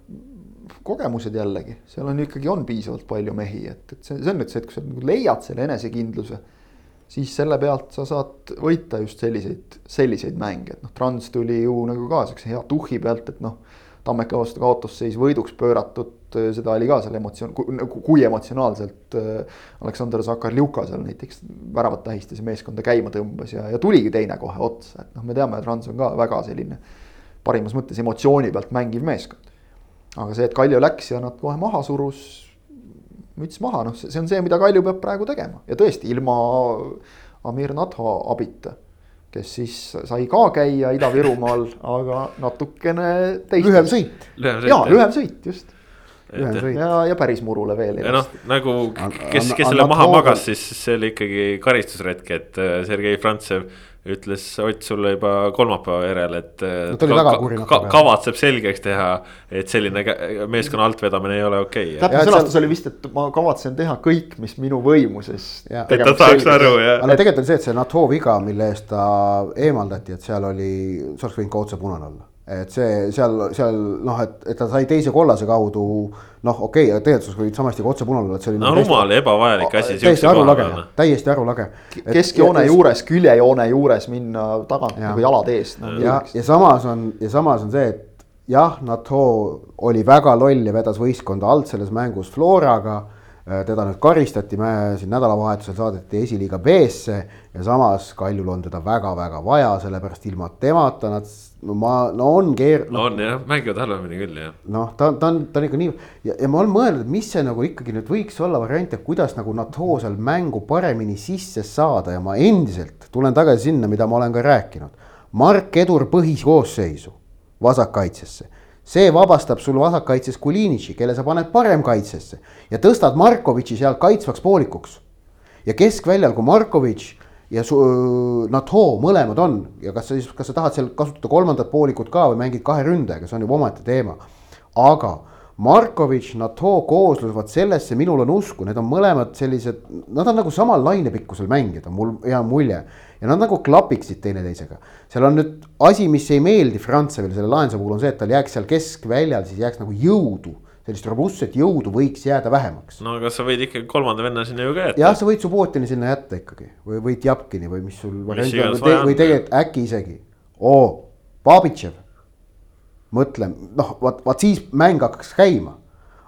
kogemused 0.85 1.35
jällegi, 1.35 1.79
seal 1.89 2.11
on 2.11 2.25
ikkagi 2.25 2.51
on 2.53 2.67
piisavalt 2.69 3.07
palju 3.09 3.37
mehi, 3.37 3.65
et, 3.71 3.85
et 3.93 4.01
see, 4.03 4.19
see 4.19 4.35
on 4.35 4.43
nüüd 4.43 4.53
see, 4.53 4.61
et 4.61 4.69
kui 4.69 4.77
sa 4.77 4.85
nagu 4.85 5.07
leiad 5.13 5.47
selle 5.47 5.65
enesekindluse 5.69 6.41
siis 7.15 7.33
selle 7.37 7.59
pealt 7.61 7.93
sa 7.95 8.05
saad 8.09 8.55
võita 8.61 8.99
just 9.03 9.23
selliseid, 9.23 9.79
selliseid 9.87 10.37
mänge, 10.41 10.77
et 10.77 10.85
noh, 10.85 10.93
Trans 10.97 11.31
tuli 11.33 11.63
ju 11.63 11.75
nagu 11.89 12.09
ka 12.11 12.25
siukse 12.31 12.51
hea 12.51 12.63
tuhhi 12.69 13.01
pealt, 13.03 13.31
et 13.35 13.43
noh 13.45 13.61
Tammeka 14.05 14.37
vastu 14.37 14.61
kaotusseis 14.61 15.15
võiduks 15.17 15.55
pööratud, 15.57 16.11
seda 16.57 16.75
oli 16.75 16.89
ka 16.89 17.01
seal 17.05 17.17
emotsioon, 17.19 17.55
kui 17.95 18.25
emotsionaalselt 18.27 19.17
äh, 19.21 19.59
Aleksander 19.85 20.23
Zakarljuka 20.27 20.87
seal 20.89 21.03
näiteks 21.05 21.43
väravat 21.75 22.05
tähistas 22.07 22.41
ja 22.41 22.47
meeskonda 22.47 22.85
käima 22.87 23.13
tõmbas 23.15 23.55
ja, 23.55 23.67
ja 23.73 23.81
tuligi 23.83 24.13
teine 24.15 24.39
kohe 24.41 24.61
otsa, 24.67 25.05
et 25.05 25.19
noh, 25.19 25.27
me 25.27 25.37
teame, 25.37 25.61
et 25.61 25.69
Rans 25.69 25.91
on 25.93 25.99
ka 26.01 26.13
väga 26.21 26.41
selline 26.49 26.79
parimas 27.45 27.77
mõttes 27.77 28.01
emotsiooni 28.01 28.53
pealt 28.55 28.73
mängiv 28.75 29.05
meeskond. 29.07 29.53
aga 30.17 30.31
see, 30.33 30.49
et 30.49 30.57
Kalju 30.57 30.81
läks 30.81 31.13
ja 31.13 31.21
nad 31.25 31.37
kohe 31.41 31.57
maha 31.61 31.83
surus, 31.87 32.23
müts 33.41 33.61
maha, 33.65 33.85
noh, 33.91 33.99
see 33.99 34.21
on 34.21 34.31
see, 34.31 34.41
mida 34.45 34.61
Kalju 34.63 34.85
peab 34.87 35.03
praegu 35.03 35.29
tegema 35.29 35.65
ja 35.71 35.79
tõesti 35.79 36.11
ilma 36.15 36.39
Amir 37.45 37.75
Nadha 37.77 38.17
abita 38.33 38.79
kes 39.35 39.55
siis 39.59 39.77
sai 40.07 40.29
ka 40.31 40.47
käia 40.55 40.93
Ida-Virumaal, 40.95 41.67
aga 41.97 42.21
natukene 42.43 43.09
teist. 43.51 43.67
lühem 43.67 43.89
sõit. 43.91 44.29
jaa, 44.39 44.85
lühem 44.91 45.15
sõit, 45.15 45.41
just. 45.49 45.74
Ja, 46.75 46.93
ja 47.11 47.17
päris 47.19 47.43
murule 47.45 47.77
veel. 47.79 48.03
ja 48.05 48.13
noh, 48.15 48.29
nagu 48.51 48.77
kes, 48.95 49.55
kes 49.57 49.71
selle 49.71 49.89
maha 49.91 50.11
magas, 50.13 50.47
siis 50.51 50.63
see 50.77 50.99
oli 50.99 51.13
ikkagi 51.15 51.49
karistusretk, 51.65 52.31
et 52.35 52.63
äh, 52.63 52.79
Sergei 52.89 53.19
Frantsev 53.21 53.69
ütles 54.05 54.43
Ott 54.61 54.83
sulle 54.85 55.15
juba 55.15 55.31
kolmapäeva 55.57 56.05
järel, 56.05 56.35
et 56.37 56.65
no,. 56.65 57.23
Ka, 57.25 57.55
ka, 57.71 57.79
kavatseb 57.93 58.37
selgeks 58.37 58.83
teha, 58.85 59.07
et 59.49 59.73
selline 59.73 60.05
meeskonna 60.53 60.85
altvedamine 60.91 61.39
ei 61.39 61.47
ole 61.47 61.63
okei 61.65 61.95
okay.. 61.95 62.03
täpne 62.03 62.27
sõnastus 62.29 62.53
seal... 62.53 62.67
oli 62.67 62.73
vist, 62.75 62.91
et 62.91 63.09
ma 63.17 63.31
kavatsen 63.33 63.79
teha 63.79 63.97
kõik, 64.05 64.37
mis 64.45 64.59
minu 64.61 64.83
võimuses. 64.85 65.49
et 65.71 65.97
ta 66.05 66.13
saaks 66.21 66.51
aru, 66.53 66.77
jah. 66.85 67.01
aga 67.01 67.17
tegelikult 67.17 67.45
on 67.47 67.49
see, 67.49 67.59
et 67.63 67.69
see 67.71 67.79
NATO 67.81 68.05
viga, 68.13 68.37
mille 68.45 68.69
eest 68.75 68.91
ta 68.93 69.09
eemaldati, 69.57 70.19
et 70.19 70.29
seal 70.29 70.53
oli, 70.53 70.71
see 71.17 71.29
oleks 71.31 71.41
võinud 71.41 71.53
ka 71.57 71.65
otse 71.65 71.81
punane 71.81 72.13
olla 72.13 72.34
et 72.45 72.69
see 72.69 73.11
seal, 73.15 73.39
seal 73.57 73.77
noh, 74.05 74.19
et, 74.21 74.33
et 74.53 74.59
ta 74.59 74.67
sai 74.69 74.85
teise 74.89 75.13
kollase 75.13 75.47
kaudu 75.49 75.85
noh, 76.45 76.59
okei 76.67 76.91
okay,, 76.91 77.01
tegelikult 77.07 77.39
võid 77.41 77.57
samasti 77.57 77.85
ka 77.85 77.89
otse 77.95 78.05
punane 78.05 78.37
et 78.37 78.45
see 78.45 78.53
oli. 78.53 78.61
no 78.61 78.75
rumal 78.77 79.15
ja 79.15 79.21
ebavajalik 79.23 79.77
asi. 79.81 79.97
täiesti 80.03 80.29
arulage, 80.29 80.67
täiesti 80.99 81.33
arulage. 81.33 81.67
keskjoone 82.05 82.67
juures, 82.69 83.01
küljejoone 83.09 83.69
juures 83.71 84.09
minna 84.13 84.45
tagant 84.69 85.01
ja. 85.01 85.15
nagu 85.15 85.25
jalad 85.25 85.49
eest 85.55 85.81
no,. 85.81 85.95
ja, 86.05 86.19
ja 86.35 86.45
samas 86.45 86.85
on, 86.85 87.07
ja 87.21 87.33
samas 87.33 87.65
on 87.65 87.73
see, 87.73 87.87
et 87.95 88.27
jah, 88.53 88.77
NATO 88.85 89.25
oli 89.89 90.05
väga 90.05 90.37
loll 90.37 90.69
ja 90.69 90.77
vedas 90.77 91.01
võistkonda 91.01 91.49
alt 91.49 91.73
selles 91.73 91.89
mängus 91.97 92.29
Floraga 92.35 93.01
teda 93.45 93.85
nüüd 93.85 93.99
karistati, 94.01 94.57
siin 94.57 95.11
nädalavahetusel 95.13 95.75
saadeti 95.77 96.23
esiliiga 96.25 96.57
B-sse 96.65 97.17
ja 97.53 97.65
samas 97.67 98.07
Kaljul 98.17 98.49
on 98.49 98.63
teda 98.65 98.81
väga-väga 98.85 99.43
vaja, 99.45 99.75
sellepärast 99.83 100.25
ilma 100.31 100.49
temata 100.61 101.11
nad, 101.13 101.29
no 101.69 101.77
ma, 101.77 101.93
no 102.17 102.31
on 102.39 102.55
keer-. 102.57 102.87
no 102.91 103.05
on 103.11 103.21
jah, 103.21 103.43
mängivad 103.47 103.83
halvemini 103.85 104.23
küll 104.23 104.41
jah. 104.41 104.55
noh, 104.73 104.95
ta, 104.97 105.11
ta 105.21 105.29
on, 105.29 105.43
ta 105.53 105.61
on 105.61 105.69
ikka 105.69 105.83
nii 105.83 105.91
ja, 106.25 106.39
ja 106.39 106.49
ma 106.49 106.63
olen 106.63 106.73
mõelnud, 106.73 107.05
et 107.05 107.13
mis 107.19 107.29
see 107.35 107.45
nagu 107.45 107.69
ikkagi 107.69 107.93
nüüd 107.99 108.09
võiks 108.09 108.41
olla 108.41 108.63
variant, 108.65 108.97
et 108.97 109.05
kuidas 109.05 109.37
nagu 109.37 109.53
NATO 109.61 109.99
seal 110.01 110.17
mängu 110.17 110.65
paremini 110.65 111.19
sisse 111.21 111.67
saada 111.69 112.17
ja 112.17 112.25
ma 112.25 112.39
endiselt 112.41 113.11
tulen 113.13 113.37
tagasi 113.37 113.69
sinna, 113.69 113.93
mida 113.93 114.09
ma 114.09 114.23
olen 114.23 114.33
ka 114.33 114.47
rääkinud. 114.49 115.05
Mark 115.37 115.77
Edur 115.77 116.09
põhikoosseisu 116.09 117.13
vasakkaitsesse 117.61 118.54
see 118.85 119.11
vabastab 119.13 119.61
sul 119.65 119.79
vasakkaitses 119.81 120.39
Kulinitši, 120.39 120.95
kelle 120.99 121.15
sa 121.17 121.25
paned 121.25 121.49
paremkaitsesse 121.53 122.39
ja 122.71 122.81
tõstad 122.81 123.17
Markovitši 123.17 123.81
sealt 123.81 123.99
kaitsvaks 124.03 124.45
poolikuks. 124.45 125.01
ja 125.67 125.75
keskväljal, 125.75 126.35
kui 126.37 126.45
Markovitš 126.45 127.15
ja 127.51 127.65
su, 127.65 127.79
NATO 128.51 128.85
mõlemad 129.01 129.39
on 129.41 129.61
ja 129.83 129.93
kas 129.93 130.11
sa 130.11 130.19
siis, 130.19 130.29
kas 130.37 130.51
sa 130.51 130.57
tahad 130.57 130.75
seal 130.77 130.91
kasutada 130.97 131.29
kolmandat 131.29 131.71
poolikut 131.71 132.11
ka 132.13 132.29
või 132.33 132.43
mängid 132.45 132.65
kahe 132.65 132.85
ründajaga, 132.85 133.29
see 133.29 133.39
on 133.39 133.47
juba 133.47 133.57
omaette 133.61 133.85
teema. 133.87 134.19
aga 134.75 135.19
Markovitš, 135.57 136.35
NATO 136.35 136.81
kooslus, 136.89 137.31
vot 137.31 137.49
sellesse 137.49 137.95
minul 137.95 138.25
on 138.25 138.31
usku, 138.35 138.65
need 138.67 138.79
on 138.81 138.89
mõlemad 138.91 139.37
sellised, 139.39 139.85
nad 140.11 140.27
on 140.27 140.41
nagu 140.41 140.51
samal 140.51 140.83
lainepikkusel 140.83 141.47
mängijad, 141.47 141.87
on 141.87 141.95
mul 141.95 142.11
hea 142.25 142.41
mulje 142.43 142.81
ja 143.25 143.31
nad 143.31 143.41
nagu 143.41 143.57
klapiksid 143.65 144.21
teineteisega. 144.21 144.77
seal 145.09 145.25
on 145.25 145.39
nüüd 145.39 145.65
asi, 145.89 146.11
mis 146.13 146.27
ei 146.35 146.43
meeldi 146.45 146.81
Frantsevile 146.83 147.33
selle 147.33 147.49
lahenduse 147.49 147.81
puhul 147.81 147.97
on 147.97 148.03
see, 148.03 148.13
et 148.13 148.21
tal 148.21 148.35
jääks 148.35 148.59
seal 148.59 148.69
keskväljal, 148.69 149.47
siis 149.49 149.63
jääks 149.65 149.81
nagu 149.81 149.97
jõudu 149.97 150.53
sellist 150.85 151.07
robustset 151.09 151.55
jõudu 151.57 151.89
võiks 151.95 152.27
jääda 152.29 152.53
vähemaks. 152.53 153.01
no 153.05 153.17
aga 153.17 153.31
sa 153.33 153.47
võid 153.47 153.65
ikkagi 153.65 153.89
kolmanda 153.89 154.27
venna 154.27 154.45
sinna 154.45 154.67
ju 154.67 154.75
ka 154.77 154.91
jätta. 154.91 155.01
jah, 155.01 155.17
sa 155.17 155.29
võid 155.29 155.41
Subbotini 155.41 155.89
sinna 155.89 156.11
jätta 156.13 156.43
ikkagi 156.43 156.69
või 156.85 157.01
võid 157.07 157.25
Japkini 157.25 157.71
või 157.73 157.87
mis 157.87 158.01
sul 158.03 158.19
variant 158.29 158.59
on 158.67 158.77
või, 158.85 158.99
või 159.09 159.17
tegelikult 159.17 159.57
äkki 159.63 159.87
isegi. 159.89 160.19
oo, 160.61 160.85
Babitšev. 161.45 161.97
mõtle, 163.17 163.49
noh, 163.79 163.97
vot, 164.05 164.21
vot 164.27 164.45
siis 164.45 164.61
mäng 164.77 165.01
hakkaks 165.01 165.33
käima 165.39 165.79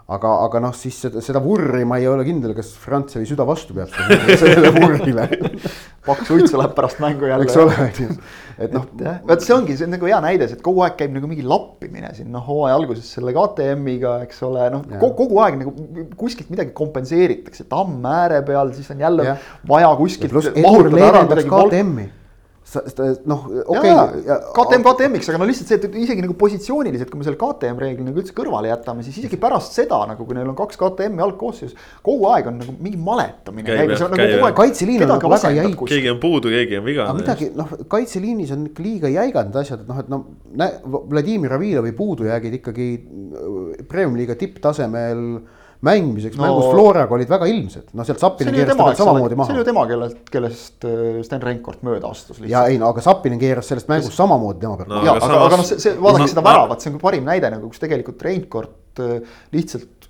aga, 0.07 0.32
aga 0.46 0.61
noh, 0.62 0.74
siis 0.76 0.98
seda, 1.02 1.20
seda 1.24 1.40
vurri 1.42 1.82
ma 1.88 1.98
ei 1.98 2.07
ole 2.07 2.24
kindel, 2.26 2.52
kas 2.57 2.70
Frantsevi 2.78 3.26
süda 3.26 3.46
vastu 3.48 3.74
peab 3.74 3.90
sellele 4.40 4.70
vurrile 4.76 5.26
paks 6.07 6.30
uitsu 6.30 6.61
läheb 6.61 6.76
pärast 6.76 7.00
mängu 7.02 7.26
jälle. 7.26 7.46
eks 7.48 7.57
ole, 7.59 7.74
on 7.82 8.02
ju. 8.04 8.18
et 8.62 8.74
noh, 8.76 8.84
vot 9.26 9.42
see 9.42 9.54
ongi, 9.57 9.74
see 9.78 9.88
on 9.88 9.96
nagu 9.96 10.11
hea 10.11 10.20
näide, 10.22 10.46
et 10.54 10.62
kogu 10.64 10.84
aeg 10.86 10.94
käib 11.00 11.16
nagu 11.16 11.30
mingi 11.30 11.46
lappimine 11.46 12.12
siin 12.14 12.30
noh, 12.34 12.44
hooaja 12.46 12.76
alguses 12.78 13.09
selle 13.18 13.34
KTM-iga, 13.34 14.20
eks 14.28 14.44
ole, 14.46 14.68
noh 14.76 14.86
kogu, 15.02 15.40
aeg 15.42 15.59
nagu 15.64 15.74
kuskilt 16.20 16.52
midagi 16.54 16.70
kompenseeritakse, 16.76 17.66
tamm 17.70 18.07
ääre 18.07 18.44
peal, 18.46 18.70
siis 18.78 18.92
on 18.94 19.02
jälle 19.02 19.26
ja. 19.32 19.34
vaja 19.66 19.90
kuskilt. 19.98 20.38
KTM-i 21.50 22.07
noh, 23.30 23.44
okei 23.46 23.92
okay,. 23.92 24.38
KTM 24.56 24.82
KTM-iks, 24.82 25.28
aga 25.30 25.38
no 25.38 25.46
lihtsalt 25.46 25.70
see, 25.70 25.78
et 25.78 25.98
isegi 26.02 26.24
nagu 26.24 26.34
positsiooniliselt, 26.38 27.10
kui 27.12 27.20
me 27.20 27.26
selle 27.26 27.38
KTM 27.38 27.78
reegli 27.82 28.06
nagu 28.06 28.18
üldse 28.18 28.34
kõrvale 28.36 28.72
jätame, 28.72 29.04
siis 29.06 29.20
isegi 29.22 29.38
pärast 29.40 29.76
seda 29.76 30.00
nagu, 30.10 30.26
kui 30.26 30.34
neil 30.34 30.50
on 30.50 30.56
kaks 30.58 30.80
KTM-i 30.80 31.22
algkoosseisus. 31.28 31.76
kogu 32.06 32.26
aeg 32.32 32.50
on 32.50 32.58
nagu 32.62 32.74
mingi 32.82 32.98
maletamine. 32.98 33.76
Nagu 33.86 34.50
kaitseliin 34.58 35.06
on 35.06 35.12
nagu 35.14 35.30
väga 35.30 35.52
jäik. 35.60 35.84
keegi 35.92 36.10
on 36.10 36.22
puudu, 36.22 36.50
keegi 36.54 36.80
on 36.80 36.88
vigane. 36.88 37.20
midagi 37.20 37.50
noh, 37.54 37.76
kaitseliinis 37.92 38.54
on 38.56 38.66
ikka 38.72 38.86
liiga 38.86 39.12
jäigad 39.14 39.52
need 39.52 39.60
asjad, 39.62 39.84
et 39.84 39.92
noh, 39.92 40.02
et 40.02 40.10
no 40.10 41.04
Vladimir 41.12 41.54
Avilovi 41.54 41.94
puudujäägid 41.94 42.58
ikkagi 42.58 42.88
äh, 42.96 43.86
premium-liiga 43.86 44.34
tipptasemel 44.40 45.22
mängimiseks 45.84 46.38
no, 46.38 46.46
mängus 46.46 46.70
Floraga 46.72 47.16
olid 47.16 47.30
väga 47.30 47.48
ilmsed, 47.50 47.90
no 47.96 48.06
sealt 48.08 48.22
Sapinen 48.22 48.56
keeras 48.56 48.78
teda 48.78 48.94
samamoodi 49.00 49.38
maha. 49.38 49.50
see 49.50 49.60
oli 49.60 49.68
tema, 49.68 49.84
kellelt, 49.90 50.22
kellest 50.32 50.88
äh, 50.88 51.20
Sten 51.26 51.44
Reinkord 51.44 51.84
mööda 51.86 52.12
astus. 52.12 52.40
ja 52.48 52.64
ei 52.70 52.80
no 52.80 52.90
aga 52.94 53.04
Sapinen 53.04 53.40
keeras 53.42 53.68
sellest 53.72 53.90
mängust 53.92 54.14
Kes... 54.14 54.20
samamoodi 54.22 54.64
tema 54.64 54.80
pealt 54.80 54.94
no,. 54.94 55.04
ja 55.06 55.16
aga, 55.18 55.30
aga 55.48 55.60
noh, 55.60 55.68
see, 55.68 55.80
see 55.82 55.94
vaadake 55.98 56.24
no, 56.24 56.32
seda 56.32 56.46
väravat, 56.46 56.84
see 56.84 56.94
on 56.94 57.00
parim 57.02 57.28
näide 57.28 57.52
nagu, 57.52 57.68
kus 57.72 57.82
tegelikult 57.82 58.24
Reinkord 58.26 59.04
äh, 59.04 59.38
lihtsalt 59.56 60.08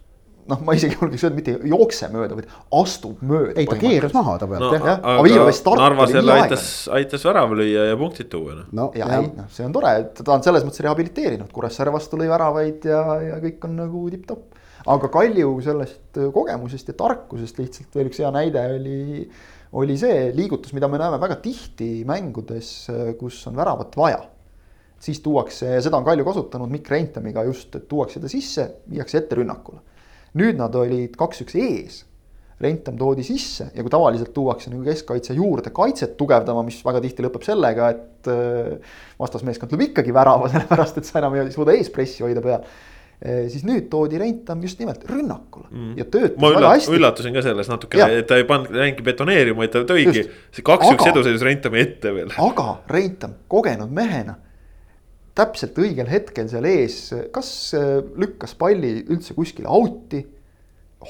noh, 0.51 0.61
ma 0.67 0.75
isegi 0.77 0.97
julgeks 0.97 1.25
öelda, 1.27 1.37
mitte 1.39 1.55
ei 1.57 1.71
jookse 1.73 2.09
mööda, 2.13 2.37
vaid 2.39 2.51
astub 2.79 3.23
mööda. 3.27 3.55
ei, 3.59 3.69
ta 3.69 3.79
keeras 3.81 4.15
maha 4.15 4.37
ta 4.41 4.49
pealt 4.51 4.67
no, 4.67 4.71
jah. 4.79 5.01
aga 5.17 5.81
Narvas 5.81 6.15
jälle 6.15 6.37
aitas, 6.37 6.69
aitas 6.95 7.27
värava 7.27 7.59
lüüa 7.59 7.89
ja 7.91 7.97
punktid 7.99 8.31
tuua 8.33 8.61
noh. 8.61 8.69
no 8.77 8.89
ja 8.97 9.09
ei, 9.19 9.31
noh, 9.35 9.49
see 9.53 9.67
on 9.67 9.75
tore, 9.75 9.97
et 10.05 10.23
ta 10.23 10.37
on 10.37 10.45
selles 10.47 10.67
mõttes 10.67 10.85
rehabiliteerinud, 10.87 11.51
Kuressaare 11.55 11.95
vastu 11.95 12.21
lõi 12.21 12.31
väravaid 12.31 12.87
ja, 12.89 13.03
ja 13.25 13.41
kõik 13.43 13.67
on 13.69 13.77
nagu 13.83 14.05
tipp-topp 14.15 14.56
aga 14.87 15.11
Kalju 15.13 15.51
sellest 15.65 16.21
äh, 16.21 16.31
kogemusest 16.35 16.93
ja 16.93 16.97
tarkusest 16.99 17.59
lihtsalt 17.61 17.99
veel 17.99 18.11
üks 18.11 18.23
hea 18.23 18.31
näide 18.35 18.63
oli, 18.77 19.27
oli 19.81 19.99
see 20.01 20.31
liigutus, 20.37 20.75
mida 20.77 20.89
me 20.91 21.01
näeme 21.03 21.19
väga 21.23 21.39
tihti 21.43 21.91
mängudes, 22.09 22.73
äh, 22.93 23.13
kus 23.19 23.43
on 23.51 23.59
väravat 23.59 23.97
vaja. 23.99 24.25
siis 25.01 25.21
tuuakse, 25.21 25.75
seda 25.85 25.99
on 25.99 26.05
Kalju 26.07 26.25
kasutanud 26.25 26.71
Mikk 26.73 26.89
Reintamiga 26.91 27.45
just, 27.45 27.75
et 27.77 27.89
tuuakse 27.89 28.21
ta 28.21 28.31
sisse, 28.33 28.71
viiakse 28.91 29.19
ette 29.19 29.37
rünnakule. 29.37 29.83
nüüd 30.37 30.57
nad 30.57 30.75
olid 30.75 31.17
kaks-üks 31.19 31.59
ees 31.61 32.05
Rentam 32.57 32.97
toodi 32.97 33.21
sisse 33.21 33.67
ja 33.75 33.83
kui 33.85 33.93
tavaliselt 33.93 34.31
tuuakse 34.33 34.71
nagu 34.73 34.87
keskkaitse 34.87 35.35
juurde 35.37 35.69
kaitset 35.77 36.15
tugevdama, 36.17 36.63
mis 36.65 36.79
väga 36.87 37.03
tihti 37.05 37.27
lõpeb 37.27 37.45
sellega, 37.45 37.91
et 37.93 38.31
äh, 38.33 38.95
vastasmeeskond 39.21 39.69
tuleb 39.73 39.91
ikkagi 39.91 40.15
värava, 40.17 40.49
sellepärast 40.55 41.03
et 41.03 41.09
sa 41.09 41.19
enam 41.21 41.37
ei 41.37 41.51
suuda 41.53 41.75
eespressi 41.77 42.25
hoida 42.25 42.41
peal 42.45 42.65
siis 43.23 43.63
nüüd 43.65 43.87
toodi 43.93 44.19
Rentam 44.21 44.61
just 44.61 44.81
nimelt 44.83 45.05
rünnakule 45.09 45.71
mm. 45.71 45.93
ja 45.97 46.05
töötas 46.05 46.41
ma 46.43 46.51
väga 46.53 46.73
hästi. 46.75 46.97
üllatusin 46.99 47.37
ka 47.37 47.45
selles 47.47 47.71
natukene, 47.73 48.09
et 48.21 48.27
ta 48.29 48.37
ei 48.37 48.45
pannud 48.49 48.75
mängi 48.77 49.05
betoneerima, 49.07 49.63
vaid 49.63 49.73
ta 49.73 49.85
tõigi 49.89 50.27
see 50.27 50.65
kaks-üks 50.67 51.09
eduseisus 51.13 51.45
Rentami 51.47 51.81
ette 51.81 52.13
veel. 52.13 52.35
aga 52.49 52.69
Rentam 52.93 53.39
kogenud 53.49 53.95
mehena 53.97 54.37
täpselt 55.37 55.77
õigel 55.81 56.09
hetkel 56.11 56.49
seal 56.49 56.69
ees, 56.69 56.99
kas 57.33 57.51
eh, 57.77 57.99
lükkas 58.21 58.57
palli 58.59 58.99
üldse 59.05 59.37
kuskile 59.37 59.69
out'i, 59.73 60.23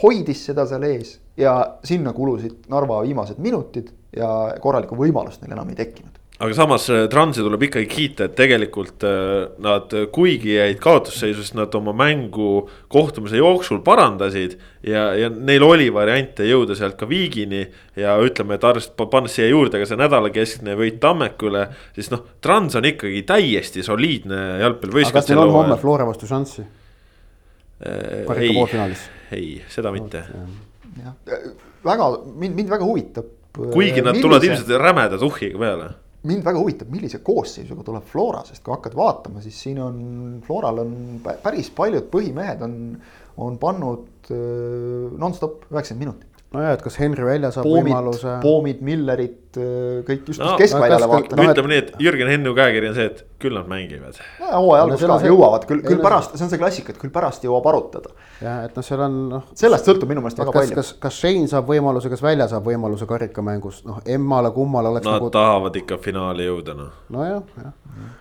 hoidis 0.02 0.42
seda 0.48 0.66
seal 0.70 0.86
ees 0.86 1.16
ja 1.38 1.56
sinna 1.86 2.12
kulusid 2.16 2.66
Narva 2.72 3.02
viimased 3.04 3.38
minutid 3.42 3.92
ja 4.16 4.30
korralikku 4.62 4.98
võimalust 4.98 5.42
neil 5.42 5.54
enam 5.56 5.70
ei 5.70 5.78
tekkinud 5.78 6.22
aga 6.36 6.54
samas 6.54 6.84
äh, 6.92 7.06
Transi 7.08 7.40
tuleb 7.40 7.62
ikkagi 7.64 7.86
kiita, 7.88 8.26
et 8.28 8.34
tegelikult 8.36 9.04
äh, 9.08 9.46
nad, 9.62 9.92
kuigi 10.12 10.52
jäid 10.58 10.80
kaotusseisus, 10.84 11.54
nad 11.56 11.72
oma 11.78 11.94
mängu 11.96 12.66
kohtumise 12.92 13.40
jooksul 13.40 13.80
parandasid. 13.84 14.58
ja, 14.84 15.08
ja 15.16 15.30
neil 15.32 15.64
oli 15.64 15.88
variante 15.92 16.44
jõuda 16.44 16.76
sealt 16.76 16.98
ka 17.00 17.08
viigini 17.08 17.64
ja 17.96 18.18
ütleme, 18.20 18.60
et 18.60 18.68
arvestades, 18.68 19.08
pannes 19.10 19.36
siia 19.38 19.48
juurde 19.48 19.80
ka 19.80 19.88
see 19.88 20.00
nädalakeskne 20.00 20.76
võit 20.76 21.00
Tammekule. 21.00 21.66
siis 21.96 22.12
noh, 22.12 22.26
Trans 22.44 22.76
on 22.76 22.92
ikkagi 22.92 23.24
täiesti 23.26 23.84
soliidne 23.86 24.60
jalgpallivõistkond. 24.60 25.16
aga 25.16 25.24
kas 25.24 25.32
neil 25.32 25.44
on 25.46 25.56
homme 25.56 25.80
Flora 25.80 26.08
vastu 26.08 26.28
šanssi 26.28 26.66
äh,? 27.80 28.28
ei, 28.36 28.52
ei, 29.32 29.52
seda 29.72 29.92
mitte. 29.92 30.26
jah, 31.00 31.16
väga 31.84 32.16
mind, 32.28 32.60
mind 32.60 32.76
väga 32.76 32.84
huvitab. 32.84 33.36
kuigi 33.72 34.04
nad 34.04 34.20
tulevad 34.20 34.44
ilmselt 34.44 34.82
rämeda 34.84 35.16
tuhhiga 35.16 35.64
peale 35.64 35.94
mind 36.26 36.46
väga 36.46 36.60
huvitab, 36.62 36.90
millise 36.92 37.20
koosseisuga 37.24 37.84
tuleb 37.86 38.06
Flora, 38.08 38.42
sest 38.46 38.64
kui 38.64 38.74
hakkad 38.74 38.96
vaatama, 38.98 39.42
siis 39.44 39.58
siin 39.66 39.80
on, 39.82 39.98
Floral 40.46 40.82
on 40.82 40.96
päris 41.24 41.70
paljud 41.76 42.08
põhimehed 42.12 42.64
on, 42.66 42.78
on 43.42 43.60
pannud 43.62 44.32
äh, 44.32 45.12
nonstop 45.18 45.68
üheksakümmend 45.70 46.04
minutit 46.06 46.35
nojah, 46.54 46.72
et 46.76 46.82
kas 46.82 46.94
Henry 47.00 47.24
välja 47.26 47.50
saab 47.52 47.64
poomid, 47.66 47.90
võimaluse. 47.92 48.34
poomid, 48.42 48.78
Millerid, 48.86 49.34
äh, 49.58 50.04
kõik 50.06 50.28
just 50.30 50.40
No, 50.40 50.54
keskväljale 50.56 51.04
no, 51.06 51.12
vaatavad 51.12 51.40
No, 51.42 51.52
ütleme 51.52 51.68
nii, 51.72 51.78
et 51.82 51.90
Jürgen 52.00 52.28
Hennu 52.30 52.54
käekiri 52.56 52.88
on 52.88 52.94
see, 52.94 53.06
et 53.10 53.24
küll 53.42 53.52
nad 53.58 53.66
mängivad. 53.68 54.16
no 54.40 54.46
hooaja 54.62 54.86
No 54.86 54.92
alguses 54.92 55.10
on 55.10 55.20
see- 55.20 55.28
jõuavad 55.32 55.66
küll, 55.68 55.82
küll 55.82 55.98
no- 55.98 56.04
pärast, 56.06 56.36
see 56.38 56.44
on 56.46 56.50
see 56.50 56.58
klassika, 56.62 56.92
et 56.94 56.98
küll 57.02 57.10
pärast 57.12 57.42
jõuab 57.44 57.66
arutada. 57.72 58.10
jah, 58.40 58.64
et 58.64 58.76
noh, 58.76 58.82
seal 58.82 59.00
on 59.00 59.18
noh. 59.28 59.42
sellest 59.54 59.84
sõltub 59.90 60.08
minu 60.08 60.20
meelest 60.22 60.38
väga 60.38 60.52
kas, 60.52 60.62
palju. 60.70 60.74
kas, 60.76 60.92
kas 61.00 61.18
Shane 61.20 61.48
saab 61.48 61.66
võimaluse, 61.66 62.08
kas 62.08 62.22
välja 62.22 62.48
saab 62.48 62.64
võimaluse 62.64 63.06
karikamängus, 63.06 63.84
noh 63.84 64.00
emmale-kummale 64.06 64.88
oleks 64.94 65.04
Nad 65.06 65.18
nagu. 65.20 65.30
tahavad 65.30 65.76
ikka 65.76 65.98
finaali 65.98 66.46
jõuda 66.46 66.76
noh. 66.76 66.90
nojah, 67.10 67.42
jah. 67.58 67.72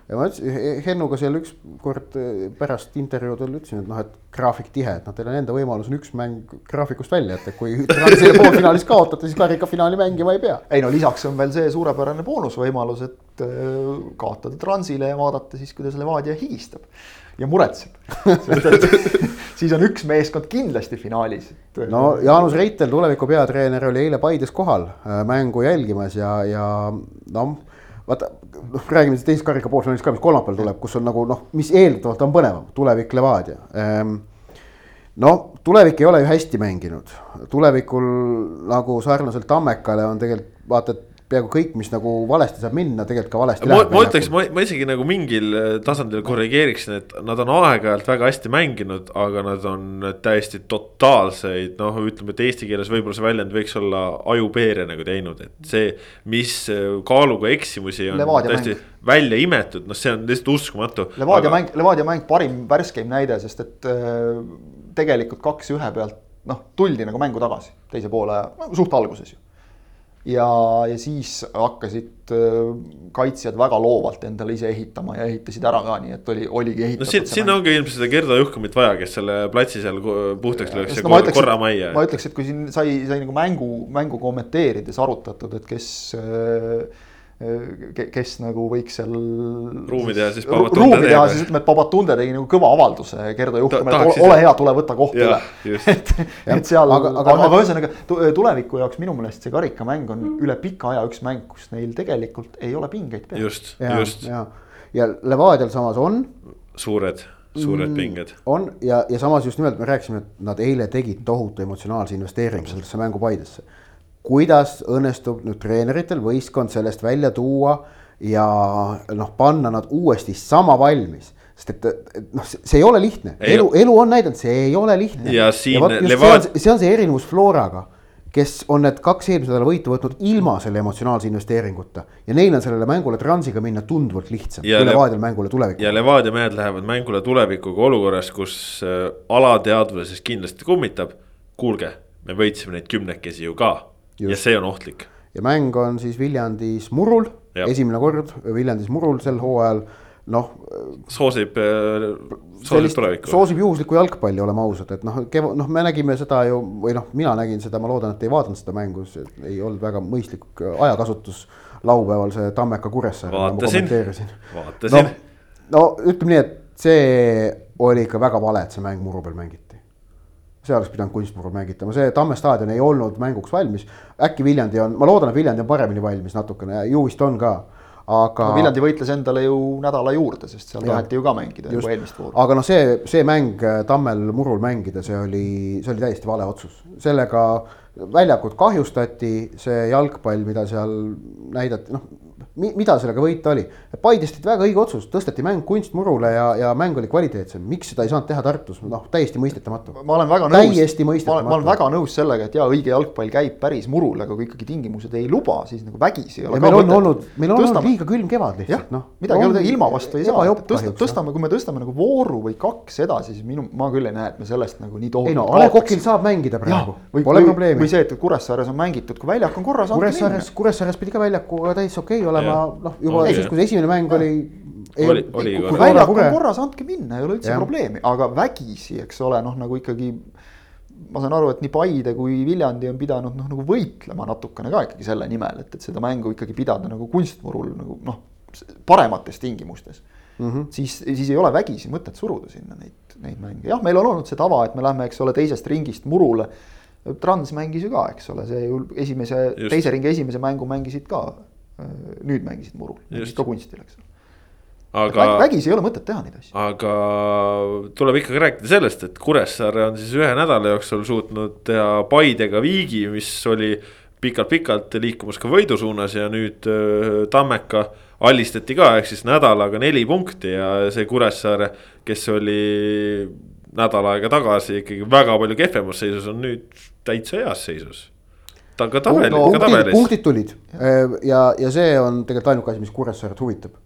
Ja 0.09 0.19
ma 0.19 0.27
ütlesin, 0.29 0.81
Hennuga 0.85 1.17
seal 1.19 1.39
ükskord 1.39 2.15
eh, 2.19 2.45
pärast 2.59 2.95
intervjuudel 2.99 3.57
ütlesin, 3.59 3.81
et 3.83 3.89
noh, 3.89 3.99
et 4.03 4.13
graafik 4.35 4.69
tihe, 4.75 4.97
et 4.99 5.07
noh, 5.07 5.15
teil 5.17 5.29
on 5.31 5.37
enda 5.39 5.55
võimalus 5.55 5.89
on 5.89 5.97
üks 5.97 6.13
mäng 6.17 6.55
graafikust 6.69 7.13
välja 7.13 7.37
jätta, 7.37 7.55
kui 7.57 7.77
Transile 7.91 8.37
poolfinaalis 8.37 8.87
kaotate, 8.87 9.27
siis 9.27 9.37
karikafinaali 9.39 9.99
mängima 9.99 10.35
ei 10.35 10.41
pea. 10.43 10.59
ei 10.69 10.85
no 10.85 10.91
lisaks 10.93 11.27
on 11.29 11.37
veel 11.39 11.53
see 11.55 11.69
suurepärane 11.73 12.25
boonusvõimalus, 12.27 13.05
et 13.07 13.45
äh, 13.45 13.91
kaotada 14.21 14.59
Transile 14.61 15.11
ja 15.11 15.19
vaadata 15.19 15.59
siis, 15.61 15.73
kuidas 15.77 15.97
Levadia 15.99 16.37
higistab 16.39 16.85
ja 17.39 17.47
muretseb. 17.51 17.95
et 18.55 18.67
siis 19.59 19.73
on 19.75 19.83
üks 19.87 20.05
meeskond 20.07 20.47
kindlasti 20.51 20.99
finaalis. 20.99 21.51
no 21.91 22.17
Jaanus 22.23 22.55
Reitel, 22.55 22.91
tuleviku 22.91 23.27
peatreener, 23.29 23.89
oli 23.89 24.05
eile 24.05 24.19
Paides 24.23 24.53
kohal 24.55 24.89
äh, 24.91 25.21
mängu 25.27 25.65
jälgimas 25.65 26.15
ja, 26.19 26.37
ja 26.47 26.67
noh, 27.33 27.57
vaata, 28.07 28.29
noh, 28.73 28.85
räägime 28.89 29.17
siis 29.17 29.25
teisest 29.25 29.45
karika 29.47 29.69
poolfinaalist 29.69 30.05
ka, 30.05 30.13
mis 30.13 30.23
kolmapäeval 30.23 30.59
tuleb, 30.59 30.79
kus 30.81 30.95
on 30.99 31.05
nagu 31.07 31.25
noh, 31.29 31.45
mis 31.57 31.71
eeldatavalt 31.73 32.21
on 32.21 32.33
põnevam, 32.35 32.67
tulevik 32.77 33.13
Levadia. 33.17 33.57
Ehm, 33.81 34.15
no 35.23 35.33
tulevik 35.65 36.01
ei 36.01 36.09
ole 36.09 36.21
ju 36.21 36.29
hästi 36.29 36.61
mänginud, 36.61 37.13
tulevikul 37.49 38.07
nagu 38.69 38.99
sarnaselt 39.01 39.47
Tammekale 39.49 40.05
on 40.05 40.21
tegelikult 40.21 40.69
vaata, 40.69 40.95
et 40.95 41.14
peaaegu 41.31 41.49
kõik, 41.49 41.71
mis 41.79 41.89
nagu 41.89 42.11
valesti 42.29 42.61
saab 42.61 42.75
minna, 42.77 43.05
tegelikult 43.07 43.33
ka 43.33 43.41
valesti 43.41 43.69
ma, 43.69 43.79
läheb. 43.79 43.93
ma 43.95 44.01
ütleks, 44.05 44.27
ma, 44.33 44.43
ma 44.53 44.63
isegi 44.65 44.85
nagu 44.87 45.05
mingil 45.07 45.47
äh, 45.57 45.69
tasandil 45.85 46.21
korrigeeriksin, 46.25 46.97
et 46.99 47.15
nad 47.25 47.39
on 47.41 47.51
aeg-ajalt 47.55 48.09
väga 48.11 48.29
hästi 48.29 48.51
mänginud, 48.53 49.09
aga 49.25 49.45
nad 49.47 49.65
on 49.69 50.09
täiesti 50.25 50.61
totaalseid, 50.69 51.77
noh, 51.81 51.97
ütleme, 52.05 52.35
et 52.35 52.43
eesti 52.45 52.69
keeles 52.69 52.91
võib-olla 52.93 53.17
see 53.17 53.25
väljend 53.25 53.55
võiks 53.55 53.73
olla 53.81 54.03
ajupeere 54.35 54.85
nagu 54.89 55.07
teinud, 55.07 55.41
et 55.47 55.71
see, 55.71 55.87
mis 56.33 56.53
äh, 56.73 56.99
kaaluga 57.07 57.49
eksimusi 57.55 58.11
on 58.13 58.21
Levadia 58.21 58.53
tõesti 58.53 58.75
mäng. 58.75 58.91
välja 59.09 59.41
imetud, 59.47 59.87
noh, 59.89 59.97
see 59.97 60.13
on 60.13 60.27
lihtsalt 60.29 60.53
uskumatu. 60.59 61.07
Levadia 61.17 61.49
aga... 61.49 61.55
mäng, 61.57 61.73
Levadia 61.81 62.05
mäng 62.07 62.27
parim 62.29 62.61
värskeim 62.69 63.09
näide, 63.09 63.39
sest 63.41 63.65
et 63.65 63.89
äh, 63.89 64.43
tegelikult 64.95 65.41
kaks 65.45 65.73
ühe 65.73 65.89
pealt 65.97 66.21
noh, 66.45 66.61
tuldi 66.77 67.07
nagu 67.07 67.17
mängu 67.21 67.41
tagasi 67.41 67.73
teise 67.91 68.11
poole 68.13 68.37
suht 68.77 68.93
alguses 68.93 69.33
ju. 69.33 69.39
Ja, 70.25 70.47
ja 70.89 70.97
siis 70.99 71.37
hakkasid 71.53 72.33
äh, 72.33 72.69
kaitsjad 73.15 73.57
väga 73.59 73.77
loovalt 73.81 74.23
endale 74.27 74.55
ise 74.57 74.69
ehitama 74.71 75.17
ja 75.19 75.27
ehitasid 75.29 75.65
ära 75.69 75.81
ka, 75.85 75.97
nii 76.03 76.15
et 76.17 76.31
oli, 76.33 76.47
oligi 76.49 76.83
no 76.83 76.87
ehitatud 76.89 77.11
siin, 77.11 77.27
see 77.27 77.39
siin 77.39 77.47
mäng. 77.49 77.59
ongi 77.59 77.75
ilmselt 77.77 77.97
seda 77.99 78.11
Gerdo 78.11 78.37
Juhkumit 78.39 78.77
vaja, 78.77 78.95
kes 79.01 79.17
selle 79.19 79.37
platsi 79.53 79.83
seal 79.85 80.01
puhtaks 80.41 80.73
lööks 80.75 80.97
ja 80.97 81.05
no 81.05 81.19
ütleks, 81.21 81.37
korra 81.37 81.57
majja. 81.61 81.91
ma 81.95 82.05
ütleks, 82.07 82.29
et 82.29 82.37
kui 82.37 82.47
siin 82.47 82.65
sai, 82.73 82.97
sai 83.09 83.21
nagu 83.21 83.35
mängu, 83.35 83.69
mängu 83.93 84.21
kommenteerides 84.21 84.99
arutatud, 85.05 85.53
et 85.59 85.69
kes 85.69 85.89
äh, 86.17 87.04
kes 88.13 88.37
nagu 88.39 88.69
võiks 88.71 88.95
seal. 88.95 89.11
Ruumi 89.89 90.13
teha, 90.15 90.29
siis 90.31 90.45
Babatunde 90.47 90.79
ruumi 90.95 91.07
teha, 91.09 91.23
teeb. 91.25 91.31
siis 91.33 91.41
ütleme, 91.45 91.59
et 91.59 91.65
Babatunde 91.67 92.15
tegi 92.19 92.31
nagu 92.35 92.45
kõva 92.51 92.69
avalduse 92.77 93.25
Gerdo 93.37 93.59
Juhkumile, 93.59 93.91
tahaks 93.97 94.17
et 94.17 94.23
ole 94.23 94.37
hea, 94.39 94.53
tule 94.61 94.73
võta 94.77 94.95
koht 94.95 95.17
üle 95.19 95.39
et, 95.95 96.13
et 96.55 96.69
seal, 96.71 96.91
Aga- 96.95 97.11
aga, 97.11 97.19
aga 97.19 97.33
aga, 97.35 97.47
aga 97.49 97.59
ühesõnaga 97.61 97.89
tu- 98.07 98.19
tuleviku 98.39 98.79
jaoks 98.79 99.01
minu 99.03 99.13
meelest 99.19 99.43
see 99.43 99.51
karikamäng 99.53 100.09
on 100.15 100.23
üle 100.39 100.55
pika 100.63 100.93
aja 100.93 101.03
üks 101.09 101.19
mäng, 101.27 101.43
kus 101.51 101.67
neil 101.75 101.91
tegelikult 101.97 102.55
ei 102.63 102.71
ole 102.75 102.87
pingeid 102.93 103.27
peal. 103.27 103.41
just, 103.49 103.73
ja, 103.83 103.99
just, 103.99 104.23
ja, 104.31 104.45
ja 104.95 105.09
Levadial 105.27 105.69
samas 105.75 105.99
on 105.99 106.23
suured, 106.79 107.19
suured 107.55 107.89
Mm. 107.91 107.95
pinged. 107.95 108.31
on 108.45 108.69
ja, 108.83 109.03
ja 109.09 109.19
samas 109.19 109.45
just 109.45 109.59
nimelt 109.59 109.77
me 109.79 109.85
rääkisime, 109.91 110.17
et 110.23 110.39
nad 110.43 110.59
eile 110.59 110.87
tegid 110.91 111.21
tohutu 111.27 111.61
emotsionaalse 111.63 112.15
investeeringu 112.15 112.67
sellesse 112.67 112.97
mängu 112.99 113.19
Paidesse. 113.19 113.63
Kuidas 114.25 114.79
õnnestub 114.87 115.43
nüüd 115.45 115.59
treeneritel 115.61 116.19
võistkond 116.23 116.73
sellest 116.73 117.03
välja 117.05 117.31
tuua 117.31 117.77
ja 118.19 118.45
noh, 119.13 119.31
panna 119.37 119.69
nad 119.73 119.87
uuesti 119.91 120.33
sama 120.33 120.77
valmis 120.79 121.31
sest 121.55 121.69
et, 121.71 121.85
et 122.19 122.31
noh, 122.35 122.43
see 122.43 122.79
ei 122.81 122.83
ole 122.83 122.99
lihtne, 122.99 123.37
elu, 123.39 123.69
elu 123.79 123.93
on 124.01 124.09
näidanud, 124.11 124.35
see 124.35 124.51
ei 124.65 124.73
ole 124.75 124.97
lihtne. 124.99 125.31
Ja 125.31 125.51
siin 125.55 125.79
just 125.79 126.01
Levad- 126.11 126.49
see 126.59 126.71
on, 126.73 126.79
see 126.81 126.89
erinevus 126.91 127.23
Floraga, 127.29 127.85
kes 128.35 128.65
on 128.67 128.83
need 128.83 128.97
kaks 128.99 129.29
eelmise 129.31 129.53
nädala 129.53 129.69
võitu 129.69 129.93
võtnud 129.93 130.17
ilma 130.27 130.57
selle 130.59 130.81
emotsionaalse 130.83 131.29
investeeringuta 131.29 132.03
ja 132.27 132.35
neil 132.35 132.57
on 132.57 132.63
sellele 132.65 132.83
mängule 132.89 133.15
transiga 133.21 133.63
minna 133.63 133.85
tunduvalt 133.87 134.33
lihtsam 134.35 134.67
Ja 134.67 134.81
kui 134.81 134.89
Le- 134.89 134.91
Levadial 134.91 135.21
mängule 135.23 135.47
tulevikku. 135.53 135.83
ja 135.87 135.93
Levadia 135.95 136.35
mehed 136.35 136.57
lähevad 136.59 136.83
mängule 136.91 137.21
tulevikuga 137.23 137.87
olukorras, 137.87 138.31
kus 138.35 138.57
äh, 138.83 139.07
alateadvuses 139.29 140.19
kindlasti 140.27 140.67
kummitab. 140.67 141.15
kuulge, 141.55 141.93
me 142.27 142.35
võitsime 142.35 142.75
neid 142.75 142.91
kümnekesi 142.91 143.45
ju 143.47 143.55
ka. 143.55 143.85
Ja 144.19 144.37
see 144.39 144.57
on 144.57 144.63
ohtlik. 144.63 145.07
ja 145.35 145.43
mäng 145.43 145.75
on 145.75 145.99
siis 145.99 146.19
Viljandis 146.19 146.91
murul, 146.91 147.27
esimene 147.67 147.99
kord 147.99 148.33
Viljandis 148.53 148.89
murul 148.89 149.19
sel 149.23 149.39
hooajal. 149.41 149.83
noh, 150.25 150.47
soosib, 151.07 151.53
soosib 151.53 152.65
sellist 152.65 152.97
tulevikku. 152.97 153.29
soosib 153.29 153.59
juhuslikku 153.61 153.95
jalgpalli, 153.95 154.41
oleme 154.41 154.63
ausad, 154.63 154.95
et 154.95 155.03
noh, 155.05 155.19
keva-, 155.29 155.51
noh, 155.57 155.67
me 155.69 155.83
nägime 155.85 156.15
seda 156.17 156.39
ju 156.49 156.57
või 156.81 156.95
noh, 156.97 157.11
mina 157.13 157.35
nägin 157.37 157.61
seda, 157.61 157.77
ma 157.81 157.91
loodan, 157.91 158.15
et 158.15 158.25
ei 158.25 158.31
vaadanud 158.33 158.57
seda 158.57 158.73
mängu, 158.73 159.05
see 159.09 159.25
ei 159.45 159.59
olnud 159.61 159.81
väga 159.81 160.01
mõistlik 160.01 160.63
ajakasutus. 160.63 161.45
laupäeval 161.85 162.31
see 162.33 162.51
Tammeka 162.57 162.89
Kuressaare. 162.89 163.37
vaatasin, 163.37 163.89
no, 163.91 164.23
vaatasin. 164.55 165.11
no 165.71 165.83
ütleme 166.01 166.31
nii, 166.31 166.39
et 166.41 166.81
see 166.81 167.51
oli 167.79 168.07
ikka 168.07 168.19
väga 168.19 168.41
vale, 168.41 168.65
et 168.65 168.71
see 168.71 168.81
mäng 168.81 169.03
muru 169.03 169.21
peal 169.21 169.35
mängiti. 169.37 169.64
See 170.65 170.75
oleks 170.75 170.91
pidanud 170.93 171.13
kunstmurul 171.13 171.53
mängitama, 171.53 171.93
see 171.95 172.11
Tamme 172.15 172.35
staadion 172.39 172.73
ei 172.73 172.81
olnud 172.81 173.19
mänguks 173.21 173.53
valmis. 173.53 173.85
äkki 174.21 174.43
Viljandi 174.43 174.79
on, 174.81 174.97
ma 174.99 175.07
loodan, 175.09 175.29
et 175.29 175.35
Viljandi 175.35 175.61
on 175.61 175.69
paremini 175.69 176.01
valmis 176.01 176.35
natukene, 176.35 176.85
ju 176.89 177.05
vist 177.05 177.21
on 177.21 177.37
ka, 177.41 177.53
aga 178.05 178.49
no,. 178.49 178.57
Viljandi 178.57 178.83
võitles 178.83 179.11
endale 179.13 179.45
ju 179.45 179.55
nädala 179.83 180.13
juurde, 180.15 180.49
sest 180.51 180.73
seal 180.73 180.83
Jah. 180.83 180.95
taheti 180.95 181.19
ju 181.19 181.23
ka 181.25 181.33
mängida 181.37 181.71
Just. 181.71 181.79
juba 181.81 181.95
eelmist 181.95 182.19
vooru. 182.19 182.35
aga 182.43 182.59
noh, 182.59 182.67
see, 182.67 182.99
see 183.09 183.23
mäng 183.27 183.63
äh, 183.63 183.81
Tammel 183.87 184.27
murul 184.35 184.61
mängida, 184.63 185.03
see 185.05 185.17
oli, 185.17 185.47
see 185.85 185.93
oli 185.93 186.05
täiesti 186.05 186.29
vale 186.29 186.45
otsus. 186.49 186.83
sellega 187.01 187.45
väljakut 188.13 188.57
kahjustati, 188.59 189.33
see 189.61 189.89
jalgpall, 189.89 190.43
mida 190.47 190.65
seal 190.67 190.95
näidati, 191.55 191.95
noh 191.95 192.09
mi, 192.61 192.71
mida 192.77 192.95
sellega 193.01 193.23
võita 193.23 193.51
oli. 193.53 193.65
Paides 194.01 194.33
tehti 194.35 194.47
väga 194.47 194.65
õige 194.67 194.81
otsus, 194.81 195.07
tõsteti 195.11 195.43
mäng 195.45 195.63
kunstmurule 195.67 196.31
ja, 196.31 196.45
ja 196.59 196.71
mäng 196.77 196.97
oli 196.99 197.09
kvaliteetsem, 197.11 197.63
miks 197.69 197.91
seda 197.91 198.05
ei 198.05 198.11
saanud 198.11 198.27
teha 198.29 198.43
Tartus, 198.45 198.81
noh 198.85 199.05
täiesti 199.11 199.41
mõistetamatu. 199.41 199.95
ma 200.01 200.17
olen 200.17 200.29
väga 200.29 200.49
nõus. 200.51 200.75
täiesti 200.75 201.07
ma 201.07 201.15
olen, 201.15 201.47
ma 201.47 201.55
olen 201.57 201.67
väga 201.67 201.89
nõus 201.95 202.15
sellega, 202.15 202.49
et 202.49 202.55
jaa, 202.55 202.67
õige 202.71 202.91
jalgpall 202.93 203.31
käib 203.33 203.57
päris 203.61 203.87
murul, 203.91 204.21
aga 204.23 204.35
kui 204.35 204.47
ikkagi 204.47 204.67
tingimused 204.69 205.13
ei 205.17 205.27
luba, 205.31 205.61
siis 205.69 205.83
nagu 205.85 205.99
vägisi 206.01 206.43
ei 206.43 206.47
ole 206.49 206.59
ja 206.59 206.61
ka 206.61 206.65
meil 206.67 206.77
on 206.79 206.85
mõtet. 206.85 206.97
olnud, 206.99 207.25
meil 207.35 207.51
on 207.51 207.57
olnud 207.57 207.71
Tõstame- 207.71 207.91
liiga 207.91 208.09
külm 208.11 208.31
kevad 208.31 208.61
lihtsalt, 208.61 208.91
noh. 208.95 209.05
midagi 209.23 209.41
ei 209.41 209.49
ole 209.49 209.57
teha, 209.59 209.69
ilma 209.73 209.91
vastu 209.91 210.21
ei 210.21 210.27
saa, 210.27 210.45
tõsta, 210.71 210.93
tõstame, 211.01 211.35
kui 211.35 211.43
me 211.43 211.51
tõstame 211.51 211.83
nagu 211.83 211.95
vooru 211.95 212.41
või 212.45 212.55
kaks 212.59 212.99
edasi, 213.05 213.35
siis 213.35 213.47
minu, 213.47 213.67
ma 213.73 213.89
küll 213.93 214.07
ei 214.07 214.15
näe, 214.15 214.31
et 214.33 214.39
me 214.39 214.47
sellest 214.47 214.79
nagu 214.83 214.99
nii 214.99 215.09
ei 215.09 215.13
tohutult 215.13 215.35
no 215.35 215.47
A 215.55 215.63
Le 215.63 215.69
Coqil 215.73 216.01
saab 216.03 216.23
mängida 216.25 216.59
praegu, 216.61 216.95
pole 217.23 217.43
probleemi. 217.45 217.79
või 217.81 217.91
see, 217.91 218.03
et 218.05 218.15
Kuressaares 218.19 218.69
on 218.71 218.77
mängitud, 218.79 219.19
kui 219.19 219.29
väljak 219.29 219.57
on 219.57 219.65
korras, 219.65 219.91
andke 219.91 220.11
minna. 220.11 220.41
Kuressaares 220.55 220.97
pidi 220.97 221.11
ka 221.13 221.19
väljakuga 221.19 221.75
täitsa 221.77 222.01
okei 222.01 222.21
okay 222.21 222.29
olema, 222.31 222.44
Jah. 222.49 222.75
noh 222.85 223.01
juba 223.01 223.23
Oli, 223.23 223.35
siis, 223.35 223.49
kui 223.49 223.59
see 223.59 223.67
esimene 223.69 223.89
mäng 223.91 224.15
oli. 224.17 224.31
Oli- 224.95 225.25
oli 225.33 225.53
kui 225.57 225.69
korras. 225.69 225.81
väljak 225.81 226.09
on 226.09 226.19
korras, 226.37 226.59
andke 226.63 226.85
minna, 226.87 227.17
ei 227.19 227.25
ole 227.25 227.37
üldse 227.39 227.51
Jah. 227.51 227.59
probleemi, 227.59 227.99
aga 228.03 228.29
vägisi, 228.35 228.99
eks 229.03 229.21
ole, 229.27 229.41
noh 229.43 229.57
nagu 229.59 229.79
ikkagi. 229.81 230.13
ma 231.11 231.19
saan 231.19 231.33
aru, 231.35 231.49
et 231.51 231.59
nii 231.61 231.69
Paide 231.69 232.13
kui 232.15 232.37
Viljandi 232.47 232.87
on 232.87 232.97
pidanud 232.97 233.35
noh, 233.35 233.47
nagu 233.51 233.63
võitlema 233.67 234.25
natukene 234.29 234.69
ka 234.71 234.85
ikkagi 234.85 235.03
selle 235.03 235.27
nimel, 235.27 235.59
et, 235.65 235.75
et 235.75 235.83
seda 235.83 235.99
mängu 235.99 236.31
ikkagi 236.31 236.55
pidada 236.55 236.87
nagu 236.87 237.09
kunstmurul 237.11 237.73
nagu 237.75 237.97
noh, 238.07 238.21
paremates 238.87 239.39
tingimustes 239.43 239.99
mm. 240.37 240.51
-hmm. 240.51 240.65
siis, 240.69 240.97
siis 240.97 241.29
ei 241.29 241.37
ole 241.37 241.53
vägisi 241.53 241.89
mõtet 241.89 242.15
suruda 242.15 242.49
sinna 242.49 242.75
neid, 242.79 243.17
neid 243.21 243.39
mänge, 243.41 243.67
jah, 243.69 243.81
meil 243.83 243.97
on 243.97 244.11
olnud 244.11 244.29
see 244.29 244.39
tava, 244.39 244.63
et 244.65 244.75
me 244.75 244.83
lähme, 244.83 245.07
eks 245.09 245.21
ole, 245.21 245.33
teisest 245.33 245.67
ringist 245.67 246.05
murule. 246.05 246.49
Trans 247.21 247.51
mängis 247.53 247.83
ju 247.85 247.91
ka, 247.93 248.07
eks 248.15 248.31
ole, 248.33 248.47
see 248.49 248.63
ju 248.65 248.79
esimese, 248.97 249.37
teise 249.69 249.91
ringi 249.93 250.09
esimese 250.09 250.39
mängu 250.41 250.65
mängisid 250.65 251.05
ka. 251.07 251.21
Nüüd 251.77 252.45
mängisid 252.45 252.77
murul, 252.79 252.99
ka 253.09 253.47
kunstil, 253.47 253.81
eks 253.83 253.97
ole 253.99 254.05
aga 254.95 255.25
Väg, 255.25 255.33
vägisi 255.43 255.69
ei 255.69 255.75
ole 255.75 255.83
mõtet 255.83 256.05
teha 256.07 256.21
neid 256.23 256.37
asju. 256.39 256.53
aga 256.55 256.93
tuleb 257.99 258.19
ikkagi 258.21 258.41
rääkida 258.43 258.71
sellest, 258.71 259.03
et 259.09 259.19
Kuressaare 259.19 259.89
on 259.89 259.99
siis 259.99 260.13
ühe 260.15 260.31
nädala 260.37 260.75
jooksul 260.75 261.03
suutnud 261.07 261.59
teha 261.67 262.05
Paidega 262.11 262.61
viigi, 262.63 263.05
mis 263.11 263.29
oli 263.51 263.73
pikalt-pikalt 264.23 264.95
liikumas 265.03 265.39
ka 265.41 265.51
võidu 265.51 265.77
suunas 265.79 266.15
ja 266.15 266.29
nüüd 266.31 266.67
äh, 266.71 267.25
Tammeka 267.31 267.89
allistati 268.25 268.77
ka, 268.77 268.93
ehk 268.99 269.09
siis 269.11 269.25
nädalaga 269.27 269.81
neli 269.83 270.05
punkti 270.07 270.55
ja 270.55 270.71
see 270.95 271.07
Kuressaare, 271.09 271.69
kes 272.07 272.27
oli 272.31 272.59
nädal 273.75 274.07
aega 274.13 274.31
tagasi 274.31 274.79
ikkagi 274.79 275.07
väga 275.11 275.35
palju 275.41 275.59
kehvemas 275.59 275.99
seisus, 275.99 276.29
on 276.31 276.39
nüüd 276.45 276.69
täitsa 277.05 277.43
heas 277.43 277.67
seisus. 277.67 278.05
Ta 278.77 278.89
ka 278.91 279.01
tabeli 279.01 279.31
no,, 279.33 279.45
ka 279.53 279.61
tabelis. 279.63 279.95
punktid 279.95 280.23
tulid 280.25 280.53
ja, 281.23 281.41
ja 281.59 281.71
see 281.71 281.95
on 281.99 282.23
tegelikult 282.27 282.53
ainuke 282.53 282.73
asi, 282.73 282.83
mis 282.83 282.91
Kuressaaret 282.95 283.39
huvitab. 283.39 283.79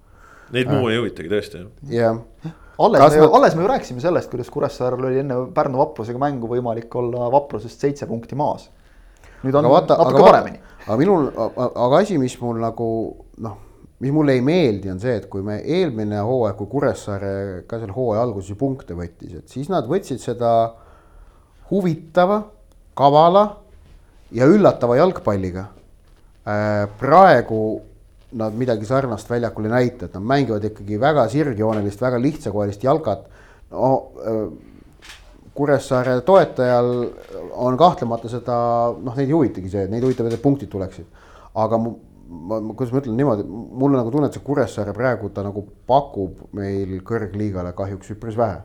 Neid 0.56 0.72
muu 0.72 0.90
ei 0.90 0.98
huvitagi 0.98 1.30
tõesti 1.30 1.62
jah. 1.94 2.18
alles 2.80 3.04
Kas 3.04 3.16
me 3.16 3.22
ju, 3.22 3.30
alles 3.38 3.56
me 3.56 3.66
ju 3.66 3.70
rääkisime 3.70 4.04
sellest, 4.04 4.32
kuidas 4.32 4.50
Kuressaarel 4.54 5.10
oli 5.12 5.22
enne 5.22 5.40
Pärnu 5.56 5.82
Vaprusega 5.82 6.22
mängu 6.22 6.50
võimalik 6.50 6.96
olla 6.98 7.30
Vaprusest 7.34 7.86
seitse 7.86 8.10
punkti 8.10 8.38
maas. 8.40 8.70
nüüd 9.44 9.56
on 9.56 9.70
vaata, 9.72 9.96
natuke 10.00 10.26
paremini. 10.26 10.62
aga 10.86 10.98
minul, 11.00 11.32
aga 11.56 12.04
asi, 12.04 12.18
mis 12.18 12.36
mul 12.42 12.62
nagu 12.64 12.90
noh 13.46 13.66
mis 14.00 14.14
mulle 14.16 14.38
ei 14.38 14.42
meeldi, 14.42 14.88
on 14.92 15.00
see, 15.00 15.18
et 15.20 15.26
kui 15.32 15.44
me 15.44 15.58
eelmine 15.60 16.22
hooaeg, 16.24 16.56
kui 16.56 16.70
Kuressaare 16.72 17.32
ka 17.68 17.82
selle 17.82 17.96
hooaja 17.96 18.24
alguses 18.24 18.54
ju 18.54 18.56
punkte 18.60 18.96
võttis, 18.96 19.34
et 19.42 19.52
siis 19.52 19.68
nad 19.72 19.88
võtsid 19.92 20.22
seda 20.24 20.52
huvitava, 21.70 22.46
kavala 22.98 23.44
ja 24.32 24.48
üllatava 24.50 24.98
jalgpalliga. 25.00 25.66
Äh, 26.48 26.88
praegu 27.00 27.62
nad 28.40 28.54
midagi 28.54 28.86
sarnast 28.86 29.30
väljakul 29.30 29.66
ei 29.66 29.74
näita, 29.74 30.06
et 30.06 30.18
nad 30.18 30.26
mängivad 30.26 30.66
ikkagi 30.70 31.00
väga 31.02 31.28
sirgjoonelist, 31.30 32.02
väga 32.02 32.20
lihtsakoelist 32.22 32.84
jalkat. 32.84 33.30
no 33.72 34.12
äh, 34.26 34.44
Kuressaare 35.60 36.22
toetajal 36.24 36.90
on 37.52 37.78
kahtlemata 37.78 38.30
seda, 38.32 38.56
noh, 38.96 39.16
neid 39.18 39.28
ei 39.28 39.34
huvitagi 39.36 39.70
see, 39.70 39.88
neid 39.92 40.06
huvitab, 40.06 40.30
et 40.32 40.42
punktid 40.42 40.70
tuleksid. 40.72 41.06
aga 41.56 41.78
mu 41.78 41.98
ma, 42.30 42.60
kuidas 42.74 42.94
ma 42.94 43.02
ütlen 43.02 43.18
niimoodi, 43.18 43.46
mul 43.46 43.94
on 43.94 44.00
nagu 44.00 44.12
tunne, 44.14 44.30
et 44.30 44.38
see 44.38 44.46
Kuressaare 44.46 44.94
praegu 44.96 45.32
ta 45.34 45.44
nagu 45.46 45.66
pakub 45.90 46.46
meil 46.56 47.00
kõrgliigale 47.06 47.74
kahjuks 47.78 48.14
üpris 48.16 48.38
vähe. 48.40 48.62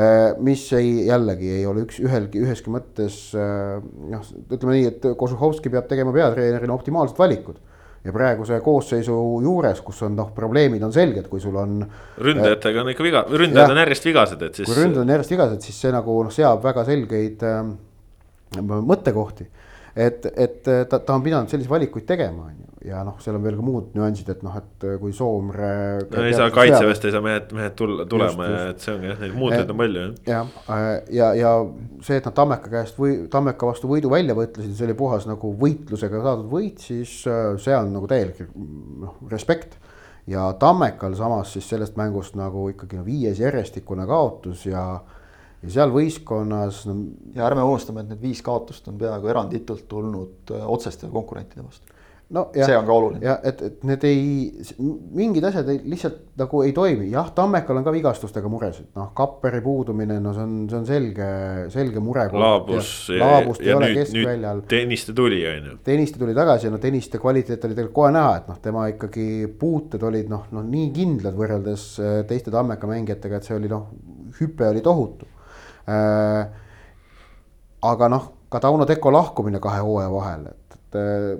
Äh, 0.00 0.36
mis 0.38 0.62
ei, 0.78 1.06
jällegi 1.08 1.48
ei 1.58 1.64
ole 1.68 1.82
üks, 1.84 1.98
ühelgi, 2.00 2.40
üheski 2.44 2.70
mõttes 2.72 3.16
äh, 3.36 3.80
noh, 3.82 4.28
ütleme 4.46 4.76
nii, 4.76 4.84
et 4.86 5.08
Kožuhovski 5.18 5.72
peab 5.72 5.88
tegema 5.90 6.14
peatreenerina 6.14 6.72
optimaalsed 6.76 7.18
valikud 7.18 7.58
ja 8.06 8.14
praeguse 8.14 8.60
koosseisu 8.64 9.16
juures, 9.44 9.82
kus 9.84 9.98
on 10.06 10.14
noh, 10.16 10.30
probleemid 10.36 10.84
on 10.86 10.94
selged, 10.94 11.26
kui 11.28 11.42
sul 11.42 11.58
on. 11.60 11.82
ründajatega 12.22 12.84
on 12.84 12.92
ikka 12.94 13.04
viga, 13.04 13.24
ründajad 13.28 13.74
on 13.74 13.82
järjest 13.82 14.08
vigased, 14.08 14.44
et 14.46 14.60
siis. 14.60 14.70
kui 14.70 14.78
ründajad 14.78 15.02
on 15.02 15.12
järjest 15.16 15.34
vigased, 15.34 15.66
siis 15.66 15.82
see 15.84 15.92
nagu 15.92 16.16
noh, 16.24 16.32
seab 16.32 16.62
väga 16.64 16.86
selgeid 16.88 17.44
äh, 17.50 17.60
mõttekohti. 18.70 19.50
Et, 20.00 20.26
et 20.36 20.58
ta, 20.64 20.98
ta 20.98 21.14
on 21.14 21.24
pidanud 21.24 21.52
selliseid 21.52 21.72
valikuid 21.72 22.08
tegema, 22.08 22.48
on 22.48 22.58
ju 22.58 22.70
ja 22.84 23.02
noh, 23.04 23.18
seal 23.20 23.36
on 23.36 23.44
veel 23.44 23.56
ka 23.58 23.64
muud 23.64 23.90
nüansid, 23.96 24.28
et 24.32 24.44
noh, 24.44 24.54
et 24.56 24.86
kui 25.02 25.12
Soomre. 25.16 25.70
no 26.08 26.22
ei 26.24 26.32
saa 26.36 26.48
kaitseväest 26.54 27.04
ei 27.04 27.12
saa 27.12 27.24
mehed, 27.24 27.52
mehed 27.56 27.76
tulla, 27.76 28.06
tulema 28.08 28.46
just, 28.46 28.56
ja 28.56 28.70
et 28.72 28.84
see 28.84 28.94
ongi 28.94 29.10
jah, 29.10 29.20
neid 29.20 29.36
muutujaid 29.36 29.72
on 29.74 29.80
palju 29.82 30.04
jah. 30.04 30.14
jah, 30.30 30.54
äh, 30.76 30.88
ja, 31.16 31.28
ja 31.36 31.52
see, 32.06 32.16
et 32.16 32.28
nad 32.28 32.36
Tammeka 32.38 32.72
käest 32.72 33.00
või 33.00 33.18
Tammeka 33.32 33.68
vastu 33.68 33.90
võidu 33.90 34.12
välja 34.12 34.36
võtlesid, 34.38 34.72
see 34.78 34.88
oli 34.88 34.96
puhas 34.96 35.28
nagu 35.28 35.52
võitlusega 35.60 36.24
saadud 36.24 36.48
võit, 36.52 36.80
siis 36.80 37.14
äh, 37.28 37.52
see 37.60 37.76
on 37.76 37.92
nagu 37.98 38.08
täielik 38.10 38.40
noh, 39.04 39.20
respekt. 39.32 39.76
ja 40.30 40.48
Tammekal 40.60 41.16
samas 41.18 41.52
siis 41.52 41.68
sellest 41.68 42.00
mängust 42.00 42.38
nagu 42.40 42.70
ikkagi 42.72 42.96
no 42.96 43.04
viies 43.04 43.44
järjestikune 43.44 44.08
kaotus 44.08 44.64
ja 44.70 45.02
ja 45.62 45.72
seal 45.76 45.94
võistkonnas 45.94 46.84
no.... 46.88 46.96
ja 47.36 47.46
ärme 47.48 47.64
unustame, 47.66 48.04
et 48.04 48.14
need 48.14 48.22
viis 48.22 48.42
kaotust 48.44 48.88
on 48.88 48.98
peaaegu 49.00 49.32
eranditult 49.32 49.88
tulnud 49.88 50.54
äh, 50.56 50.68
otseste 50.76 51.10
konkurentide 51.12 51.66
vastu 51.66 51.98
no 52.30 52.44
ja, 52.54 52.66
see 52.66 52.76
on 52.78 52.86
ka 52.86 52.94
oluline. 52.94 53.20
ja 53.24 53.36
et, 53.46 53.62
et 53.66 53.84
need 53.86 54.04
ei, 54.06 54.20
mingid 55.18 55.44
asjad 55.48 55.68
ei, 55.72 55.80
lihtsalt 55.90 56.20
nagu 56.40 56.62
ei 56.62 56.72
toimi, 56.74 57.08
jah, 57.10 57.30
Tammekal 57.34 57.80
on 57.80 57.86
ka 57.86 57.94
vigastustega 57.94 58.50
muresid, 58.50 58.90
noh, 58.96 59.10
Kapperi 59.16 59.60
puudumine, 59.64 60.20
no 60.22 60.34
see 60.36 60.44
on, 60.46 60.54
see 60.70 60.78
on 60.78 60.86
selge, 60.88 61.30
selge 61.74 62.02
mure. 62.04 62.28
laabus 62.30 62.92
ja, 63.10 63.18
laabust 63.24 63.64
ja, 63.64 63.72
ei 63.72 63.76
ole 63.76 63.90
keskväljal. 63.98 64.62
Tõniste 64.70 65.14
tuli, 65.16 65.42
on 65.50 65.68
ju. 65.72 65.76
Tõniste 65.90 66.22
tuli 66.22 66.36
tagasi 66.38 66.68
ja 66.68 66.74
no 66.74 66.80
Tõniste 66.82 67.20
kvaliteet 67.22 67.66
oli 67.66 67.76
tegelikult 67.76 67.98
kohe 67.98 68.14
näha, 68.14 68.38
et 68.40 68.48
noh, 68.52 68.62
tema 68.62 68.86
ikkagi 68.92 69.26
puuted 69.60 70.06
olid 70.06 70.30
noh, 70.30 70.46
noh 70.54 70.64
nii 70.70 70.88
kindlad 70.94 71.36
võrreldes 71.36 71.90
äh, 71.98 72.16
teiste 72.30 72.54
Tammeka 72.54 72.88
mängijatega, 72.90 73.40
et 73.40 73.50
see 73.50 73.58
oli 73.58 73.70
noh, 73.72 73.90
hüpe 74.38 74.70
oli 74.70 74.86
tohutu. 74.86 75.28
Aga 77.90 78.08
noh, 78.12 78.28
ka 78.50 78.60
Tauno 78.60 78.86
Teko 78.86 79.12
lahkumine 79.14 79.60
kahe 79.62 79.80
hooaja 79.84 80.10
vahel, 80.12 80.46
et, 80.50 80.78
et 80.78 80.98
äh, 81.00 81.38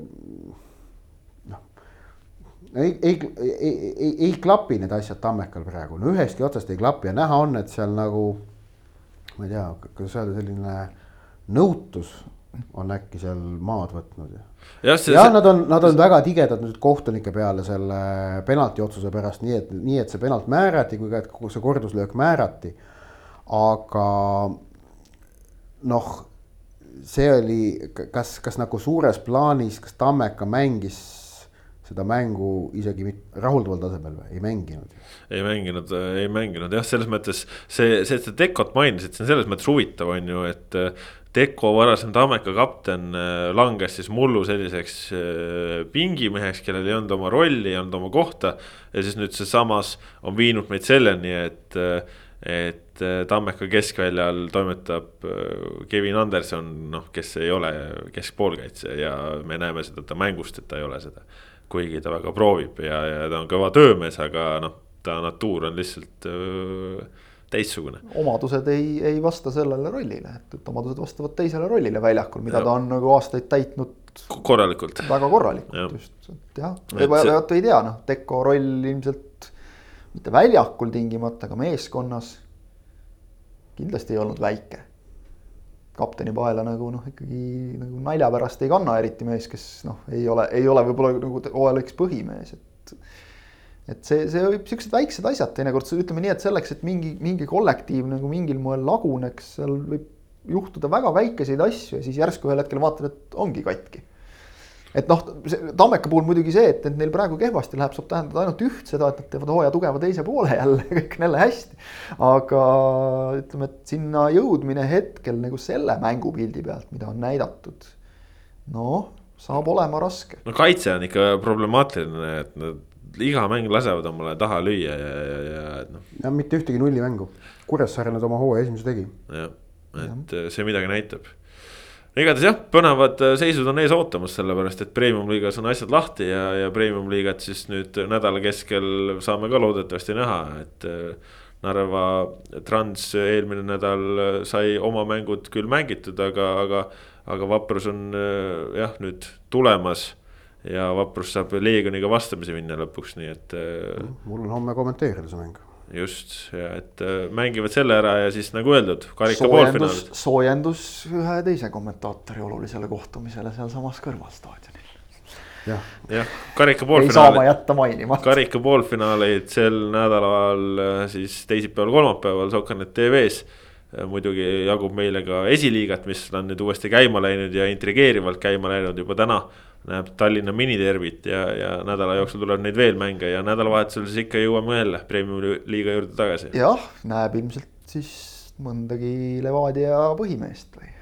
ei, 2.75 2.99
ei, 3.03 3.35
ei, 3.41 3.95
ei, 3.97 4.17
ei 4.27 4.33
klapi 4.43 4.79
need 4.79 4.93
asjad 4.95 5.21
Tammekal 5.23 5.65
praegu, 5.67 5.99
no 5.99 6.13
ühestki 6.15 6.45
otsast 6.47 6.71
ei 6.71 6.79
klapi 6.81 7.11
ja 7.11 7.15
näha 7.17 7.41
on, 7.45 7.57
et 7.61 7.73
seal 7.73 7.95
nagu. 7.97 8.25
ma 9.39 9.47
ei 9.47 9.51
tea, 9.51 9.65
kuidas 9.97 10.17
öelda, 10.19 10.37
selline 10.37 10.77
nõutus 11.57 12.13
on 12.75 12.91
äkki 12.93 13.19
seal 13.23 13.39
maad 13.39 13.93
võtnud 13.95 14.33
ja. 14.35 14.43
jah, 14.91 15.03
ja, 15.15 15.25
nad 15.33 15.47
on, 15.47 15.65
nad 15.71 15.85
on 15.87 15.97
väga 15.99 16.21
tigedad 16.27 16.63
nüüd 16.63 16.79
kohtunike 16.83 17.33
peale 17.35 17.65
selle 17.67 18.01
penalti 18.47 18.83
otsuse 18.85 19.13
pärast, 19.15 19.45
nii 19.47 19.57
et, 19.57 19.71
nii 19.73 20.01
et 20.03 20.13
see 20.13 20.23
penalt 20.23 20.51
määrati, 20.51 20.99
kui 21.01 21.11
ka, 21.13 21.23
et 21.23 21.31
kogu 21.31 21.51
see 21.53 21.63
korduslöök 21.65 22.15
määrati. 22.19 22.75
Aga 23.47 24.09
noh, 25.91 26.11
see 27.07 27.31
oli, 27.33 27.63
kas, 28.13 28.39
kas 28.45 28.61
nagu 28.61 28.79
suures 28.83 29.21
plaanis, 29.25 29.81
kas 29.83 29.97
Tammeka 30.01 30.49
mängis 30.49 31.01
seda 31.91 32.05
mängu 32.07 32.71
isegi 32.79 33.11
rahuldaval 33.43 33.81
tasemel 33.83 34.19
või, 34.21 34.35
ei 34.37 34.43
mänginud? 34.45 34.99
ei 35.31 35.41
mänginud, 35.43 35.95
ei 36.21 36.29
mänginud 36.31 36.75
jah, 36.75 36.85
selles 36.87 37.09
mõttes 37.11 37.45
see, 37.67 38.03
see, 38.07 38.19
et 38.19 38.27
sa 38.27 38.35
Dekot 38.37 38.77
mainisid, 38.77 39.17
see 39.17 39.25
on 39.25 39.31
selles 39.33 39.49
mõttes 39.51 39.71
huvitav, 39.71 40.13
on 40.19 40.37
ju, 40.37 40.45
et. 40.51 40.85
Deko 41.31 41.69
varasem 41.77 42.11
Tammeka 42.11 42.51
kapten 42.57 43.13
äh, 43.15 43.53
langes 43.55 43.93
siis 43.95 44.09
mullu 44.11 44.41
selliseks 44.43 44.95
äh, 45.15 45.75
pingimeheks, 45.95 46.59
kellel 46.67 46.89
ei 46.89 46.97
olnud 46.97 47.15
oma 47.15 47.31
rolli, 47.31 47.71
ei 47.71 47.79
olnud 47.79 47.95
oma 48.01 48.09
kohta. 48.11 48.57
ja 48.91 49.05
siis 49.07 49.15
nüüd 49.15 49.37
seesamas 49.37 49.93
on 50.27 50.35
viinud 50.35 50.67
meid 50.75 50.83
selleni, 50.89 51.31
et, 51.47 51.79
et 52.43 52.90
Tammeka 53.29 53.69
keskväljal 53.71 54.49
toimetab 54.53 55.25
äh, 55.25 55.87
Kevin 55.89 56.19
Anderson, 56.21 56.73
noh, 56.93 57.09
kes 57.15 57.37
ei 57.41 57.51
ole 57.55 57.73
keskpoolkaitse 58.13 58.97
ja 59.01 59.15
me 59.47 59.59
näeme 59.61 59.85
seda 59.87 60.05
ta 60.07 60.19
mängust, 60.19 60.59
et 60.59 60.69
ta 60.69 60.81
ei 60.81 60.87
ole 60.89 61.01
seda 61.03 61.25
kuigi 61.71 62.03
ta 62.03 62.13
väga 62.13 62.35
proovib 62.35 62.83
ja, 62.85 63.01
ja 63.07 63.27
ta 63.31 63.41
on 63.43 63.49
kõva 63.51 63.71
töömees, 63.75 64.19
aga 64.23 64.53
noh, 64.65 64.77
ta 65.07 65.21
natuur 65.25 65.69
on 65.71 65.79
lihtsalt 65.79 66.27
öö, 66.29 67.05
teistsugune. 67.51 68.03
omadused 68.21 68.67
ei, 68.73 68.99
ei 69.13 69.23
vasta 69.23 69.53
sellele 69.55 69.93
rollile, 69.93 70.35
et, 70.43 70.59
et 70.59 70.69
omadused 70.73 71.01
vastavad 71.01 71.37
teisele 71.39 71.69
rollile 71.71 72.03
väljakul, 72.03 72.45
mida 72.47 72.61
ja. 72.61 72.67
ta 72.67 72.75
on 72.75 72.91
nagu 72.91 73.15
aastaid 73.15 73.49
täitnud. 73.53 73.97
korralikult. 74.43 75.03
väga 75.09 75.31
korralikult 75.31 75.97
just, 75.97 76.31
et 76.35 76.63
jah, 76.65 76.77
vaata 77.15 77.57
ei 77.57 77.65
tea 77.65 77.81
noh, 77.87 78.03
Teko 78.07 78.45
roll 78.51 78.87
ilmselt 78.93 79.51
mitte 80.15 80.33
väljakul 80.35 80.91
tingimata, 80.91 81.47
aga 81.47 81.59
meeskonnas 81.61 82.35
kindlasti 83.81 84.17
ei 84.17 84.23
olnud 84.23 84.41
väike 84.43 84.85
kapteni 86.01 86.33
paela 86.35 86.65
nagu 86.67 86.91
noh, 86.95 87.07
ikkagi 87.11 87.41
nagu 87.81 88.03
nalja 88.05 88.31
pärast 88.33 88.63
ei 88.65 88.71
kanna 88.73 88.97
eriti 89.01 89.27
mees, 89.29 89.49
kes 89.51 89.65
noh, 89.89 90.05
ei 90.15 90.23
ole, 90.33 90.47
ei 90.57 90.69
ole 90.71 90.85
võib-olla 90.89 91.19
nagu 91.19 91.43
hooaja 91.51 91.77
lõiks 91.79 91.97
põhimees, 91.99 92.55
et. 92.57 92.95
et 93.91 94.07
see, 94.07 94.25
see 94.33 94.45
võib 94.47 94.71
siuksed 94.71 94.95
väiksed 94.95 95.27
asjad 95.33 95.53
teinekord 95.57 95.91
ütleme 95.99 96.25
nii, 96.25 96.33
et 96.37 96.47
selleks, 96.47 96.77
et 96.77 96.87
mingi, 96.87 97.17
mingi 97.23 97.49
kollektiiv 97.51 98.09
nagu 98.09 98.31
mingil 98.31 98.63
moel 98.63 98.87
laguneks, 98.87 99.57
seal 99.59 99.77
võib 99.93 100.09
juhtuda 100.51 100.89
väga 100.93 101.13
väikeseid 101.13 101.61
asju 101.61 101.99
ja 101.99 102.05
siis 102.07 102.17
järsku 102.17 102.49
ühel 102.49 102.63
hetkel 102.63 102.81
vaatad, 102.81 103.11
et 103.11 103.37
ongi 103.37 103.65
katki 103.67 104.01
et 104.97 105.11
noh, 105.11 105.23
Tammeka 105.79 106.11
puhul 106.11 106.27
muidugi 106.27 106.53
see, 106.55 106.73
et, 106.73 106.83
et 106.89 106.97
neil 106.99 107.13
praegu 107.15 107.39
kehvasti 107.41 107.79
läheb, 107.79 107.95
saab 107.95 108.09
tähendada 108.11 108.43
ainult 108.43 108.65
üht, 108.67 108.83
seda, 108.91 109.13
et 109.13 109.23
nad 109.23 109.31
teevad 109.35 109.53
hooaja 109.55 109.73
tugeva 109.75 110.03
teise 110.03 110.25
poole 110.27 110.57
jälle, 110.57 110.87
kõik 110.99 111.17
on 111.19 111.27
jälle 111.29 111.45
hästi. 111.45 111.81
aga 112.31 112.65
ütleme, 113.39 113.71
et 113.71 113.95
sinna 113.95 114.27
jõudmine 114.35 114.87
hetkel 114.91 115.41
nagu 115.43 115.61
selle 115.63 115.97
mängupildi 116.03 116.67
pealt, 116.67 116.91
mida 116.95 117.11
on 117.13 117.23
näidatud. 117.23 117.89
noh, 118.75 119.11
saab 119.41 119.71
olema 119.71 120.03
raske. 120.03 120.43
no 120.47 120.55
kaitse 120.57 120.95
on 120.97 121.07
ikka 121.07 121.33
problemaatiline, 121.45 122.35
et 122.45 122.55
nad 122.61 123.23
iga 123.23 123.47
mäng 123.51 123.71
lasevad 123.71 124.07
omale 124.11 124.37
taha 124.39 124.61
lüüa 124.63 124.95
ja, 124.99 125.11
ja, 125.31 125.41
ja 125.47 125.65
et 125.85 125.91
noh. 125.95 126.07
ja 126.25 126.35
mitte 126.35 126.59
ühtegi 126.59 126.83
nullimängu, 126.83 127.31
Kuressaare 127.71 128.11
nad 128.11 128.25
oma 128.27 128.39
hooaja 128.43 128.67
esimese 128.67 128.91
tegi. 128.91 129.07
jah, 129.31 129.53
et 130.03 130.35
ja. 130.35 130.49
see 130.51 130.67
midagi 130.67 130.91
näitab 130.91 131.31
igatahes 132.23 132.47
jah, 132.47 132.57
põnevad 132.73 133.21
äh, 133.25 133.35
seisud 133.41 133.69
on 133.71 133.81
ees 133.83 133.93
ootamas, 133.95 134.35
sellepärast 134.39 134.85
et 134.85 134.95
premium-liigas 134.97 135.61
on 135.61 135.69
asjad 135.71 135.93
lahti 135.95 136.29
ja, 136.29 136.45
ja 136.65 136.73
premium-liigat 136.75 137.45
siis 137.45 137.67
nüüd 137.71 137.99
nädala 138.11 138.43
keskel 138.45 139.21
saame 139.25 139.51
ka 139.53 139.63
loodetavasti 139.63 140.19
näha, 140.19 140.41
et. 140.65 140.89
Äh, 140.89 141.37
Narva 141.61 142.25
Trans 142.65 143.03
eelmine 143.21 143.61
nädal 143.69 144.05
äh, 144.17 144.29
sai 144.49 144.79
oma 144.81 145.03
mängud 145.05 145.51
küll 145.53 145.69
mängitud, 145.69 146.17
aga, 146.25 146.47
aga, 146.63 146.81
aga 147.29 147.49
Vaprus 147.51 147.85
on 147.93 148.17
jah, 148.81 148.97
nüüd 149.05 149.29
tulemas 149.53 150.07
ja 150.65 150.89
Vaprus 150.97 151.37
saab 151.37 151.53
Leegioniga 151.61 152.09
vastamisi 152.09 152.57
minna 152.57 152.81
lõpuks, 152.81 153.19
nii 153.21 153.35
et. 153.37 153.59
Mul 154.25 154.47
on 154.47 154.55
homme 154.57 154.73
kommenteerida 154.79 155.29
see 155.29 155.37
mäng. 155.37 155.61
Just 155.95 156.53
ja 156.55 156.75
et 156.79 157.03
äh, 157.03 157.25
mängivad 157.35 157.73
selle 157.75 157.97
ära 157.99 158.17
ja 158.25 158.35
siis 158.35 158.53
nagu 158.55 158.75
öeldud, 158.77 159.09
karika 159.19 159.49
poolfinaalid. 159.51 160.13
soojendus 160.17 160.83
ühe 161.11 161.41
teise 161.47 161.71
kommentaatori 161.75 162.45
olulisele 162.47 162.89
kohtumisele 162.91 163.53
sealsamas 163.57 163.99
kõrval 164.05 164.31
staadionil. 164.35 164.93
jah 165.67 165.89
ja,, 166.11 166.27
karika 166.59 166.87
poolfinaalid. 166.87 167.11
ei 167.11 167.19
saa 167.19 167.35
ma 167.35 167.47
jätta 167.49 167.75
mainimata. 167.79 168.29
karika 168.31 168.63
poolfinaalid 168.63 169.49
sel 169.51 169.81
nädalal 169.95 170.85
siis 171.11 171.43
teisipäeval, 171.51 171.93
kolmapäeval 171.99 172.55
Sokanet 172.55 172.95
tv-s 172.95 173.45
muidugi 174.07 174.45
jagub 174.69 174.95
meile 174.95 175.25
ka 175.27 175.43
esiliigat, 175.51 176.05
mis 176.07 176.29
on 176.31 176.47
nüüd 176.53 176.61
uuesti 176.63 176.91
käima 176.93 177.23
läinud 177.23 177.55
ja 177.55 177.67
intrigeerivalt 177.67 178.39
käima 178.43 178.71
läinud 178.71 178.99
juba 179.03 179.17
täna 179.19 179.41
näeb 179.89 180.11
Tallinna 180.21 180.53
minitervit 180.53 181.27
ja, 181.27 181.41
ja 181.57 181.71
nädala 181.87 182.19
jooksul 182.19 182.43
tuleb 182.43 182.63
neid 182.65 182.77
veel 182.77 182.99
mänge 183.01 183.31
ja 183.33 183.41
nädalavahetusel 183.45 184.05
siis 184.07 184.27
ikka 184.27 184.43
jõuame 184.43 184.77
jälle 184.81 185.01
Premiumi 185.09 185.55
liiga 185.73 185.97
juurde 185.97 186.17
tagasi. 186.19 186.51
jah, 186.57 186.85
näeb 187.09 187.39
ilmselt 187.41 187.71
siis 187.89 188.11
mõndagi 188.61 189.41
Levadia 189.45 190.03
põhimeest 190.19 190.77
või 190.77 190.93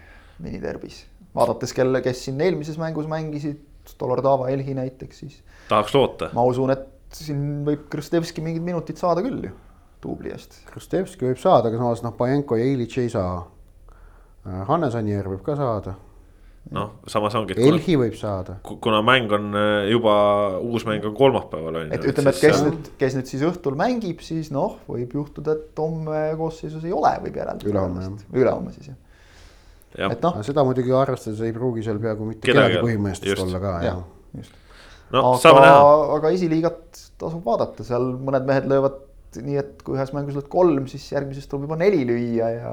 miniterbis. 0.45 1.03
vaadates, 1.35 1.75
kelle, 1.75 2.03
kes 2.05 2.25
siin 2.29 2.41
eelmises 2.41 2.79
mängus 2.79 3.11
mängisid, 3.11 3.65
Dolordava 3.99 4.51
Elhi 4.53 4.75
näiteks, 4.77 5.19
siis. 5.25 5.43
tahaks 5.69 5.95
loota. 5.97 6.31
ma 6.37 6.45
usun, 6.47 6.71
et 6.75 6.87
siin 7.19 7.65
võib 7.67 7.89
Krõstevski 7.91 8.45
mingid 8.45 8.63
minutid 8.63 9.01
saada 9.01 9.25
küll 9.25 9.49
ju, 9.49 9.55
duubli 10.05 10.31
eest. 10.31 10.61
Krõstevski 10.71 11.27
võib 11.27 11.41
saada, 11.43 11.73
aga 11.73 11.81
samas 11.81 12.05
noh, 12.05 12.15
Pajenko 12.19 12.61
ja 12.61 12.67
Ilitš 12.69 13.01
ei 13.03 13.15
saa. 13.17 13.39
Hannes 14.69 14.95
Anier 14.97 15.27
võib 15.29 15.43
ka 15.45 15.57
saada 15.59 15.97
noh, 16.75 16.95
samas 17.09 17.35
ongi. 17.39 17.57
Elhi 17.57 17.97
võib 18.01 18.17
saada. 18.19 18.59
kuna 18.65 19.01
mäng 19.07 19.33
on 19.33 19.51
äh, 19.57 19.89
juba, 19.93 20.15
uus 20.61 20.85
mäng 20.89 21.05
on 21.09 21.17
kolmapäeval 21.17 21.81
on 21.81 21.89
ju. 21.89 21.97
et 21.97 22.09
ütleme, 22.13 22.35
et 22.35 22.41
kes 22.43 22.63
nüüd, 22.67 22.93
kes 23.01 23.19
nüüd 23.19 23.31
siis 23.31 23.45
õhtul 23.49 23.79
mängib, 23.79 24.23
siis 24.25 24.53
noh, 24.55 24.79
võib 24.91 25.17
juhtuda, 25.17 25.57
et 25.57 25.83
homme 25.83 26.25
koosseisus 26.41 26.85
ei 26.85 26.95
ole, 26.95 27.15
võib 27.25 27.41
järeldada. 27.41 27.71
ülehomme 27.73 28.05
jah. 28.05 28.25
ülehomme 28.37 28.75
siis 28.77 28.93
jah 28.93 28.99
ja.. 29.97 30.13
et 30.13 30.25
noh. 30.25 30.39
seda 30.47 30.65
muidugi 30.67 30.93
arvestades 30.95 31.43
ei 31.47 31.55
pruugi 31.57 31.85
seal 31.87 32.01
peaaegu 32.03 32.29
mitte 32.29 32.51
kedagi 32.51 32.81
põhimeestest 32.83 33.45
olla 33.47 33.61
ka 33.63 33.75
jah 33.87 34.01
ja.. 34.37 34.49
No, 35.09 35.23
aga, 35.41 35.69
aga 36.19 36.31
esiliigat 36.37 36.99
tasub 37.17 37.47
vaadata, 37.47 37.81
seal 37.87 38.11
mõned 38.21 38.45
mehed 38.45 38.67
löövad 38.69 38.99
nii 39.37 39.59
et 39.61 39.83
kui 39.85 39.99
ühes 39.99 40.11
mängus 40.17 40.37
lööd 40.39 40.49
kolm, 40.53 40.87
siis 40.91 41.05
järgmises 41.13 41.49
tuleb 41.51 41.67
juba 41.67 41.77
neli 41.81 42.01
lüüa 42.09 42.49
ja. 42.55 42.73